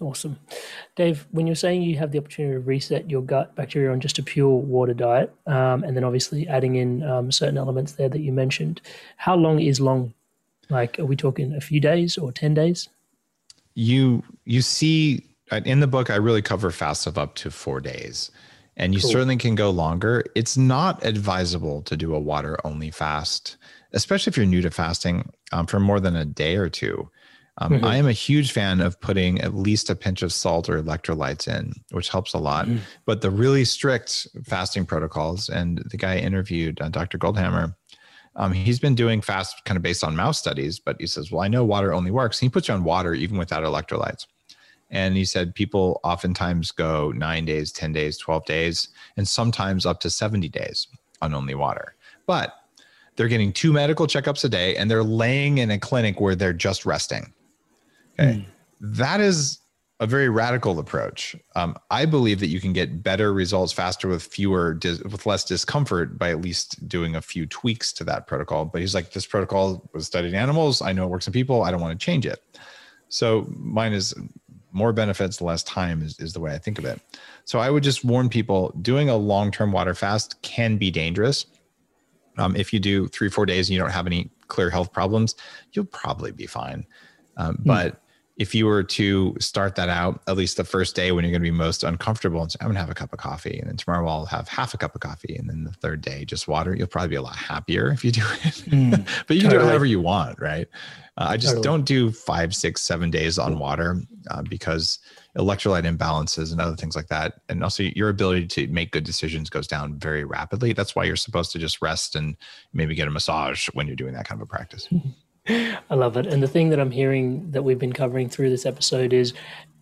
Awesome. 0.00 0.38
Dave, 0.94 1.26
when 1.32 1.48
you're 1.48 1.56
saying 1.56 1.82
you 1.82 1.96
have 1.96 2.12
the 2.12 2.18
opportunity 2.18 2.54
to 2.54 2.60
reset 2.60 3.10
your 3.10 3.20
gut 3.20 3.56
bacteria 3.56 3.90
on 3.90 3.98
just 3.98 4.18
a 4.18 4.22
pure 4.22 4.56
water 4.56 4.94
diet, 4.94 5.34
um, 5.46 5.82
and 5.82 5.96
then 5.96 6.04
obviously 6.04 6.46
adding 6.46 6.76
in 6.76 7.02
um, 7.02 7.32
certain 7.32 7.58
elements 7.58 7.92
there 7.92 8.08
that 8.08 8.20
you 8.20 8.32
mentioned, 8.32 8.80
how 9.16 9.34
long 9.34 9.58
is 9.58 9.80
long? 9.80 10.14
Like, 10.70 11.00
are 11.00 11.04
we 11.04 11.16
talking 11.16 11.54
a 11.54 11.60
few 11.60 11.80
days 11.80 12.16
or 12.16 12.30
10 12.30 12.54
days? 12.54 12.88
You, 13.74 14.22
you 14.44 14.62
see 14.62 15.24
uh, 15.50 15.62
in 15.64 15.80
the 15.80 15.86
book, 15.88 16.10
I 16.10 16.16
really 16.16 16.42
cover 16.42 16.70
fasts 16.70 17.06
of 17.06 17.18
up 17.18 17.34
to 17.36 17.50
four 17.50 17.80
days, 17.80 18.30
and 18.76 18.94
you 18.94 19.00
cool. 19.00 19.10
certainly 19.10 19.36
can 19.36 19.56
go 19.56 19.70
longer. 19.70 20.24
It's 20.36 20.56
not 20.56 21.04
advisable 21.04 21.82
to 21.82 21.96
do 21.96 22.14
a 22.14 22.20
water 22.20 22.56
only 22.64 22.90
fast, 22.92 23.56
especially 23.92 24.30
if 24.30 24.36
you're 24.36 24.46
new 24.46 24.62
to 24.62 24.70
fasting 24.70 25.32
um, 25.50 25.66
for 25.66 25.80
more 25.80 25.98
than 25.98 26.14
a 26.14 26.24
day 26.24 26.56
or 26.56 26.68
two 26.68 27.10
um, 27.60 27.72
mm-hmm. 27.72 27.84
I 27.84 27.96
am 27.96 28.06
a 28.06 28.12
huge 28.12 28.52
fan 28.52 28.80
of 28.80 29.00
putting 29.00 29.40
at 29.40 29.54
least 29.54 29.90
a 29.90 29.96
pinch 29.96 30.22
of 30.22 30.32
salt 30.32 30.68
or 30.68 30.80
electrolytes 30.80 31.48
in, 31.48 31.72
which 31.90 32.08
helps 32.08 32.32
a 32.32 32.38
lot. 32.38 32.66
Mm-hmm. 32.66 32.78
But 33.04 33.20
the 33.20 33.30
really 33.30 33.64
strict 33.64 34.28
fasting 34.44 34.86
protocols, 34.86 35.48
and 35.48 35.78
the 35.90 35.96
guy 35.96 36.14
I 36.14 36.18
interviewed, 36.18 36.80
uh, 36.80 36.88
Dr. 36.88 37.18
Goldhamer, 37.18 37.74
um, 38.36 38.52
he's 38.52 38.78
been 38.78 38.94
doing 38.94 39.20
fast 39.20 39.64
kind 39.64 39.76
of 39.76 39.82
based 39.82 40.04
on 40.04 40.14
mouse 40.14 40.38
studies, 40.38 40.78
but 40.78 40.96
he 41.00 41.06
says, 41.06 41.32
Well, 41.32 41.42
I 41.42 41.48
know 41.48 41.64
water 41.64 41.92
only 41.92 42.12
works. 42.12 42.40
And 42.40 42.46
he 42.46 42.50
puts 42.50 42.68
you 42.68 42.74
on 42.74 42.84
water 42.84 43.12
even 43.12 43.36
without 43.36 43.64
electrolytes. 43.64 44.26
And 44.90 45.16
he 45.16 45.24
said 45.24 45.54
people 45.54 46.00
oftentimes 46.04 46.70
go 46.70 47.10
nine 47.10 47.44
days, 47.44 47.72
10 47.72 47.92
days, 47.92 48.16
12 48.16 48.44
days, 48.46 48.88
and 49.16 49.26
sometimes 49.26 49.84
up 49.84 50.00
to 50.00 50.10
70 50.10 50.48
days 50.48 50.86
on 51.20 51.34
only 51.34 51.54
water. 51.54 51.94
But 52.26 52.54
they're 53.16 53.28
getting 53.28 53.52
two 53.52 53.72
medical 53.72 54.06
checkups 54.06 54.44
a 54.44 54.48
day 54.48 54.76
and 54.76 54.88
they're 54.88 55.02
laying 55.02 55.58
in 55.58 55.72
a 55.72 55.78
clinic 55.78 56.20
where 56.20 56.36
they're 56.36 56.52
just 56.52 56.86
resting. 56.86 57.34
Okay. 58.18 58.38
Mm. 58.38 58.44
That 58.80 59.20
is 59.20 59.60
a 60.00 60.06
very 60.06 60.28
radical 60.28 60.78
approach. 60.78 61.34
Um, 61.56 61.76
I 61.90 62.06
believe 62.06 62.38
that 62.40 62.46
you 62.46 62.60
can 62.60 62.72
get 62.72 63.02
better 63.02 63.32
results 63.32 63.72
faster 63.72 64.06
with 64.06 64.22
fewer, 64.22 64.74
dis- 64.74 65.02
with 65.02 65.26
less 65.26 65.44
discomfort 65.44 66.16
by 66.18 66.30
at 66.30 66.40
least 66.40 66.88
doing 66.88 67.16
a 67.16 67.20
few 67.20 67.46
tweaks 67.46 67.92
to 67.94 68.04
that 68.04 68.28
protocol. 68.28 68.64
But 68.64 68.80
he's 68.80 68.94
like, 68.94 69.12
this 69.12 69.26
protocol 69.26 69.88
was 69.92 70.06
studied 70.06 70.28
in 70.28 70.34
animals. 70.36 70.80
I 70.80 70.92
know 70.92 71.04
it 71.04 71.10
works 71.10 71.26
in 71.26 71.32
people. 71.32 71.62
I 71.62 71.72
don't 71.72 71.80
want 71.80 71.98
to 71.98 72.04
change 72.04 72.26
it. 72.26 72.40
So 73.08 73.46
mine 73.50 73.92
is 73.92 74.14
more 74.70 74.92
benefits, 74.92 75.40
less 75.40 75.64
time 75.64 76.02
is, 76.02 76.18
is 76.20 76.32
the 76.32 76.40
way 76.40 76.54
I 76.54 76.58
think 76.58 76.78
of 76.78 76.84
it. 76.84 77.00
So 77.44 77.58
I 77.58 77.70
would 77.70 77.82
just 77.82 78.04
warn 78.04 78.28
people 78.28 78.72
doing 78.82 79.08
a 79.08 79.16
long 79.16 79.50
term 79.50 79.72
water 79.72 79.94
fast 79.94 80.40
can 80.42 80.76
be 80.76 80.90
dangerous. 80.90 81.46
Um, 82.36 82.54
if 82.54 82.72
you 82.72 82.78
do 82.78 83.08
three, 83.08 83.30
four 83.30 83.46
days 83.46 83.68
and 83.68 83.74
you 83.74 83.80
don't 83.80 83.90
have 83.90 84.06
any 84.06 84.30
clear 84.46 84.70
health 84.70 84.92
problems, 84.92 85.34
you'll 85.72 85.86
probably 85.86 86.30
be 86.30 86.46
fine. 86.46 86.86
Um, 87.36 87.56
mm. 87.56 87.96
If 88.38 88.54
you 88.54 88.66
were 88.66 88.84
to 88.84 89.36
start 89.40 89.74
that 89.74 89.88
out 89.88 90.22
at 90.26 90.36
least 90.36 90.56
the 90.56 90.64
first 90.64 90.94
day 90.94 91.12
when 91.12 91.24
you're 91.24 91.32
going 91.32 91.42
to 91.42 91.50
be 91.50 91.56
most 91.56 91.84
uncomfortable 91.84 92.40
and 92.40 92.50
say, 92.50 92.56
i'm 92.60 92.68
going 92.68 92.74
to 92.74 92.80
have 92.80 92.90
a 92.90 92.94
cup 92.94 93.12
of 93.12 93.18
coffee 93.18 93.58
and 93.58 93.68
then 93.68 93.76
tomorrow 93.76 94.06
i'll 94.08 94.26
have 94.26 94.48
half 94.48 94.74
a 94.74 94.78
cup 94.78 94.94
of 94.94 95.00
coffee 95.00 95.36
and 95.36 95.48
then 95.50 95.64
the 95.64 95.72
third 95.72 96.00
day 96.00 96.24
just 96.24 96.48
water 96.48 96.74
you'll 96.74 96.86
probably 96.86 97.08
be 97.08 97.16
a 97.16 97.22
lot 97.22 97.36
happier 97.36 97.90
if 97.90 98.04
you 98.04 98.12
do 98.12 98.22
it. 98.44 98.54
Mm, 98.68 99.06
but 99.26 99.36
you 99.36 99.42
can 99.42 99.50
totally. 99.50 99.64
do 99.64 99.68
it 99.68 99.70
however 99.70 99.86
you 99.86 100.00
want 100.00 100.40
right? 100.40 100.68
Uh, 101.16 101.26
i 101.30 101.36
just 101.36 101.56
totally. 101.56 101.64
don't 101.64 101.84
do 101.84 102.12
five 102.12 102.54
six 102.54 102.82
seven 102.82 103.10
days 103.10 103.38
on 103.38 103.58
water 103.58 104.02
uh, 104.30 104.42
because 104.42 105.00
electrolyte 105.36 105.84
imbalances 105.84 106.50
and 106.52 106.60
other 106.60 106.76
things 106.76 106.96
like 106.96 107.06
that 107.08 107.34
and 107.48 107.62
also 107.62 107.82
your 107.82 108.08
ability 108.08 108.46
to 108.46 108.66
make 108.68 108.90
good 108.90 109.04
decisions 109.04 109.48
goes 109.48 109.66
down 109.66 109.96
very 109.98 110.24
rapidly. 110.24 110.72
That's 110.72 110.96
why 110.96 111.04
you're 111.04 111.16
supposed 111.16 111.52
to 111.52 111.58
just 111.58 111.80
rest 111.80 112.16
and 112.16 112.36
maybe 112.72 112.94
get 112.94 113.06
a 113.06 113.10
massage 113.10 113.68
when 113.68 113.86
you're 113.86 113.96
doing 113.96 114.14
that 114.14 114.26
kind 114.26 114.40
of 114.40 114.46
a 114.46 114.50
practice 114.50 114.88
I 115.48 115.94
love 115.94 116.16
it. 116.16 116.26
And 116.26 116.42
the 116.42 116.48
thing 116.48 116.70
that 116.70 116.80
I'm 116.80 116.90
hearing 116.90 117.50
that 117.52 117.62
we've 117.62 117.78
been 117.78 117.92
covering 117.92 118.28
through 118.28 118.50
this 118.50 118.66
episode 118.66 119.12
is 119.12 119.32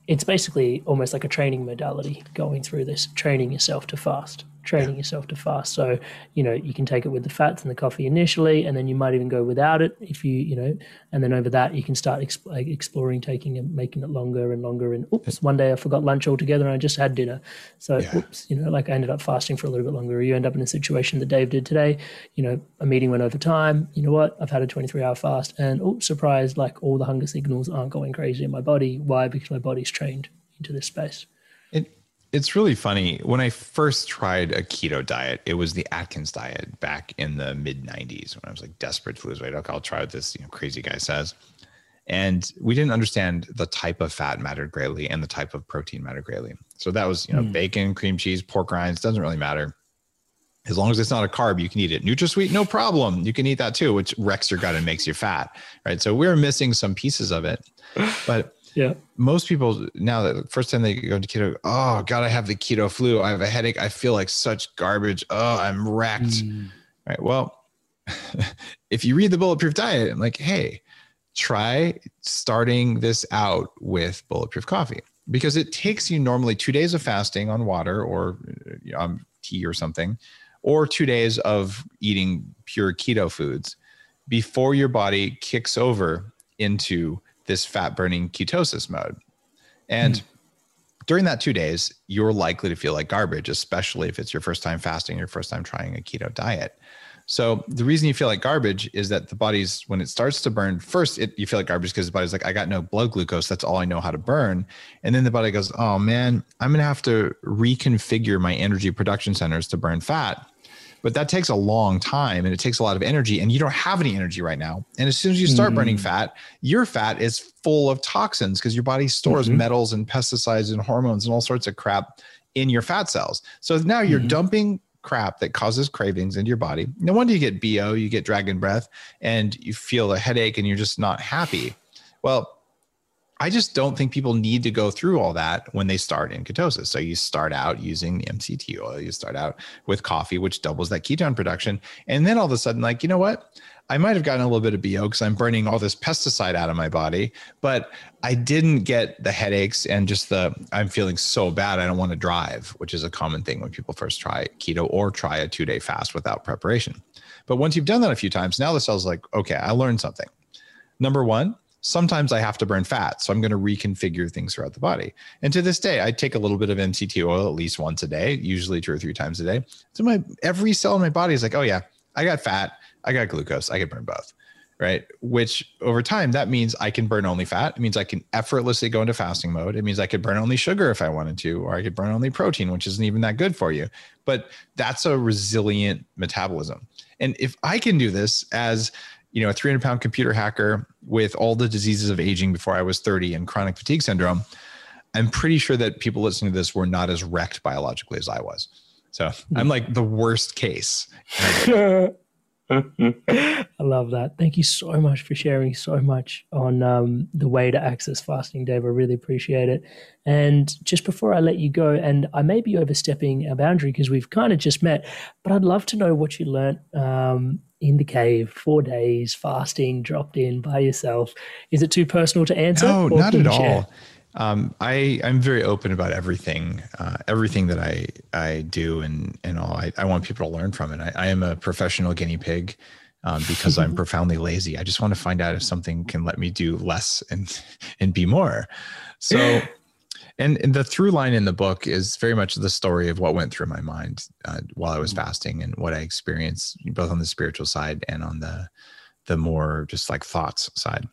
it's 0.07 0.25
basically 0.25 0.83
almost 0.87 1.13
like 1.13 1.25
a 1.25 1.29
training 1.29 1.65
modality 1.65 2.23
going 2.35 2.63
through 2.63 2.85
this, 2.85 3.09
training 3.15 3.53
yourself 3.53 3.87
to 3.89 3.97
fast 3.97 4.45
training 4.67 4.91
yeah. 4.91 4.99
yourself 4.99 5.27
to 5.29 5.37
fast. 5.37 5.73
So, 5.73 5.99
you 6.35 6.43
know, 6.43 6.53
you 6.53 6.75
can 6.75 6.85
take 6.85 7.07
it 7.07 7.09
with 7.09 7.23
the 7.23 7.31
fats 7.31 7.63
and 7.63 7.71
the 7.71 7.75
coffee 7.75 8.07
initially, 8.07 8.67
and 8.67 8.77
then 8.77 8.89
you 8.89 8.95
might 8.95 9.15
even 9.15 9.29
go 9.29 9.43
without 9.43 9.81
it 9.81 9.97
if 10.01 10.25
you, 10.25 10.35
you 10.35 10.57
know, 10.57 10.77
and 11.13 11.23
then 11.23 11.33
over 11.33 11.49
that 11.51 11.75
you 11.75 11.83
can 11.83 11.95
start 11.95 12.21
exp- 12.21 12.71
exploring 12.71 13.21
taking 13.21 13.57
and 13.57 13.75
making 13.75 14.03
it 14.03 14.11
longer 14.11 14.53
and 14.53 14.63
longer. 14.63 14.93
And 14.93 15.07
oops, 15.15 15.41
one 15.43 15.57
day 15.57 15.73
I 15.73 15.77
forgot 15.77 16.05
lunch 16.05 16.29
altogether 16.29 16.65
and 16.67 16.75
I 16.75 16.77
just 16.77 16.97
had 16.97 17.15
dinner. 17.15 17.41
So, 17.79 17.99
yeah. 17.99 18.17
oops, 18.17 18.47
you 18.51 18.57
know, 18.57 18.71
like 18.71 18.89
I 18.89 18.93
ended 18.93 19.11
up 19.11 19.23
fasting 19.23 19.57
for 19.57 19.67
a 19.67 19.71
little 19.71 19.87
bit 19.87 19.95
longer. 19.95 20.19
Or 20.19 20.23
you 20.23 20.37
end 20.37 20.47
up 20.47 20.55
in 20.55 20.61
a 20.61 20.67
situation 20.67 21.19
that 21.21 21.27
Dave 21.27 21.51
did 21.51 21.65
today. 21.65 21.99
You 22.35 22.43
know, 22.43 22.61
a 22.81 22.87
meeting 22.87 23.11
went 23.11 23.23
over 23.23 23.39
time. 23.39 23.89
You 23.95 24.03
know 24.03 24.13
what? 24.13 24.37
I've 24.41 24.51
had 24.51 24.63
a 24.63 24.67
23 24.67 25.03
hour 25.03 25.15
fast, 25.15 25.59
and 25.59 25.81
oh, 25.81 25.99
surprise! 26.01 26.57
Like 26.57 26.83
all 26.83 26.99
the 26.99 27.05
hunger 27.05 27.27
signals 27.27 27.69
aren't 27.69 27.91
going 27.91 28.13
crazy 28.13 28.45
in 28.45 28.51
my 28.51 28.61
body. 28.61 28.99
Why? 28.99 29.29
Because 29.29 29.51
my 29.51 29.59
body's 29.59 29.91
trained 29.91 30.29
into 30.59 30.73
this 30.73 30.87
space. 30.87 31.27
It's 32.33 32.57
really 32.57 32.75
funny. 32.75 33.21
When 33.23 33.41
I 33.41 33.51
first 33.51 34.09
tried 34.09 34.53
a 34.53 34.63
keto 34.63 35.05
diet, 35.05 35.41
it 35.47 35.55
was 35.55 35.73
the 35.73 35.87
Atkins 35.93 36.33
diet 36.33 36.79
back 36.81 37.13
in 37.19 37.37
the 37.37 37.55
mid 37.55 37.85
90s 37.85 38.35
when 38.35 38.43
I 38.45 38.51
was 38.51 38.61
like 38.61 38.79
desperate 38.79 39.17
to 39.19 39.29
lose 39.29 39.41
weight. 39.41 39.55
Okay, 39.55 39.73
I'll 39.73 39.81
try 39.81 40.01
what 40.01 40.11
this 40.11 40.35
you 40.35 40.43
know, 40.43 40.49
crazy 40.49 40.83
guy 40.83 40.99
says. 40.99 41.35
And 42.09 42.53
we 42.61 42.75
didn't 42.75 42.93
understand 42.93 43.49
the 43.55 43.67
type 43.67 44.01
of 44.01 44.13
fat 44.13 44.41
mattered 44.41 44.71
greatly 44.71 45.09
and 45.11 45.23
the 45.23 45.27
type 45.27 45.55
of 45.55 45.67
protein 45.67 46.05
mattered 46.05 46.25
greatly. 46.25 46.55
So 46.77 46.91
that 46.93 47.07
was, 47.07 47.29
you 47.29 47.35
know, 47.35 47.43
mm. 47.43 47.53
bacon, 47.53 47.95
cream 47.95 48.17
cheese, 48.17 48.43
pork 48.43 48.71
rinds, 48.71 49.01
doesn't 49.01 49.21
really 49.21 49.37
matter. 49.37 49.75
As 50.69 50.77
long 50.77 50.91
as 50.91 50.99
it's 50.99 51.11
not 51.11 51.25
a 51.25 51.29
carb, 51.29 51.61
you 51.61 51.69
can 51.69 51.81
eat 51.81 51.93
it. 51.93 52.05
NutraSweet, 52.05 52.51
no 52.51 52.65
problem. 52.65 53.23
You 53.23 53.33
can 53.33 53.47
eat 53.47 53.59
that 53.59 53.75
too, 53.75 53.93
which 53.93 54.15
wrecks 54.19 54.51
your 54.51 54.59
gut 54.59 54.75
and 54.75 54.85
makes 54.85 55.07
you 55.07 55.15
fat. 55.15 55.57
Right. 55.85 56.03
So 56.03 56.15
we're 56.15 56.37
missing 56.37 56.73
some 56.73 56.95
pieces 56.95 57.31
of 57.31 57.45
it. 57.45 57.65
But 58.27 58.56
yeah. 58.77 58.93
Most 59.17 59.49
people 59.49 59.89
now 59.95 60.23
that 60.23 60.35
the 60.35 60.47
first 60.49 60.71
time 60.71 60.83
they 60.83 60.95
go 60.95 61.17
into 61.17 61.27
keto, 61.27 61.57
oh 61.65 62.03
God, 62.03 62.23
I 62.23 62.29
have 62.29 62.47
the 62.47 62.55
keto 62.55 62.91
flu. 62.91 63.23
I 63.23 63.31
have 63.31 63.41
a 63.41 63.47
headache. 63.47 63.81
I 63.81 63.89
feel 63.89 64.13
like 64.13 64.29
such 64.29 64.77
garbage. 64.77 65.25
Oh, 65.31 65.59
I'm 65.59 65.89
wrecked. 65.89 66.45
Mm. 66.45 66.69
Right. 67.09 67.23
Well, 67.23 67.59
if 68.91 69.03
you 69.03 69.15
read 69.15 69.31
the 69.31 69.39
bulletproof 69.39 69.73
diet, 69.73 70.13
I'm 70.13 70.19
like, 70.19 70.37
hey, 70.37 70.83
try 71.35 71.99
starting 72.21 73.01
this 73.01 73.25
out 73.31 73.71
with 73.81 74.23
bulletproof 74.29 74.67
coffee 74.67 75.01
because 75.31 75.57
it 75.57 75.73
takes 75.73 76.11
you 76.11 76.19
normally 76.19 76.55
two 76.55 76.71
days 76.71 76.93
of 76.93 77.01
fasting 77.01 77.49
on 77.49 77.65
water 77.65 78.05
or 78.05 78.37
um, 78.95 79.25
tea 79.43 79.65
or 79.65 79.73
something, 79.73 80.19
or 80.61 80.87
two 80.87 81.07
days 81.07 81.39
of 81.39 81.83
eating 82.01 82.55
pure 82.67 82.93
keto 82.93 83.31
foods 83.33 83.77
before 84.29 84.75
your 84.75 84.89
body 84.89 85.39
kicks 85.41 85.79
over 85.79 86.35
into 86.59 87.19
this 87.47 87.65
fat 87.65 87.97
burning 87.97 88.31
ketosis 88.31 88.89
mode. 88.91 89.17
And 89.89 90.15
mm. 90.15 90.23
during 91.07 91.25
that 91.25 91.41
two 91.41 91.53
days, 91.53 91.93
you're 92.07 92.33
likely 92.33 92.69
to 92.69 92.77
feel 92.77 92.93
like 92.93 93.09
garbage, 93.09 93.49
especially 93.49 94.09
if 94.09 94.19
it's 94.19 94.35
your 94.35 94.41
first 94.41 94.63
time 94.63 94.79
fasting, 94.79 95.19
your 95.19 95.27
first 95.27 95.51
time 95.51 95.63
trying 95.63 95.97
a 95.97 96.01
keto 96.01 96.33
diet. 96.35 96.79
So 97.29 97.65
the 97.67 97.85
reason 97.85 98.07
you 98.07 98.15
feel 98.15 98.29
like 98.29 98.41
garbage 98.41 98.89
is 98.93 99.09
that 99.09 99.29
the 99.29 99.35
body's 99.35 99.83
when 99.89 100.01
it 100.01 100.09
starts 100.09 100.41
to 100.43 100.51
burn 100.51 100.79
first, 100.79 101.19
it, 101.19 101.37
you 101.37 101.45
feel 101.45 101.59
like 101.59 101.67
garbage 101.67 101.91
because 101.91 102.07
the 102.07 102.13
body's 102.13 102.33
like, 102.33 102.47
I 102.47 102.53
got 102.53 102.69
no 102.69 102.83
blood 102.83 103.11
glucose. 103.11 103.49
That's 103.49 103.65
all 103.65 103.79
I 103.79 103.85
know 103.85 104.01
how 104.01 104.13
to 104.13 104.19
burn. 104.19 104.65
And 105.03 105.13
then 105.13 105.25
the 105.25 105.33
body 105.33 105.51
goes, 105.51 105.73
Oh 105.77 105.99
man, 105.99 106.45
I'm 106.61 106.71
gonna 106.71 106.85
have 106.85 107.03
to 107.03 107.35
reconfigure 107.45 108.41
my 108.41 108.55
energy 108.55 108.93
production 108.93 109.35
centers 109.35 109.67
to 109.69 109.77
burn 109.77 110.01
fat 110.01 110.47
but 111.07 111.15
that 111.15 111.29
takes 111.29 111.49
a 111.49 111.55
long 111.55 112.01
time 112.01 112.45
and 112.45 112.53
it 112.53 112.59
takes 112.59 112.81
a 112.81 112.83
lot 112.83 112.97
of 112.97 113.03
energy 113.03 113.39
and 113.39 113.53
you 113.53 113.61
don't 113.61 113.73
have 113.73 114.01
any 114.01 114.17
energy 114.17 114.43
right 114.43 114.59
now 114.59 114.85
and 114.99 115.07
as 115.07 115.17
soon 115.17 115.31
as 115.31 115.41
you 115.41 115.47
start 115.47 115.69
mm-hmm. 115.69 115.77
burning 115.77 115.97
fat 115.97 116.35
your 116.63 116.85
fat 116.85 117.23
is 117.23 117.39
full 117.39 117.89
of 117.89 118.03
toxins 118.03 118.59
because 118.59 118.75
your 118.75 118.83
body 118.83 119.07
stores 119.07 119.47
mm-hmm. 119.47 119.57
metals 119.57 119.93
and 119.93 120.09
pesticides 120.09 120.73
and 120.73 120.83
hormones 120.83 121.25
and 121.25 121.33
all 121.33 121.41
sorts 121.41 121.69
of 121.69 121.77
crap 121.77 122.21
in 122.57 122.69
your 122.69 122.83
fat 122.83 123.09
cells 123.09 123.41
so 123.61 123.79
now 123.79 124.01
you're 124.01 124.19
mm-hmm. 124.19 124.27
dumping 124.27 124.81
crap 125.03 125.39
that 125.39 125.55
causes 125.55 125.89
cravings 125.89 126.37
into 126.37 126.49
your 126.49 126.57
body 126.57 126.89
no 126.99 127.13
wonder 127.13 127.33
you 127.33 127.39
get 127.39 127.61
bo 127.61 127.93
you 127.93 128.09
get 128.09 128.25
dragon 128.25 128.59
breath 128.59 128.89
and 129.21 129.55
you 129.65 129.73
feel 129.73 130.13
a 130.13 130.19
headache 130.19 130.59
and 130.59 130.67
you're 130.67 130.77
just 130.77 130.99
not 130.99 131.21
happy 131.21 131.73
well 132.23 132.56
I 133.39 133.51
just 133.51 133.75
don't 133.75 133.99
think 133.99 134.13
people 134.13 134.33
need 134.33 134.63
to 134.63 134.71
go 134.71 134.91
through 134.91 135.21
all 135.21 135.35
that 135.35 135.73
when 135.75 135.87
they 135.87 135.99
start 135.99 136.33
in 136.33 136.43
ketosis. 136.43 136.87
So 136.87 136.99
you 136.99 137.15
start 137.15 137.53
out 137.53 137.81
using 137.81 138.19
the 138.19 138.25
MCT 138.25 138.81
oil, 138.81 138.99
you 138.99 139.13
start 139.13 139.37
out 139.37 139.61
with 139.85 140.03
coffee, 140.03 140.39
which 140.39 140.63
doubles 140.63 140.89
that 140.89 141.03
ketone 141.03 141.37
production. 141.37 141.81
And 142.07 142.27
then 142.27 142.39
all 142.39 142.47
of 142.47 142.53
a 142.53 142.57
sudden, 142.57 142.81
like, 142.81 143.03
you 143.03 143.11
know 143.11 143.19
what? 143.19 143.61
I 143.89 143.99
might 143.99 144.17
have 144.17 144.25
gotten 144.25 144.41
a 144.41 144.47
little 144.47 144.61
bit 144.61 144.75
of 144.75 144.83
BO 144.83 145.03
because 145.03 145.23
I'm 145.23 145.35
burning 145.35 145.69
all 145.69 145.79
this 145.79 145.95
pesticide 145.95 146.55
out 146.55 146.71
of 146.71 146.77
my 146.77 146.89
body, 146.89 147.33
but 147.61 147.93
I 148.23 148.35
didn't 148.35 148.81
get 148.81 149.23
the 149.23 149.31
headaches 149.31 149.87
and 149.87 150.09
just 150.09 150.29
the 150.29 150.55
I'm 150.73 150.89
feeling 150.89 151.17
so 151.17 151.51
bad 151.51 151.79
I 151.79 151.87
don't 151.87 151.97
want 151.97 152.11
to 152.11 152.17
drive, 152.17 152.71
which 152.79 152.95
is 152.95 153.05
a 153.05 153.11
common 153.11 153.43
thing 153.43 153.61
when 153.61 153.71
people 153.71 153.95
first 153.95 154.21
try 154.21 154.47
keto 154.59 154.89
or 154.91 155.13
try 155.13 155.37
a 155.37 155.47
two 155.47 155.65
day 155.67 155.79
fast 155.79 156.15
without 156.15 156.43
preparation. 156.43 157.01
But 157.47 157.57
once 157.57 157.77
you've 157.77 157.85
done 157.85 158.01
that 158.01 158.11
a 158.11 158.17
few 158.17 158.31
times, 158.31 158.59
now 158.59 158.73
the 158.73 158.81
cell's 158.81 159.07
like, 159.07 159.23
okay, 159.35 159.55
I 159.55 159.71
learned 159.71 160.01
something. 160.01 160.27
Number 160.99 161.23
one, 161.23 161.55
sometimes 161.81 162.33
I 162.33 162.41
have 162.41 162.59
to 162.59 162.67
burn 162.67 162.85
fat. 162.85 163.23
So 163.23 163.33
I'm 163.33 163.41
going 163.41 163.51
to 163.51 163.59
reconfigure 163.59 164.31
things 164.31 164.55
throughout 164.55 164.75
the 164.75 164.81
body. 164.81 165.15
And 165.43 165.53
to 165.53 165.63
this 165.63 165.79
day, 165.79 166.03
I 166.03 166.11
take 166.11 166.35
a 166.35 166.39
little 166.39 166.59
bit 166.59 166.71
of 166.71 166.79
MCT 166.79 167.25
oil 167.27 167.47
at 167.47 167.55
least 167.55 167.79
once 167.79 168.03
a 168.03 168.09
day, 168.09 168.35
usually 168.35 168.81
two 168.81 168.93
or 168.93 168.99
three 168.99 169.15
times 169.15 169.41
a 169.41 169.45
day. 169.45 169.65
So 169.93 170.03
my 170.03 170.23
every 170.43 170.73
cell 170.73 170.95
in 170.97 171.01
my 171.01 171.11
body 171.11 171.35
is 171.35 171.43
like, 171.43 171.55
oh 171.55 171.63
yeah, 171.63 171.83
I 172.17 172.25
got 172.25 172.41
fat, 172.41 172.73
I 173.05 173.13
got 173.13 173.29
glucose, 173.29 173.71
I 173.71 173.79
can 173.79 173.89
burn 173.89 174.05
both. 174.05 174.33
Right. 174.79 175.07
Which 175.23 175.75
over 175.81 176.03
time, 176.03 176.33
that 176.33 176.49
means 176.49 176.75
I 176.79 176.91
can 176.91 177.07
burn 177.07 177.25
only 177.25 177.47
fat. 177.47 177.79
It 177.79 177.81
means 177.81 177.97
I 177.97 178.05
can 178.05 178.23
effortlessly 178.35 178.91
go 178.91 179.01
into 179.01 179.15
fasting 179.15 179.51
mode. 179.51 179.75
It 179.75 179.85
means 179.85 179.99
I 179.99 180.07
could 180.07 180.21
burn 180.21 180.37
only 180.37 180.57
sugar 180.57 180.91
if 180.91 181.01
I 181.01 181.09
wanted 181.09 181.39
to, 181.39 181.63
or 181.63 181.75
I 181.75 181.83
could 181.83 181.95
burn 181.95 182.13
only 182.13 182.29
protein, 182.29 182.71
which 182.71 182.87
isn't 182.87 183.03
even 183.03 183.23
that 183.23 183.39
good 183.39 183.57
for 183.57 183.73
you. 183.73 183.89
But 184.27 184.51
that's 184.75 185.07
a 185.07 185.17
resilient 185.17 186.05
metabolism. 186.17 186.87
And 187.21 187.35
if 187.39 187.57
I 187.63 187.79
can 187.79 187.97
do 187.97 188.11
this 188.11 188.45
as 188.53 188.93
you 189.37 189.43
know, 189.43 189.51
a 189.51 189.53
300 189.53 189.83
pound 189.83 190.01
computer 190.01 190.33
hacker 190.33 190.89
with 191.07 191.37
all 191.37 191.55
the 191.55 191.69
diseases 191.69 192.09
of 192.09 192.19
aging 192.19 192.55
before 192.55 192.75
I 192.75 192.81
was 192.81 193.01
30 193.01 193.35
and 193.35 193.47
chronic 193.47 193.77
fatigue 193.77 194.01
syndrome, 194.01 194.41
I'm 195.15 195.29
pretty 195.29 195.59
sure 195.59 195.77
that 195.77 196.01
people 196.01 196.23
listening 196.23 196.53
to 196.53 196.57
this 196.57 196.75
were 196.75 196.87
not 196.87 197.11
as 197.11 197.23
wrecked 197.23 197.63
biologically 197.63 198.17
as 198.19 198.31
I 198.31 198.41
was. 198.41 198.69
So 199.11 199.31
I'm 199.55 199.69
like 199.69 199.93
the 199.93 200.03
worst 200.03 200.55
case. 200.55 201.09
I 201.39 202.15
love 203.79 204.11
that. 204.13 204.37
Thank 204.39 204.57
you 204.57 204.63
so 204.63 204.99
much 205.03 205.21
for 205.21 205.35
sharing 205.35 205.75
so 205.75 205.99
much 206.01 206.47
on 206.51 206.83
um, 206.83 207.29
the 207.35 207.47
way 207.47 207.71
to 207.71 207.79
access 207.79 208.23
fasting, 208.23 208.65
Dave. 208.65 208.87
I 208.87 208.89
really 208.89 209.15
appreciate 209.15 209.69
it. 209.69 209.83
And 210.25 210.83
just 210.83 211.05
before 211.05 211.35
I 211.35 211.41
let 211.41 211.59
you 211.59 211.69
go, 211.69 211.91
and 211.91 212.27
I 212.33 212.41
may 212.41 212.63
be 212.63 212.79
overstepping 212.79 213.47
our 213.51 213.55
boundary 213.55 213.93
because 213.93 214.09
we've 214.09 214.31
kind 214.31 214.55
of 214.55 214.59
just 214.59 214.83
met, 214.83 215.07
but 215.43 215.53
I'd 215.53 215.63
love 215.63 215.85
to 215.87 215.97
know 215.97 216.15
what 216.15 216.41
you 216.41 216.47
learned 216.47 216.81
um, 216.95 217.61
in 217.81 217.97
the 217.97 218.05
cave, 218.05 218.51
four 218.51 218.83
days 218.83 219.35
fasting, 219.35 220.03
dropped 220.03 220.37
in 220.37 220.61
by 220.61 220.79
yourself. 220.79 221.35
Is 221.71 221.83
it 221.83 221.91
too 221.91 222.07
personal 222.07 222.45
to 222.47 222.57
answer? 222.57 222.87
No, 222.87 223.09
not 223.09 223.35
at 223.35 223.47
all. 223.47 223.91
Um, 224.35 224.75
I 224.81 225.19
I'm 225.25 225.41
very 225.41 225.63
open 225.63 225.93
about 225.93 226.13
everything, 226.13 226.83
uh, 226.99 227.17
everything 227.27 227.69
that 227.69 227.79
I 227.79 228.07
I 228.35 228.63
do 228.63 229.01
and 229.01 229.39
and 229.45 229.59
all. 229.59 229.75
I, 229.75 229.93
I 229.97 230.05
want 230.05 230.25
people 230.25 230.49
to 230.51 230.57
learn 230.57 230.73
from 230.73 230.93
it. 230.93 231.01
I, 231.01 231.13
I 231.17 231.27
am 231.29 231.43
a 231.43 231.57
professional 231.57 232.13
guinea 232.13 232.37
pig 232.37 232.77
um, 233.25 233.43
because 233.49 233.79
I'm 233.79 233.95
profoundly 234.03 234.37
lazy. 234.37 234.77
I 234.77 234.83
just 234.83 235.01
want 235.01 235.15
to 235.15 235.21
find 235.21 235.41
out 235.41 235.55
if 235.55 235.63
something 235.63 236.05
can 236.05 236.25
let 236.25 236.39
me 236.39 236.51
do 236.51 236.77
less 236.77 237.23
and 237.31 237.61
and 238.01 238.13
be 238.13 238.27
more. 238.27 238.69
So. 239.19 239.63
And, 240.39 240.59
and 240.63 240.75
the 240.75 240.85
through 240.85 241.13
line 241.13 241.33
in 241.33 241.47
the 241.47 241.53
book 241.53 241.87
is 241.87 242.17
very 242.17 242.35
much 242.35 242.57
the 242.57 242.69
story 242.69 243.09
of 243.09 243.19
what 243.19 243.35
went 243.35 243.53
through 243.53 243.67
my 243.67 243.81
mind 243.81 244.25
uh, 244.45 244.61
while 244.75 244.93
I 244.93 244.99
was 244.99 245.13
mm. 245.13 245.17
fasting 245.17 245.63
and 245.63 245.75
what 245.77 245.95
I 245.95 245.99
experienced 245.99 246.77
both 246.93 247.11
on 247.11 247.19
the 247.19 247.27
spiritual 247.27 247.67
side 247.67 248.05
and 248.09 248.23
on 248.23 248.41
the 248.41 248.69
the 249.27 249.37
more 249.37 249.87
just 249.89 250.09
like 250.09 250.25
thoughts 250.25 250.71
side. 250.75 251.09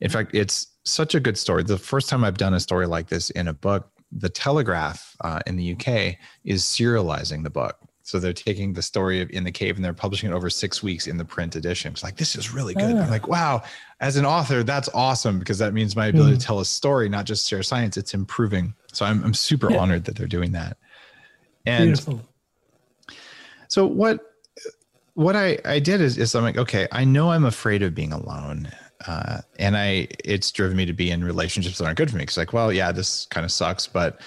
In 0.00 0.10
fact, 0.10 0.34
it's 0.34 0.66
such 0.84 1.14
a 1.14 1.20
good 1.20 1.38
story. 1.38 1.62
The 1.62 1.78
first 1.78 2.08
time 2.08 2.24
I've 2.24 2.38
done 2.38 2.54
a 2.54 2.60
story 2.60 2.86
like 2.86 3.08
this 3.08 3.30
in 3.30 3.46
a 3.46 3.54
book, 3.54 3.88
the 4.10 4.28
Telegraph 4.28 5.16
uh, 5.20 5.40
in 5.46 5.56
the 5.56 5.72
UK 5.72 6.16
is 6.44 6.64
serializing 6.64 7.44
the 7.44 7.50
book. 7.50 7.76
So 8.04 8.18
they're 8.18 8.32
taking 8.32 8.72
the 8.72 8.82
story 8.82 9.20
of 9.20 9.30
in 9.30 9.44
the 9.44 9.52
cave 9.52 9.76
and 9.76 9.84
they're 9.84 9.92
publishing 9.92 10.30
it 10.30 10.34
over 10.34 10.50
six 10.50 10.82
weeks 10.82 11.06
in 11.06 11.16
the 11.16 11.24
print 11.24 11.56
edition. 11.56 11.92
It's 11.92 12.02
like 12.02 12.16
this 12.16 12.34
is 12.36 12.52
really 12.52 12.74
good. 12.74 12.96
I'm 12.96 13.10
like, 13.10 13.28
wow, 13.28 13.62
as 14.00 14.16
an 14.16 14.26
author, 14.26 14.62
that's 14.62 14.88
awesome 14.92 15.38
because 15.38 15.58
that 15.58 15.72
means 15.72 15.94
my 15.94 16.06
ability 16.06 16.36
mm. 16.36 16.40
to 16.40 16.46
tell 16.46 16.60
a 16.60 16.64
story, 16.64 17.08
not 17.08 17.26
just 17.26 17.48
share 17.48 17.62
science, 17.62 17.96
it's 17.96 18.14
improving. 18.14 18.74
So 18.92 19.06
I'm 19.06 19.22
I'm 19.24 19.34
super 19.34 19.70
yeah. 19.70 19.78
honored 19.78 20.04
that 20.04 20.16
they're 20.16 20.26
doing 20.26 20.52
that. 20.52 20.76
And 21.64 21.88
Beautiful. 21.88 22.20
so 23.68 23.86
what 23.86 24.20
what 25.14 25.36
I, 25.36 25.58
I 25.64 25.78
did 25.78 26.00
is, 26.00 26.16
is 26.16 26.34
I'm 26.34 26.42
like, 26.42 26.56
okay, 26.56 26.88
I 26.90 27.04
know 27.04 27.30
I'm 27.30 27.44
afraid 27.44 27.82
of 27.82 27.94
being 27.94 28.12
alone 28.12 28.72
uh, 29.06 29.40
and 29.58 29.76
I 29.76 30.08
it's 30.24 30.52
driven 30.52 30.76
me 30.76 30.86
to 30.86 30.92
be 30.92 31.10
in 31.10 31.24
relationships 31.24 31.78
that 31.78 31.84
aren't 31.84 31.98
good 31.98 32.10
for 32.10 32.16
me. 32.16 32.26
Cause 32.26 32.36
like, 32.36 32.52
well, 32.52 32.72
yeah, 32.72 32.92
this 32.92 33.26
kind 33.26 33.44
of 33.44 33.50
sucks, 33.50 33.86
but 33.86 34.20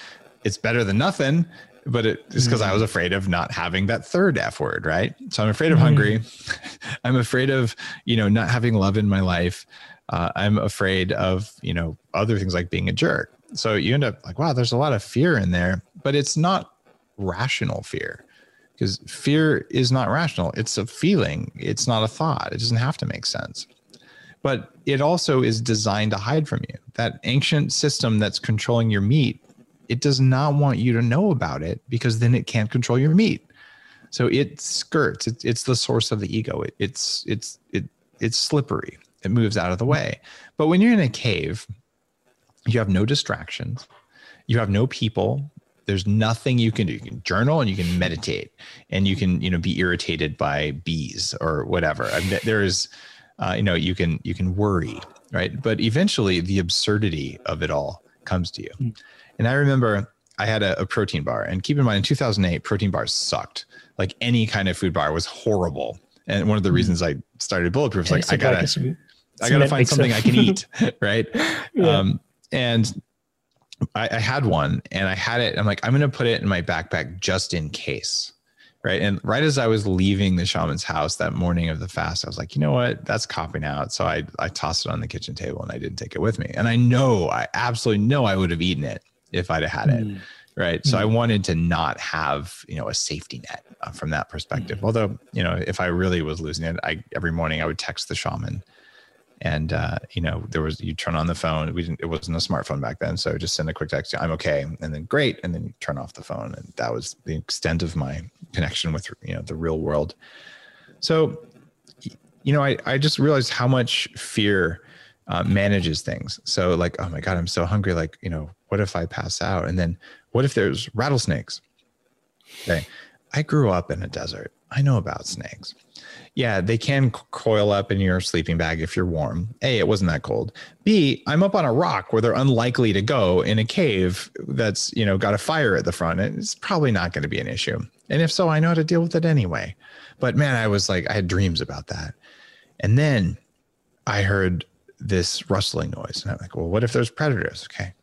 it's 0.43 0.57
better 0.57 0.83
than 0.83 0.97
nothing. 0.97 1.45
But 1.87 2.05
it's 2.05 2.45
because 2.45 2.61
mm-hmm. 2.61 2.63
I 2.63 2.73
was 2.73 2.81
mm. 2.81 2.85
afraid 2.85 3.13
of 3.13 3.27
not 3.27 3.51
having 3.51 3.85
that 3.87 4.05
third 4.05 4.39
F 4.39 4.59
word, 4.59 4.85
right? 4.85 5.13
So 5.29 5.43
I'm 5.43 5.49
afraid 5.49 5.71
of 5.71 5.77
mm-hmm. 5.77 5.85
hungry. 5.85 6.21
I'm 7.03 7.15
afraid 7.15 7.49
of 7.49 7.75
you 8.05 8.15
know 8.17 8.27
not 8.27 8.49
having 8.49 8.73
love 8.73 8.97
in 8.97 9.07
my 9.07 9.19
life. 9.19 9.67
Uh, 10.09 10.31
I'm 10.35 10.57
afraid 10.57 11.11
of 11.11 11.51
you 11.61 11.73
know 11.73 11.97
other 12.13 12.39
things 12.39 12.53
like 12.53 12.69
being 12.69 12.89
a 12.89 12.93
jerk. 12.93 13.37
So 13.53 13.75
you 13.75 13.93
end 13.93 14.03
up 14.03 14.25
like, 14.25 14.39
wow, 14.39 14.53
there's 14.53 14.71
a 14.71 14.77
lot 14.77 14.93
of 14.93 15.03
fear 15.03 15.37
in 15.37 15.51
there, 15.51 15.83
but 16.03 16.15
it's 16.15 16.35
not 16.35 16.73
rational 17.17 17.83
fear 17.83 18.25
because 18.73 18.97
fear 19.07 19.67
is 19.69 19.91
not 19.91 20.09
rational. 20.09 20.51
It's 20.57 20.77
a 20.79 20.87
feeling. 20.87 21.51
It's 21.55 21.87
not 21.87 22.03
a 22.03 22.07
thought. 22.07 22.49
It 22.51 22.57
doesn't 22.57 22.77
have 22.77 22.97
to 22.97 23.05
make 23.05 23.25
sense 23.25 23.67
but 24.45 24.75
it 24.85 25.01
also 25.01 25.41
is 25.41 25.59
designed 25.59 26.11
to 26.11 26.17
hide 26.17 26.47
from 26.47 26.59
you. 26.69 26.77
That 26.93 27.19
ancient 27.23 27.73
system 27.73 28.19
that's 28.19 28.37
controlling 28.37 28.91
your 28.91 29.01
meat, 29.01 29.43
it 29.89 30.01
does 30.01 30.19
not 30.19 30.55
want 30.55 30.79
you 30.79 30.93
to 30.93 31.01
know 31.01 31.31
about 31.31 31.61
it 31.61 31.81
because 31.89 32.19
then 32.19 32.35
it 32.35 32.47
can't 32.47 32.71
control 32.71 32.97
your 32.97 33.13
meat. 33.15 33.45
So 34.09 34.27
it 34.27 34.61
skirts. 34.61 35.27
It, 35.27 35.43
it's 35.43 35.63
the 35.63 35.75
source 35.75 36.11
of 36.11 36.19
the 36.19 36.35
ego. 36.35 36.61
It, 36.61 36.75
it's 36.79 37.25
it's 37.27 37.59
it 37.71 37.85
it's 38.19 38.37
slippery. 38.37 38.97
It 39.23 39.31
moves 39.31 39.57
out 39.57 39.71
of 39.71 39.77
the 39.77 39.85
way. 39.85 40.19
But 40.57 40.67
when 40.67 40.81
you're 40.81 40.93
in 40.93 40.99
a 40.99 41.09
cave, 41.09 41.65
you 42.65 42.79
have 42.79 42.89
no 42.89 43.05
distractions. 43.05 43.87
You 44.47 44.59
have 44.59 44.69
no 44.69 44.87
people. 44.87 45.51
There's 45.85 46.07
nothing 46.07 46.57
you 46.57 46.71
can 46.71 46.87
do. 46.87 46.93
You 46.93 46.99
can 46.99 47.23
journal 47.23 47.61
and 47.61 47.69
you 47.69 47.75
can 47.75 47.99
meditate, 47.99 48.51
and 48.89 49.07
you 49.07 49.15
can 49.15 49.41
you 49.41 49.49
know 49.49 49.57
be 49.57 49.79
irritated 49.79 50.37
by 50.37 50.71
bees 50.71 51.35
or 51.41 51.65
whatever. 51.65 52.05
I 52.05 52.19
mean, 52.21 52.39
there 52.43 52.63
is 52.63 52.87
uh, 53.39 53.53
you 53.55 53.63
know, 53.63 53.73
you 53.73 53.95
can 53.95 54.19
you 54.23 54.33
can 54.33 54.55
worry, 54.55 54.99
right? 55.31 55.61
But 55.61 55.81
eventually, 55.81 56.39
the 56.39 56.59
absurdity 56.59 57.37
of 57.45 57.61
it 57.61 57.69
all 57.69 58.03
comes 58.23 58.49
to 58.51 58.63
you. 58.63 58.93
And 59.39 59.47
I 59.47 59.53
remember 59.53 60.11
I 60.37 60.45
had 60.45 60.63
a, 60.63 60.79
a, 60.79 60.85
protein 60.85 61.23
bar, 61.23 61.43
and 61.43 61.63
keep 61.63 61.77
in 61.77 61.85
mind, 61.85 61.97
in 61.97 62.03
2008, 62.03 62.63
protein 62.63 62.91
bars 62.91 63.13
sucked. 63.13 63.65
Like 63.97 64.15
any 64.21 64.45
kind 64.45 64.67
of 64.67 64.77
food 64.77 64.93
bar 64.93 65.11
was 65.11 65.25
horrible. 65.25 65.99
And 66.27 66.47
one 66.49 66.57
of 66.57 66.63
the 66.63 66.69
mm. 66.69 66.75
reasons 66.75 67.01
I 67.01 67.15
started 67.39 67.71
Bulletproof 67.71 68.05
is 68.05 68.11
like 68.11 68.31
I 68.31 68.37
gotta, 68.37 68.67
some, 68.67 68.97
I 69.41 69.49
gotta 69.49 69.67
find 69.67 69.87
something 69.87 70.11
I 70.11 70.21
can 70.21 70.35
eat, 70.35 70.65
right? 71.01 71.27
Yeah. 71.73 71.89
Um, 71.89 72.21
and 72.53 73.01
I, 73.95 74.07
I 74.09 74.19
had 74.19 74.45
one, 74.45 74.81
and 74.93 75.09
I 75.09 75.13
had 75.13 75.41
it. 75.41 75.59
I'm 75.59 75.65
like, 75.65 75.85
I'm 75.85 75.91
gonna 75.91 76.07
put 76.07 76.25
it 76.25 76.41
in 76.41 76.47
my 76.47 76.61
backpack 76.61 77.19
just 77.19 77.53
in 77.53 77.69
case 77.69 78.31
right 78.85 79.01
and 79.01 79.19
right 79.23 79.43
as 79.43 79.57
i 79.57 79.67
was 79.67 79.85
leaving 79.85 80.35
the 80.35 80.45
shaman's 80.45 80.83
house 80.83 81.15
that 81.17 81.33
morning 81.33 81.69
of 81.69 81.79
the 81.79 81.87
fast 81.87 82.23
i 82.23 82.29
was 82.29 82.37
like 82.37 82.55
you 82.55 82.61
know 82.61 82.71
what 82.71 83.03
that's 83.03 83.25
copping 83.25 83.65
out 83.65 83.91
so 83.91 84.05
i 84.05 84.23
i 84.39 84.47
tossed 84.47 84.85
it 84.85 84.91
on 84.91 85.01
the 85.01 85.07
kitchen 85.07 85.33
table 85.33 85.61
and 85.63 85.71
i 85.71 85.77
didn't 85.77 85.97
take 85.97 86.15
it 86.15 86.21
with 86.21 86.37
me 86.39 86.49
and 86.53 86.67
i 86.67 86.75
know 86.75 87.27
i 87.29 87.47
absolutely 87.55 88.05
know 88.05 88.25
i 88.25 88.35
would 88.35 88.51
have 88.51 88.61
eaten 88.61 88.83
it 88.83 89.03
if 89.35 89.51
i'd 89.51 89.63
have 89.63 89.71
had 89.71 89.89
it 89.89 90.07
mm. 90.07 90.19
right 90.55 90.83
mm. 90.83 90.87
so 90.87 90.97
i 90.97 91.03
mm. 91.03 91.13
wanted 91.13 91.43
to 91.43 91.55
not 91.55 91.99
have 91.99 92.63
you 92.67 92.75
know 92.75 92.87
a 92.87 92.93
safety 92.93 93.41
net 93.49 93.65
uh, 93.81 93.91
from 93.91 94.09
that 94.09 94.29
perspective 94.29 94.79
mm. 94.79 94.83
although 94.83 95.17
you 95.33 95.43
know 95.43 95.61
if 95.67 95.79
i 95.79 95.85
really 95.85 96.21
was 96.21 96.41
losing 96.41 96.65
it 96.65 96.77
i 96.83 97.01
every 97.15 97.31
morning 97.31 97.61
i 97.61 97.65
would 97.65 97.79
text 97.79 98.07
the 98.07 98.15
shaman 98.15 98.63
and 99.41 99.73
uh, 99.73 99.97
you 100.11 100.21
know 100.21 100.43
there 100.49 100.61
was 100.61 100.79
you 100.79 100.93
turn 100.93 101.15
on 101.15 101.27
the 101.27 101.35
phone 101.35 101.73
we 101.73 101.81
didn't 101.83 101.99
it 102.01 102.05
wasn't 102.05 102.35
a 102.35 102.39
smartphone 102.39 102.81
back 102.81 102.99
then 102.99 103.17
so 103.17 103.37
just 103.37 103.55
send 103.55 103.69
a 103.69 103.73
quick 103.73 103.89
text 103.89 104.15
i'm 104.19 104.31
okay 104.31 104.65
and 104.81 104.93
then 104.93 105.03
great 105.03 105.39
and 105.43 105.53
then 105.53 105.63
you 105.65 105.73
turn 105.79 105.97
off 105.97 106.13
the 106.13 106.23
phone 106.23 106.53
and 106.55 106.71
that 106.77 106.93
was 106.93 107.15
the 107.25 107.35
extent 107.35 107.83
of 107.83 107.95
my 107.95 108.21
connection 108.53 108.93
with 108.93 109.09
you 109.21 109.33
know 109.33 109.41
the 109.41 109.55
real 109.55 109.79
world 109.79 110.15
so 110.99 111.45
you 112.43 112.53
know 112.53 112.63
i, 112.63 112.77
I 112.85 112.97
just 112.97 113.19
realized 113.19 113.51
how 113.51 113.67
much 113.67 114.07
fear 114.15 114.81
uh, 115.27 115.43
manages 115.43 116.01
things 116.01 116.39
so 116.43 116.75
like 116.75 116.95
oh 116.99 117.09
my 117.09 117.19
god 117.19 117.37
i'm 117.37 117.47
so 117.47 117.65
hungry 117.65 117.93
like 117.93 118.17
you 118.21 118.29
know 118.29 118.49
what 118.67 118.79
if 118.79 118.95
i 118.95 119.05
pass 119.05 119.41
out 119.41 119.67
and 119.67 119.77
then 119.77 119.97
what 120.31 120.45
if 120.45 120.53
there's 120.53 120.93
rattlesnakes 120.93 121.61
okay 122.63 122.85
i 123.33 123.41
grew 123.41 123.69
up 123.69 123.89
in 123.91 124.03
a 124.03 124.07
desert 124.07 124.53
i 124.71 124.81
know 124.81 124.97
about 124.97 125.25
snakes 125.25 125.73
yeah, 126.35 126.59
they 126.59 126.77
can 126.77 127.11
coil 127.11 127.71
up 127.71 127.93
in 127.93 128.01
your 128.01 128.19
sleeping 128.19 128.57
bag 128.57 128.81
if 128.81 128.93
you're 128.93 129.05
warm. 129.05 129.55
A, 129.61 129.79
it 129.79 129.87
wasn't 129.87 130.11
that 130.11 130.23
cold. 130.23 130.51
B, 130.83 131.23
I'm 131.27 131.41
up 131.41 131.55
on 131.55 131.63
a 131.63 131.71
rock 131.71 132.11
where 132.11 132.21
they're 132.21 132.33
unlikely 132.33 132.91
to 132.91 133.01
go 133.01 133.41
in 133.41 133.57
a 133.57 133.63
cave 133.63 134.29
that's, 134.49 134.91
you 134.93 135.05
know, 135.05 135.17
got 135.17 135.33
a 135.33 135.37
fire 135.37 135.77
at 135.77 135.85
the 135.85 135.93
front. 135.93 136.19
It's 136.19 136.53
probably 136.53 136.91
not 136.91 137.13
going 137.13 137.23
to 137.23 137.29
be 137.29 137.39
an 137.39 137.47
issue. 137.47 137.79
And 138.09 138.21
if 138.21 138.33
so, 138.33 138.49
I 138.49 138.59
know 138.59 138.69
how 138.69 138.73
to 138.73 138.83
deal 138.83 139.01
with 139.01 139.15
it 139.15 139.23
anyway. 139.23 139.73
But 140.19 140.35
man, 140.35 140.55
I 140.55 140.67
was 140.67 140.89
like, 140.89 141.09
I 141.09 141.13
had 141.13 141.29
dreams 141.29 141.61
about 141.61 141.87
that. 141.87 142.13
And 142.81 142.97
then 142.99 143.37
I 144.05 144.23
heard 144.23 144.65
this 144.99 145.49
rustling 145.49 145.91
noise. 145.91 146.21
And 146.23 146.31
I'm 146.31 146.37
like, 146.41 146.55
well, 146.55 146.67
what 146.67 146.83
if 146.83 146.93
there's 146.93 147.09
predators? 147.09 147.67
Okay 147.71 147.93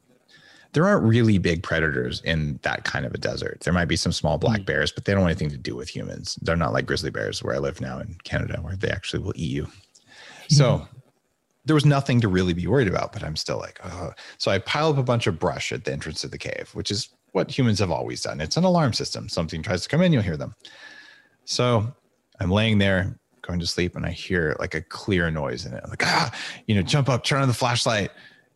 there 0.72 0.86
aren't 0.86 1.04
really 1.04 1.38
big 1.38 1.62
predators 1.62 2.22
in 2.22 2.58
that 2.62 2.84
kind 2.84 3.04
of 3.04 3.12
a 3.12 3.18
desert. 3.18 3.60
There 3.60 3.72
might 3.72 3.86
be 3.86 3.96
some 3.96 4.12
small 4.12 4.38
black 4.38 4.60
mm. 4.60 4.66
bears, 4.66 4.90
but 4.90 5.04
they 5.04 5.12
don't 5.12 5.22
want 5.22 5.32
anything 5.32 5.50
to 5.50 5.58
do 5.58 5.76
with 5.76 5.94
humans. 5.94 6.38
They're 6.42 6.56
not 6.56 6.72
like 6.72 6.86
grizzly 6.86 7.10
bears 7.10 7.42
where 7.42 7.54
I 7.54 7.58
live 7.58 7.80
now 7.80 7.98
in 7.98 8.16
Canada, 8.24 8.58
where 8.60 8.76
they 8.76 8.88
actually 8.88 9.22
will 9.22 9.34
eat 9.36 9.50
you. 9.50 9.68
So 10.48 10.78
mm. 10.78 10.88
there 11.66 11.74
was 11.74 11.84
nothing 11.84 12.20
to 12.22 12.28
really 12.28 12.54
be 12.54 12.66
worried 12.66 12.88
about, 12.88 13.12
but 13.12 13.22
I'm 13.22 13.36
still 13.36 13.58
like, 13.58 13.80
oh. 13.84 14.12
So 14.38 14.50
I 14.50 14.58
pile 14.58 14.90
up 14.90 14.98
a 14.98 15.02
bunch 15.02 15.26
of 15.26 15.38
brush 15.38 15.72
at 15.72 15.84
the 15.84 15.92
entrance 15.92 16.24
of 16.24 16.30
the 16.30 16.38
cave, 16.38 16.70
which 16.72 16.90
is 16.90 17.10
what 17.32 17.50
humans 17.50 17.78
have 17.78 17.90
always 17.90 18.22
done. 18.22 18.40
It's 18.40 18.56
an 18.56 18.64
alarm 18.64 18.94
system. 18.94 19.28
Something 19.28 19.62
tries 19.62 19.82
to 19.82 19.88
come 19.88 20.00
in, 20.00 20.12
you'll 20.12 20.22
hear 20.22 20.36
them. 20.38 20.54
So 21.44 21.92
I'm 22.40 22.50
laying 22.50 22.78
there 22.78 23.18
going 23.42 23.60
to 23.60 23.66
sleep 23.66 23.96
and 23.96 24.06
I 24.06 24.10
hear 24.10 24.56
like 24.58 24.74
a 24.74 24.82
clear 24.82 25.30
noise 25.30 25.66
in 25.66 25.74
it. 25.74 25.80
I'm 25.84 25.90
like, 25.90 26.06
ah, 26.06 26.32
you 26.66 26.74
know, 26.74 26.82
jump 26.82 27.08
up, 27.08 27.24
turn 27.24 27.42
on 27.42 27.48
the 27.48 27.54
flashlight. 27.54 28.10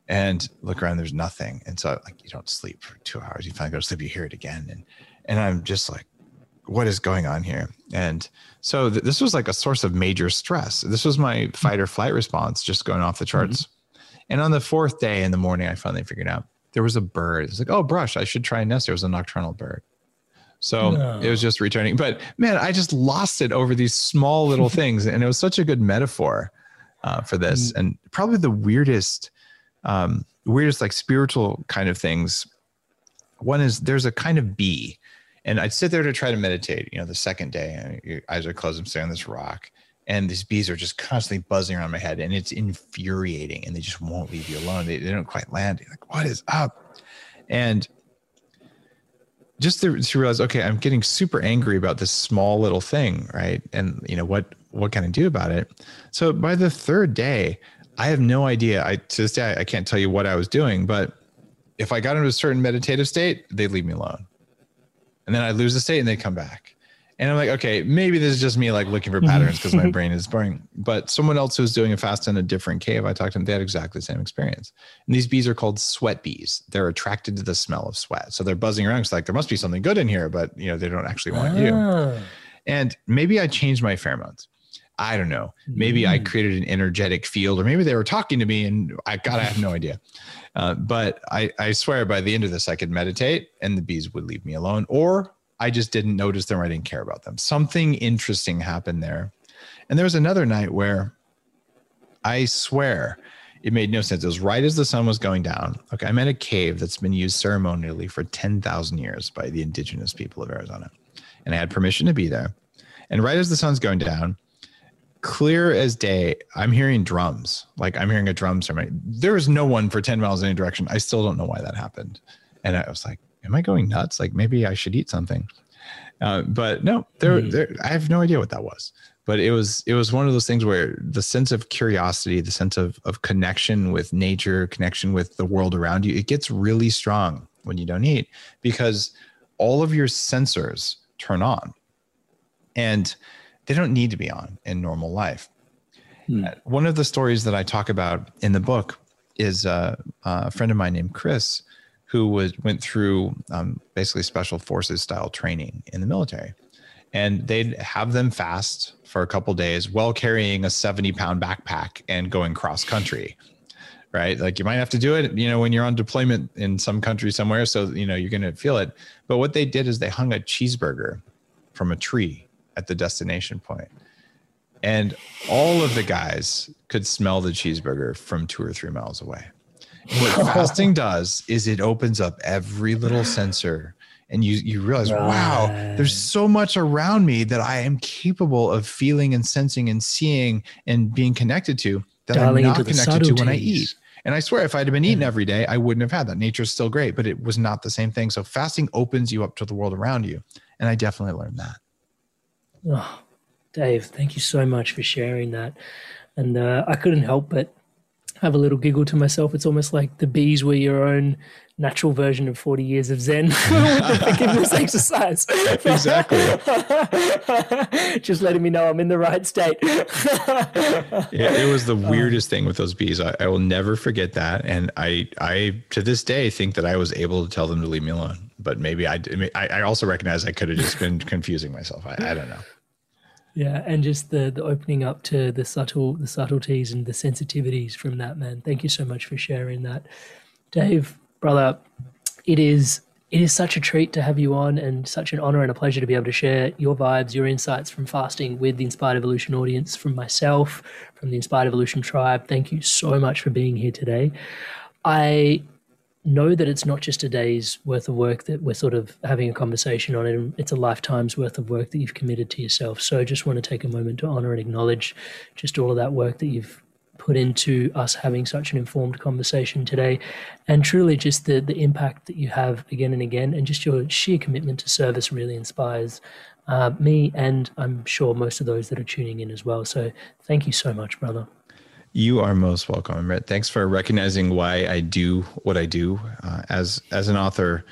And 0.09 0.49
look 0.63 0.83
around 0.83 0.99
there's 0.99 1.13
nothing. 1.13 1.63
And 1.67 1.81
so 1.81 2.01
like 2.05 2.23
you 2.23 2.31
don't 2.31 2.49
sleep 2.49 2.83
for 2.85 2.97
two 3.01 3.21
hours. 3.21 3.45
You 3.45 3.53
finally 3.53 3.73
go 3.73 3.81
to 3.81 3.87
sleep 3.87 4.01
you 4.01 4.09
hear 4.09 4.25
it 4.25 4.33
again. 4.33 4.69
And 4.71 4.85
and 5.25 5.41
i'm 5.41 5.65
just 5.65 5.91
like 5.91 6.07
what 6.67 6.87
is 6.87 6.99
going 6.99 7.27
on 7.27 7.45
here? 7.45 7.69
And 7.93 8.29
so 8.61 8.91
th- 8.91 9.05
this 9.05 9.21
was 9.21 9.35
like 9.35 9.47
a 9.47 9.53
source 9.53 9.85
of 9.85 9.95
major 9.95 10.29
stress. 10.31 10.81
This 10.81 11.05
was 11.05 11.17
my 11.17 11.49
fight 11.55 11.79
or 11.79 11.87
flight 11.87 12.13
response 12.13 12.61
just 12.63 12.85
going 12.85 13.01
off 13.01 13.19
the 13.19 13.25
charts. 13.25 13.63
Mm-hmm. 13.63 14.03
and 14.31 14.41
on 14.41 14.51
the 14.51 14.61
fourth 14.61 14.99
day 14.99 15.23
in 15.23 15.31
the 15.31 15.37
morning 15.37 15.69
i 15.69 15.75
finally 15.75 16.03
figured 16.05 16.29
out 16.29 16.47
there 16.73 16.83
was 16.83 16.97
a 16.97 17.01
bird. 17.01 17.45
It's 17.45 17.59
like 17.59 17.71
oh 17.71 17.83
brush 17.83 18.17
i 18.17 18.23
should 18.23 18.45
try 18.45 18.61
and 18.61 18.69
nest. 18.69 18.87
There 18.87 18.95
was 18.95 19.03
a 19.03 19.09
nocturnal 19.09 19.53
bird 19.53 19.83
so 20.67 20.91
no. 20.91 21.21
it 21.21 21.31
was 21.31 21.41
just 21.41 21.61
returning 21.61 21.97
but 21.97 22.21
man 22.39 22.57
i 22.57 22.73
just 22.73 22.93
lost 22.93 23.41
it 23.41 23.53
over 23.53 23.75
these 23.75 23.95
small 23.95 24.47
little 24.47 24.69
things 24.81 25.07
and 25.07 25.23
it 25.23 25.27
was 25.27 25.39
such 25.39 25.59
a 25.59 25.65
good 25.65 25.81
metaphor 25.81 26.51
uh, 27.05 27.21
for 27.21 27.39
this 27.39 27.69
mm-hmm. 27.71 27.81
and 27.81 27.99
probably 28.11 28.37
the 28.37 28.51
weirdest 28.51 29.31
um, 29.87 30.25
weirdest 30.45 30.81
like 30.81 30.93
spiritual 30.93 31.65
kind 31.69 31.89
of 31.89 31.97
things. 31.97 32.47
One 33.39 33.61
is 33.61 33.81
there's 33.81 34.05
a 34.05 34.13
kind 34.13 34.39
of 34.39 34.57
bee, 34.57 34.99
and 35.45 35.61
I'd 35.61 35.73
sit 35.73 35.91
there 35.91 36.03
to 36.03 36.13
try 36.13 36.31
to 36.31 36.37
meditate. 36.37 36.89
You 36.93 36.99
know, 36.99 37.05
the 37.05 37.15
second 37.15 37.53
day, 37.53 37.75
and 37.79 38.01
your 38.03 38.23
eyes 38.29 38.47
are 38.47 38.53
closed. 38.53 38.79
I'm 38.79 38.87
sitting 38.87 39.05
on 39.05 39.11
this 39.11 39.29
rock, 39.29 39.71
and 40.07 40.29
these 40.29 40.45
bees 40.45 40.69
are 40.69 40.77
just 40.77 40.99
constantly 40.99 41.45
buzzing 41.49 41.77
around 41.77 41.91
my 41.91 41.99
head, 41.99 42.21
and 42.21 42.35
it's 42.35 42.53
infuriating, 42.53 43.65
and 43.67 43.75
they 43.75 43.81
just 43.81 44.01
won't 44.01 44.33
leave 44.33 44.49
you 44.49 44.59
alone. 44.59 44.87
They, 44.87 44.99
they 44.99 45.11
don't 45.11 45.25
quite 45.25 45.53
land. 45.53 45.81
You're 45.81 45.91
like, 45.91 46.13
what 46.13 46.27
is 46.27 46.43
up? 46.49 46.99
And 47.49 47.87
just 49.61 49.81
to, 49.81 50.01
to, 50.01 50.19
realize, 50.19 50.41
okay, 50.41 50.63
I'm 50.63 50.77
getting 50.77 51.03
super 51.03 51.41
angry 51.41 51.77
about 51.77 51.99
this 51.99 52.11
small 52.11 52.61
little 52.61 52.81
thing, 52.81 53.29
right? 53.33 53.63
And 53.73 54.05
you 54.09 54.17
know 54.17 54.25
what 54.25 54.55
what 54.71 54.93
can 54.93 55.05
I 55.05 55.09
do 55.09 55.27
about 55.27 55.51
it? 55.51 55.71
So 56.11 56.33
by 56.33 56.55
the 56.55 56.71
third 56.71 57.15
day, 57.15 57.59
I 57.99 58.07
have 58.07 58.21
no 58.21 58.47
idea. 58.47 58.85
I 58.85 58.97
to 58.97 59.23
this 59.23 59.33
day 59.33 59.55
I 59.57 59.65
can't 59.65 59.87
tell 59.87 59.99
you 59.99 60.11
what 60.11 60.27
I 60.27 60.37
was 60.37 60.49
doing, 60.49 60.87
but 60.87 61.15
if 61.79 61.93
I 61.93 62.01
got 62.01 62.17
into 62.17 62.29
a 62.29 62.33
certain 62.33 62.63
meditative 62.63 63.09
state, 63.09 63.47
they'd 63.51 63.71
leave 63.71 63.85
me 63.85 63.93
alone. 63.93 64.27
And 65.27 65.35
then 65.35 65.43
I'd 65.43 65.57
lose 65.57 65.75
the 65.75 65.81
state 65.81 65.99
and 65.99 66.09
they'd 66.09 66.21
come 66.21 66.35
back. 66.35 66.76
And 67.19 67.31
I'm 67.31 67.37
like, 67.37 67.49
okay, 67.49 67.83
maybe 67.83 68.19
this 68.19 68.35
is 68.35 68.41
just 68.41 68.59
me 68.59 68.71
like 68.73 68.89
looking 68.89 69.11
for 69.11 69.23
patterns 69.23 69.57
because 69.57 69.75
my 69.75 69.91
brain 69.91 70.13
is 70.13 70.27
boring. 70.27 70.69
But 70.75 71.09
someone 71.09 71.39
else 71.39 71.57
who 71.57 71.63
was 71.63 71.73
doing 71.73 71.93
a 71.93 71.97
fast 71.97 72.29
in 72.29 72.37
a 72.37 72.43
different 72.43 72.83
cave, 72.83 73.07
I 73.07 73.15
talked 73.15 73.33
to 73.33 73.39
them, 73.39 73.47
they 73.47 73.53
had 73.53 73.63
exactly 73.63 74.01
the 74.01 74.05
same 74.05 74.21
experience. 74.21 74.73
And 75.07 75.15
these 75.15 75.27
bees 75.27 75.49
are 75.49 75.55
called 75.55 75.81
sweat 75.81 76.23
bees. 76.23 76.63
They're 76.69 76.89
attracted 76.89 77.37
to 77.39 77.43
the 77.43 77.55
smell 77.55 77.87
of 77.89 77.97
sweat. 77.97 78.35
So 78.35 78.45
they're 78.45 78.55
buzzing 78.55 78.87
around. 78.87 79.01
It's 79.01 79.13
like 79.13 79.25
there 79.25 79.35
must 79.35 79.49
be 79.49 79.57
something 79.57 79.81
good 79.81 79.97
in 79.97 80.09
here, 80.09 80.29
but 80.29 80.57
you 80.59 80.67
know, 80.67 80.77
they 80.77 80.91
don't 80.91 81.07
actually 81.07 81.33
want 81.33 81.57
ah. 81.57 81.61
you. 81.61 82.23
And 82.67 82.95
maybe 83.07 83.41
I 83.41 83.47
changed 83.47 83.83
my 83.83 83.95
pheromones. 83.95 84.49
I 84.99 85.17
don't 85.17 85.29
know. 85.29 85.53
Maybe 85.69 86.03
mm. 86.03 86.09
I 86.09 86.19
created 86.19 86.57
an 86.57 86.69
energetic 86.69 87.27
field, 87.27 87.61
or 87.61 87.65
maybe 87.65 87.85
they 87.85 87.95
were 87.95 88.05
talking 88.05 88.39
to 88.39 88.47
me, 88.47 88.65
and 88.65 88.99
I 89.05 89.19
got 89.19 89.41
I 89.41 89.45
have 89.45 89.61
no 89.61 89.71
idea. 89.71 90.01
Uh, 90.55 90.75
but 90.75 91.21
I, 91.31 91.51
I 91.59 91.73
swear 91.73 92.07
by 92.07 92.23
the 92.23 92.35
end 92.35 92.45
of 92.45 92.51
this, 92.51 92.67
I 92.67 92.77
could 92.77 92.91
meditate, 92.91 93.49
and 93.61 93.77
the 93.77 93.83
bees 93.83 94.15
would 94.15 94.25
leave 94.25 94.45
me 94.47 94.55
alone, 94.55 94.87
or 94.89 95.35
I 95.59 95.71
just 95.71 95.93
didn't 95.93 96.17
notice 96.17 96.47
them, 96.47 96.61
I 96.61 96.69
didn't 96.69 96.85
care 96.85 97.03
about 97.03 97.23
them. 97.23 97.39
Something 97.39 97.95
interesting 97.95 98.61
happened 98.61 99.03
there. 99.03 99.33
And 99.89 99.99
there 99.99 100.05
was 100.05 100.15
another 100.15 100.45
night 100.45 100.71
where 100.71 101.15
I 102.25 102.45
swear 102.45 103.19
it 103.63 103.73
made 103.73 103.91
no 103.91 104.01
sense. 104.01 104.23
It 104.23 104.27
was 104.27 104.41
right 104.41 104.63
as 104.63 104.77
the 104.77 104.85
sun 104.85 105.07
was 105.07 105.19
going 105.19 105.43
down. 105.43 105.79
Okay, 105.93 106.07
I'm 106.07 106.19
at 106.19 106.29
a 106.29 106.35
cave 106.35 106.79
that's 106.79 106.99
been 106.99 107.13
used 107.13 107.37
ceremonially 107.37 108.07
for 108.07 108.23
10,000 108.23 108.99
years 108.99 109.31
by 109.31 109.51
the 109.51 109.63
indigenous 109.63 110.13
people 110.13 110.43
of 110.43 110.51
Arizona. 110.51 110.91
And 111.45 111.55
I 111.55 111.59
had 111.59 111.71
permission 111.71 112.07
to 112.07 112.15
be 112.15 112.29
there. 112.29 112.55
And 113.11 113.23
right 113.23 113.37
as 113.37 113.49
the 113.49 113.57
sun's 113.57 113.79
going 113.79 113.99
down, 113.99 114.37
clear 115.23 115.73
as 115.73 115.97
day, 115.97 116.37
I'm 116.55 116.71
hearing 116.71 117.03
drums. 117.03 117.67
Like 117.77 117.97
I'm 117.97 118.11
hearing 118.11 118.29
a 118.29 118.33
drum 118.33 118.63
ceremony. 118.63 118.91
There 119.05 119.33
was 119.33 119.49
no 119.49 119.65
one 119.65 119.91
for 119.91 120.01
10 120.01 120.21
miles 120.21 120.43
in 120.43 120.47
any 120.47 120.55
direction. 120.55 120.87
I 120.91 120.99
still 120.99 121.25
don't 121.25 121.39
know 121.39 121.47
why 121.47 121.61
that 121.61 121.75
happened. 121.75 122.21
And 122.63 122.77
I 122.77 122.89
was 122.89 123.05
like, 123.05 123.19
am 123.47 123.55
I 123.55 123.63
going 123.63 123.89
nuts? 123.89 124.21
Like 124.21 124.35
maybe 124.35 124.67
I 124.67 124.75
should 124.75 124.95
eat 124.95 125.09
something. 125.09 125.49
Uh, 126.21 126.43
but 126.43 126.85
no, 126.85 127.07
there, 127.19 127.41
mm. 127.41 127.51
there, 127.51 127.75
I 127.83 127.89
have 127.89 128.11
no 128.11 128.21
idea 128.21 128.39
what 128.39 128.51
that 128.51 128.65
was. 128.65 128.93
But 129.27 129.41
it 129.41 129.51
was 129.51 129.83
it 129.87 129.95
was 129.95 130.13
one 130.13 130.29
of 130.29 130.33
those 130.33 130.47
things 130.47 130.65
where 130.65 130.97
the 131.01 131.23
sense 131.23 131.51
of 131.51 131.69
curiosity, 131.69 132.41
the 132.41 132.53
sense 132.53 132.77
of 132.77 133.01
of 133.05 133.23
connection 133.23 133.91
with 133.91 134.13
nature, 134.13 134.69
connection 134.69 135.13
with 135.13 135.37
the 135.37 135.45
world 135.45 135.75
around 135.75 136.05
you, 136.05 136.15
it 136.15 136.29
gets 136.29 136.51
really 136.51 136.91
strong 136.91 137.49
when 137.65 137.77
you 137.77 137.87
don't 137.87 138.05
eat 138.05 138.29
because 138.63 139.11
all 139.59 139.83
of 139.83 139.93
your 139.93 140.07
sensors 140.07 140.97
turn 141.19 141.43
on. 141.43 141.75
And 142.77 143.15
they 143.67 143.75
don't 143.75 143.93
need 143.93 144.11
to 144.13 144.17
be 144.17 144.31
on 144.31 144.59
in 144.65 144.81
normal 144.81 145.13
life. 145.13 145.49
Hmm. 146.27 146.45
Uh, 146.45 146.51
one 146.65 146.87
of 146.87 146.95
the 146.95 147.05
stories 147.05 147.45
that 147.45 147.55
I 147.55 147.63
talk 147.63 147.89
about 147.89 148.31
in 148.43 148.53
the 148.53 148.61
book 148.61 148.99
is 149.37 149.67
uh, 149.67 149.97
a 150.25 150.51
friend 150.51 150.71
of 150.71 150.79
mine 150.79 150.93
named 150.93 151.15
Chris, 151.15 151.63
who 152.07 152.29
was 152.29 152.57
went 152.61 152.81
through 152.81 153.35
um, 153.51 153.81
basically 153.95 154.23
special 154.23 154.59
forces 154.59 155.03
style 155.03 155.29
training 155.29 155.83
in 155.93 156.01
the 156.01 156.07
military, 156.07 156.55
and 157.13 157.47
they'd 157.47 157.77
have 157.79 158.13
them 158.13 158.31
fast 158.31 158.95
for 159.05 159.23
a 159.23 159.27
couple 159.27 159.53
days 159.55 159.91
while 159.91 160.13
carrying 160.13 160.65
a 160.65 160.71
seventy 160.71 161.13
pound 161.13 161.41
backpack 161.43 162.03
and 162.09 162.31
going 162.31 162.55
cross 162.55 162.85
country. 162.85 163.37
Right, 164.13 164.39
like 164.39 164.59
you 164.59 164.65
might 164.65 164.77
have 164.77 164.89
to 164.91 164.99
do 164.99 165.15
it, 165.15 165.37
you 165.37 165.47
know, 165.47 165.61
when 165.61 165.75
you're 165.75 165.85
on 165.85 165.95
deployment 165.95 166.51
in 166.57 166.79
some 166.79 167.03
country 167.03 167.31
somewhere, 167.31 167.67
so 167.67 167.89
you 167.89 168.07
know 168.07 168.15
you're 168.15 168.31
going 168.31 168.41
to 168.41 168.53
feel 168.53 168.79
it. 168.79 168.93
But 169.27 169.37
what 169.37 169.53
they 169.53 169.67
did 169.67 169.87
is 169.87 169.99
they 169.99 170.09
hung 170.09 170.33
a 170.33 170.39
cheeseburger 170.39 171.21
from 171.75 171.93
a 171.93 171.97
tree 171.97 172.49
at 172.79 172.87
the 172.87 172.95
destination 172.95 173.61
and 174.83 175.17
all 175.51 175.83
of 175.83 175.95
the 175.95 176.03
guys 176.03 176.71
could 176.89 177.07
smell 177.07 177.41
the 177.41 177.51
cheeseburger 177.51 178.17
from 178.17 178.47
two 178.47 178.63
or 178.63 178.73
three 178.73 178.91
miles 178.91 179.21
away. 179.21 179.45
What 180.09 180.47
fasting 180.55 180.95
does 180.95 181.43
is 181.49 181.67
it 181.67 181.81
opens 181.81 182.21
up 182.21 182.39
every 182.45 182.95
little 182.95 183.25
sensor 183.39 183.97
and 184.29 184.45
you 184.45 184.57
you 184.57 184.81
realize 184.81 185.13
right. 185.13 185.27
wow 185.27 185.67
there's 185.97 186.17
so 186.17 186.49
much 186.49 186.77
around 186.77 187.27
me 187.27 187.45
that 187.45 187.61
i 187.61 187.79
am 187.79 187.99
capable 187.99 188.71
of 188.71 188.87
feeling 188.87 189.35
and 189.35 189.47
sensing 189.47 189.89
and 189.89 190.03
seeing 190.03 190.63
and 190.87 191.15
being 191.15 191.35
connected 191.35 191.79
to 191.79 192.03
that 192.27 192.35
Darling 192.35 192.67
i'm 192.67 192.73
not 192.73 192.87
connected 192.87 193.25
to 193.25 193.35
when 193.35 193.49
i 193.49 193.57
eat. 193.57 193.95
And 194.25 194.35
i 194.35 194.41
swear 194.41 194.65
if 194.65 194.75
i'd 194.75 194.87
have 194.87 194.93
been 194.93 195.05
eating 195.05 195.23
every 195.23 195.45
day 195.45 195.67
i 195.67 195.77
wouldn't 195.77 196.03
have 196.03 196.11
had 196.11 196.27
that. 196.29 196.39
Nature's 196.39 196.73
still 196.73 196.89
great 196.89 197.15
but 197.15 197.27
it 197.27 197.43
was 197.43 197.59
not 197.59 197.83
the 197.83 197.91
same 197.91 198.11
thing. 198.11 198.31
So 198.31 198.43
fasting 198.43 198.89
opens 198.93 199.33
you 199.33 199.45
up 199.45 199.57
to 199.57 199.65
the 199.65 199.75
world 199.75 199.93
around 199.93 200.27
you 200.27 200.43
and 200.81 200.89
i 200.89 200.95
definitely 200.95 201.39
learned 201.41 201.59
that. 201.59 201.77
Oh, 202.91 203.23
dave 203.73 204.07
thank 204.07 204.35
you 204.35 204.41
so 204.41 204.67
much 204.67 204.93
for 204.93 205.03
sharing 205.03 205.53
that. 205.53 205.75
And 206.37 206.57
uh, 206.57 206.85
i 206.89 206.97
couldn't 206.97 207.23
help 207.23 207.49
but 207.49 207.73
have 208.41 208.55
a 208.55 208.59
little 208.59 208.79
giggle 208.79 209.05
to 209.07 209.17
myself. 209.17 209.55
It's 209.55 209.67
almost 209.67 209.93
like 209.93 210.19
the 210.19 210.27
bees 210.27 210.63
were 210.65 210.75
your 210.75 211.05
own 211.05 211.37
natural 211.79 212.13
version 212.13 212.49
of 212.49 212.59
40 212.59 212.83
years 212.83 213.11
of 213.11 213.21
Zen 213.21 213.47
with 213.47 213.69
the 213.69 214.31
forgiveness 214.31 214.73
exercise. 214.75 215.47
exactly. 215.85 216.39
Just 218.21 218.41
letting 218.43 218.63
me 218.63 218.71
know 218.71 218.89
I'm 218.89 219.01
in 219.01 219.09
the 219.09 219.19
right 219.19 219.47
state. 219.47 219.77
yeah, 219.83 221.53
it 221.53 221.71
was 221.71 221.85
the 221.87 221.97
weirdest 221.97 222.49
thing 222.49 222.65
with 222.65 222.79
those 222.79 222.95
bees. 222.95 223.21
I, 223.21 223.35
I, 223.41 223.47
will 223.47 223.59
never 223.59 223.97
forget 223.97 224.33
that. 224.35 224.65
And 224.65 224.91
I, 224.97 225.29
I, 225.41 225.83
to 225.91 226.03
this 226.03 226.25
day, 226.25 226.49
think 226.49 226.77
that 226.77 226.87
I 226.87 226.97
was 226.97 227.13
able 227.13 227.45
to 227.45 227.51
tell 227.51 227.67
them 227.67 227.83
to 227.83 227.87
leave 227.87 228.03
me 228.03 228.11
alone. 228.11 228.39
But 228.59 228.79
maybe 228.79 229.07
I, 229.07 229.21
I, 229.55 229.69
I 229.69 229.83
also 229.83 230.07
recognize 230.07 230.47
I 230.47 230.53
could 230.53 230.71
have 230.71 230.79
just 230.79 230.99
been 230.99 231.19
confusing 231.19 231.73
myself. 231.73 232.07
I, 232.07 232.17
I 232.19 232.35
don't 232.35 232.49
know. 232.49 232.59
Yeah, 233.57 233.83
and 233.87 234.05
just 234.05 234.29
the 234.31 234.51
the 234.51 234.63
opening 234.63 235.03
up 235.03 235.23
to 235.25 235.51
the 235.51 235.65
subtle 235.65 236.13
the 236.13 236.27
subtleties 236.27 236.93
and 236.93 237.07
the 237.07 237.13
sensitivities 237.13 237.97
from 237.97 238.19
that 238.19 238.37
man. 238.37 238.61
Thank 238.61 238.83
you 238.83 238.91
so 238.91 239.03
much 239.03 239.25
for 239.25 239.39
sharing 239.39 239.83
that, 239.85 240.05
Dave, 240.73 241.19
brother. 241.41 241.79
It 242.45 242.59
is 242.59 243.01
it 243.31 243.41
is 243.41 243.55
such 243.55 243.79
a 243.79 243.81
treat 243.81 244.13
to 244.13 244.21
have 244.21 244.39
you 244.39 244.53
on, 244.53 244.77
and 244.77 245.09
such 245.09 245.33
an 245.33 245.41
honor 245.41 245.63
and 245.63 245.71
a 245.71 245.75
pleasure 245.75 246.03
to 246.03 246.07
be 246.07 246.15
able 246.15 246.27
to 246.27 246.33
share 246.33 246.73
your 246.77 246.95
vibes, 246.95 247.33
your 247.33 247.47
insights 247.47 247.89
from 247.89 248.05
fasting 248.05 248.59
with 248.59 248.77
the 248.77 248.85
Inspired 248.85 249.17
Evolution 249.17 249.55
audience, 249.55 249.97
from 249.97 250.15
myself, 250.15 250.83
from 251.15 251.31
the 251.31 251.37
Inspired 251.37 251.67
Evolution 251.67 252.03
tribe. 252.03 252.47
Thank 252.47 252.71
you 252.71 252.83
so 252.83 253.19
much 253.19 253.41
for 253.41 253.49
being 253.49 253.75
here 253.75 253.91
today. 253.91 254.33
I 255.03 255.63
know 256.27 256.55
that 256.55 256.69
it's 256.69 256.85
not 256.85 257.01
just 257.01 257.23
a 257.23 257.29
day's 257.29 257.79
worth 257.85 258.09
of 258.09 258.17
work 258.17 258.45
that 258.45 258.63
we're 258.63 258.75
sort 258.75 258.95
of 258.95 259.17
having 259.25 259.49
a 259.49 259.55
conversation 259.55 260.15
on 260.15 260.27
it. 260.27 260.53
It's 260.59 260.73
a 260.73 260.77
lifetime's 260.77 261.37
worth 261.37 261.57
of 261.57 261.71
work 261.71 261.93
that 261.93 261.99
you've 261.99 262.15
committed 262.15 262.51
to 262.51 262.63
yourself. 262.63 263.01
So 263.01 263.19
I 263.19 263.25
just 263.25 263.47
want 263.47 263.63
to 263.63 263.69
take 263.69 263.85
a 263.85 263.89
moment 263.89 264.19
to 264.21 264.27
honor 264.27 264.53
and 264.53 264.61
acknowledge 264.61 265.15
just 265.55 265.79
all 265.79 265.91
of 265.91 265.97
that 265.97 266.13
work 266.13 266.39
that 266.39 266.47
you've 266.47 266.83
put 267.19 267.37
into 267.37 267.91
us 267.95 268.15
having 268.15 268.45
such 268.45 268.73
an 268.73 268.79
informed 268.79 269.19
conversation 269.19 269.85
today 269.85 270.19
and 270.69 270.85
truly 270.85 271.17
just 271.17 271.47
the 271.47 271.61
the 271.61 271.83
impact 271.83 272.27
that 272.27 272.37
you 272.37 272.49
have 272.49 272.85
again 272.93 273.15
and 273.15 273.23
again 273.23 273.55
and 273.55 273.67
just 273.67 273.87
your 273.87 274.09
sheer 274.11 274.37
commitment 274.37 274.79
to 274.79 274.89
service 274.89 275.33
really 275.33 275.57
inspires 275.57 276.21
uh, 276.69 276.91
me 276.99 277.33
and 277.35 277.71
I'm 277.79 278.05
sure 278.05 278.35
most 278.35 278.61
of 278.61 278.67
those 278.67 278.89
that 278.91 278.99
are 278.99 279.05
tuning 279.05 279.41
in 279.41 279.51
as 279.51 279.65
well. 279.65 279.85
So 279.85 280.13
thank 280.43 280.67
you 280.67 280.73
so 280.73 280.93
much, 280.93 281.19
brother. 281.19 281.49
You 282.17 282.41
are 282.41 282.55
most 282.55 282.89
welcome, 282.89 283.27
Brett. 283.27 283.47
Thanks 283.47 283.69
for 283.69 283.87
recognizing 283.87 284.49
why 284.49 284.87
I 284.87 285.01
do 285.01 285.43
what 285.65 285.77
I 285.77 285.85
do. 285.85 286.19
Uh, 286.43 286.63
as 286.71 287.03
as 287.11 287.29
an 287.29 287.37
author, 287.37 287.85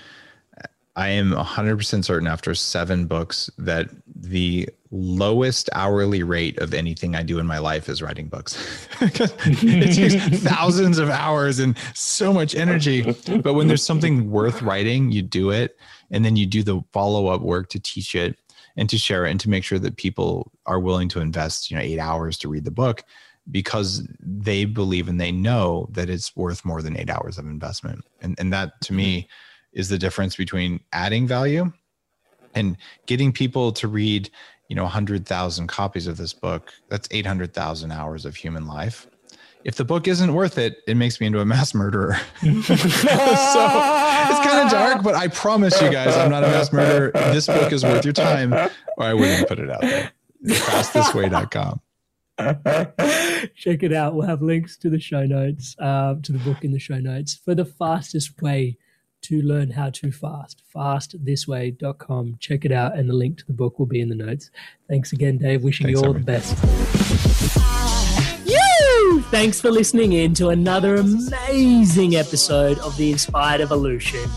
I 0.96 1.10
am 1.10 1.32
100% 1.32 2.04
certain 2.06 2.26
after 2.26 2.54
seven 2.54 3.04
books 3.04 3.50
that 3.58 3.90
the 4.06 4.66
lowest 4.90 5.68
hourly 5.74 6.22
rate 6.22 6.56
of 6.56 6.72
anything 6.72 7.14
I 7.14 7.22
do 7.22 7.38
in 7.38 7.46
my 7.46 7.58
life 7.58 7.90
is 7.90 8.00
writing 8.00 8.28
books. 8.28 8.88
it 9.02 9.94
takes 9.94 10.42
thousands 10.42 10.96
of 10.96 11.10
hours 11.10 11.58
and 11.58 11.76
so 11.92 12.32
much 12.32 12.54
energy. 12.54 13.02
But 13.42 13.52
when 13.52 13.68
there's 13.68 13.84
something 13.84 14.30
worth 14.30 14.62
writing, 14.62 15.12
you 15.12 15.20
do 15.20 15.50
it. 15.50 15.76
And 16.10 16.24
then 16.24 16.36
you 16.36 16.46
do 16.46 16.62
the 16.62 16.82
follow 16.94 17.26
up 17.26 17.42
work 17.42 17.68
to 17.70 17.78
teach 17.78 18.14
it 18.14 18.38
and 18.74 18.88
to 18.88 18.96
share 18.96 19.26
it 19.26 19.32
and 19.32 19.40
to 19.40 19.50
make 19.50 19.64
sure 19.64 19.78
that 19.80 19.98
people 19.98 20.50
are 20.64 20.80
willing 20.80 21.10
to 21.10 21.20
invest, 21.20 21.70
you 21.70 21.76
know, 21.76 21.82
eight 21.82 21.98
hours 21.98 22.38
to 22.38 22.48
read 22.48 22.64
the 22.64 22.70
book 22.70 23.04
because 23.50 24.06
they 24.20 24.64
believe 24.64 25.08
and 25.08 25.20
they 25.20 25.32
know 25.32 25.88
that 25.92 26.08
it's 26.08 26.34
worth 26.34 26.64
more 26.64 26.82
than 26.82 26.96
eight 26.96 27.10
hours 27.10 27.38
of 27.38 27.46
investment. 27.46 28.04
And, 28.20 28.34
and 28.38 28.52
that 28.52 28.80
to 28.82 28.92
me 28.92 29.22
mm-hmm. 29.22 29.80
is 29.80 29.88
the 29.88 29.98
difference 29.98 30.36
between 30.36 30.80
adding 30.92 31.26
value 31.26 31.72
and 32.54 32.76
getting 33.06 33.32
people 33.32 33.72
to 33.72 33.88
read, 33.88 34.30
you 34.68 34.76
know, 34.76 34.84
100,000 34.84 35.66
copies 35.66 36.06
of 36.06 36.16
this 36.16 36.32
book. 36.32 36.72
That's 36.88 37.08
800,000 37.10 37.92
hours 37.92 38.24
of 38.24 38.36
human 38.36 38.66
life. 38.66 39.06
If 39.64 39.76
the 39.76 39.84
book 39.84 40.06
isn't 40.06 40.34
worth 40.34 40.58
it, 40.58 40.78
it 40.86 40.94
makes 40.96 41.20
me 41.20 41.26
into 41.26 41.40
a 41.40 41.44
mass 41.44 41.74
murderer. 41.74 42.18
so 42.42 42.50
it's 42.50 44.46
kind 44.46 44.60
of 44.60 44.70
dark, 44.70 45.02
but 45.02 45.14
I 45.14 45.28
promise 45.28 45.80
you 45.80 45.90
guys, 45.90 46.14
I'm 46.16 46.30
not 46.30 46.44
a 46.44 46.48
mass 46.48 46.70
murderer. 46.70 47.12
This 47.32 47.46
book 47.46 47.72
is 47.72 47.82
worth 47.82 48.04
your 48.04 48.12
time, 48.12 48.52
or 48.52 48.70
I 48.98 49.14
wouldn't 49.14 49.48
put 49.48 49.58
it 49.58 49.70
out 49.70 49.80
there. 49.80 50.12
Fastthisway.com. 50.44 51.80
Check 53.54 53.82
it 53.82 53.92
out. 53.92 54.14
We'll 54.14 54.26
have 54.26 54.42
links 54.42 54.76
to 54.78 54.90
the 54.90 54.98
show 54.98 55.24
notes, 55.24 55.76
uh, 55.78 56.16
to 56.22 56.32
the 56.32 56.38
book 56.38 56.64
in 56.64 56.72
the 56.72 56.78
show 56.78 56.98
notes 56.98 57.34
for 57.34 57.54
the 57.54 57.64
fastest 57.64 58.40
way 58.42 58.76
to 59.22 59.40
learn 59.40 59.70
how 59.70 59.90
to 59.90 60.10
fast. 60.10 60.62
Fastthisway.com. 60.74 62.36
Check 62.40 62.64
it 62.64 62.72
out, 62.72 62.98
and 62.98 63.08
the 63.08 63.14
link 63.14 63.38
to 63.38 63.46
the 63.46 63.52
book 63.52 63.78
will 63.78 63.86
be 63.86 64.00
in 64.00 64.08
the 64.08 64.14
notes. 64.14 64.50
Thanks 64.88 65.12
again, 65.12 65.38
Dave. 65.38 65.62
Wishing 65.62 65.86
Thanks, 65.86 66.00
you 66.00 66.06
all 66.06 66.12
the 66.12 66.20
best. 66.20 66.56
You! 68.46 69.22
Thanks 69.30 69.60
for 69.60 69.70
listening 69.70 70.12
in 70.12 70.34
to 70.34 70.48
another 70.48 70.96
amazing 70.96 72.16
episode 72.16 72.78
of 72.80 72.96
the 72.96 73.12
Inspired 73.12 73.60
Evolution. 73.60 74.28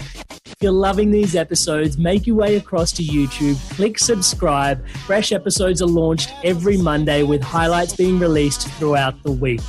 If 0.60 0.64
you're 0.64 0.72
loving 0.72 1.12
these 1.12 1.36
episodes, 1.36 2.00
make 2.00 2.26
your 2.26 2.36
way 2.36 2.56
across 2.56 2.92
to 2.94 3.04
YouTube, 3.04 3.60
click 3.76 4.00
subscribe. 4.00 4.84
Fresh 5.06 5.32
episodes 5.32 5.84
are 5.84 5.88
launched 5.88 6.34
every 6.44 6.78
Monday 6.78 7.22
with 7.22 7.44
highlights 7.44 7.96
being 7.96 8.18
released 8.18 8.68
throughout 8.80 9.22
the 9.22 9.32
week. 9.32 9.62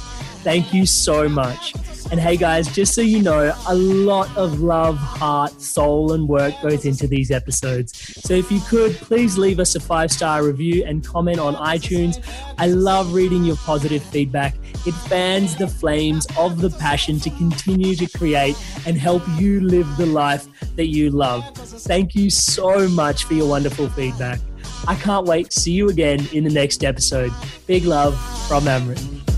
Thank 0.43 0.73
you 0.73 0.87
so 0.87 1.29
much. 1.29 1.75
And 2.11 2.19
hey 2.19 2.39
guys, 2.39 2.75
just 2.75 2.95
so 2.95 3.03
you 3.03 3.21
know, 3.21 3.55
a 3.67 3.75
lot 3.75 4.35
of 4.35 4.61
love, 4.61 4.97
heart, 4.97 5.61
soul, 5.61 6.15
and 6.15 6.27
work 6.27 6.55
goes 6.63 6.87
into 6.87 7.07
these 7.07 7.31
episodes. 7.31 7.99
So 8.25 8.33
if 8.33 8.51
you 8.51 8.61
could, 8.61 8.95
please 8.95 9.37
leave 9.37 9.61
us 9.61 9.75
a 9.75 9.81
five 9.81 10.11
star 10.11 10.43
review 10.43 10.85
and 10.87 11.05
comment 11.05 11.39
on 11.39 11.55
iTunes. 11.57 12.25
I 12.57 12.69
love 12.69 13.13
reading 13.13 13.45
your 13.45 13.57
positive 13.57 14.03
feedback. 14.03 14.55
It 14.87 14.93
fans 14.93 15.57
the 15.57 15.69
flames 15.69 16.27
of 16.39 16.63
the 16.63 16.71
passion 16.71 17.21
to 17.21 17.31
continue 17.31 17.95
to 17.97 18.07
create 18.19 18.57
and 18.87 18.97
help 18.97 19.23
you 19.37 19.61
live 19.61 19.99
the 19.99 20.07
life 20.07 20.49
that 20.77 20.87
you 20.87 21.11
love. 21.11 21.45
Thank 21.57 22.15
you 22.15 22.31
so 22.31 22.89
much 22.89 23.25
for 23.25 23.35
your 23.35 23.49
wonderful 23.51 23.91
feedback. 23.91 24.41
I 24.87 24.95
can't 24.95 25.27
wait 25.27 25.51
to 25.51 25.61
see 25.61 25.73
you 25.73 25.91
again 25.91 26.27
in 26.33 26.45
the 26.45 26.51
next 26.51 26.85
episode. 26.85 27.33
Big 27.67 27.85
love 27.85 28.19
from 28.49 28.65
Amrit. 28.65 29.38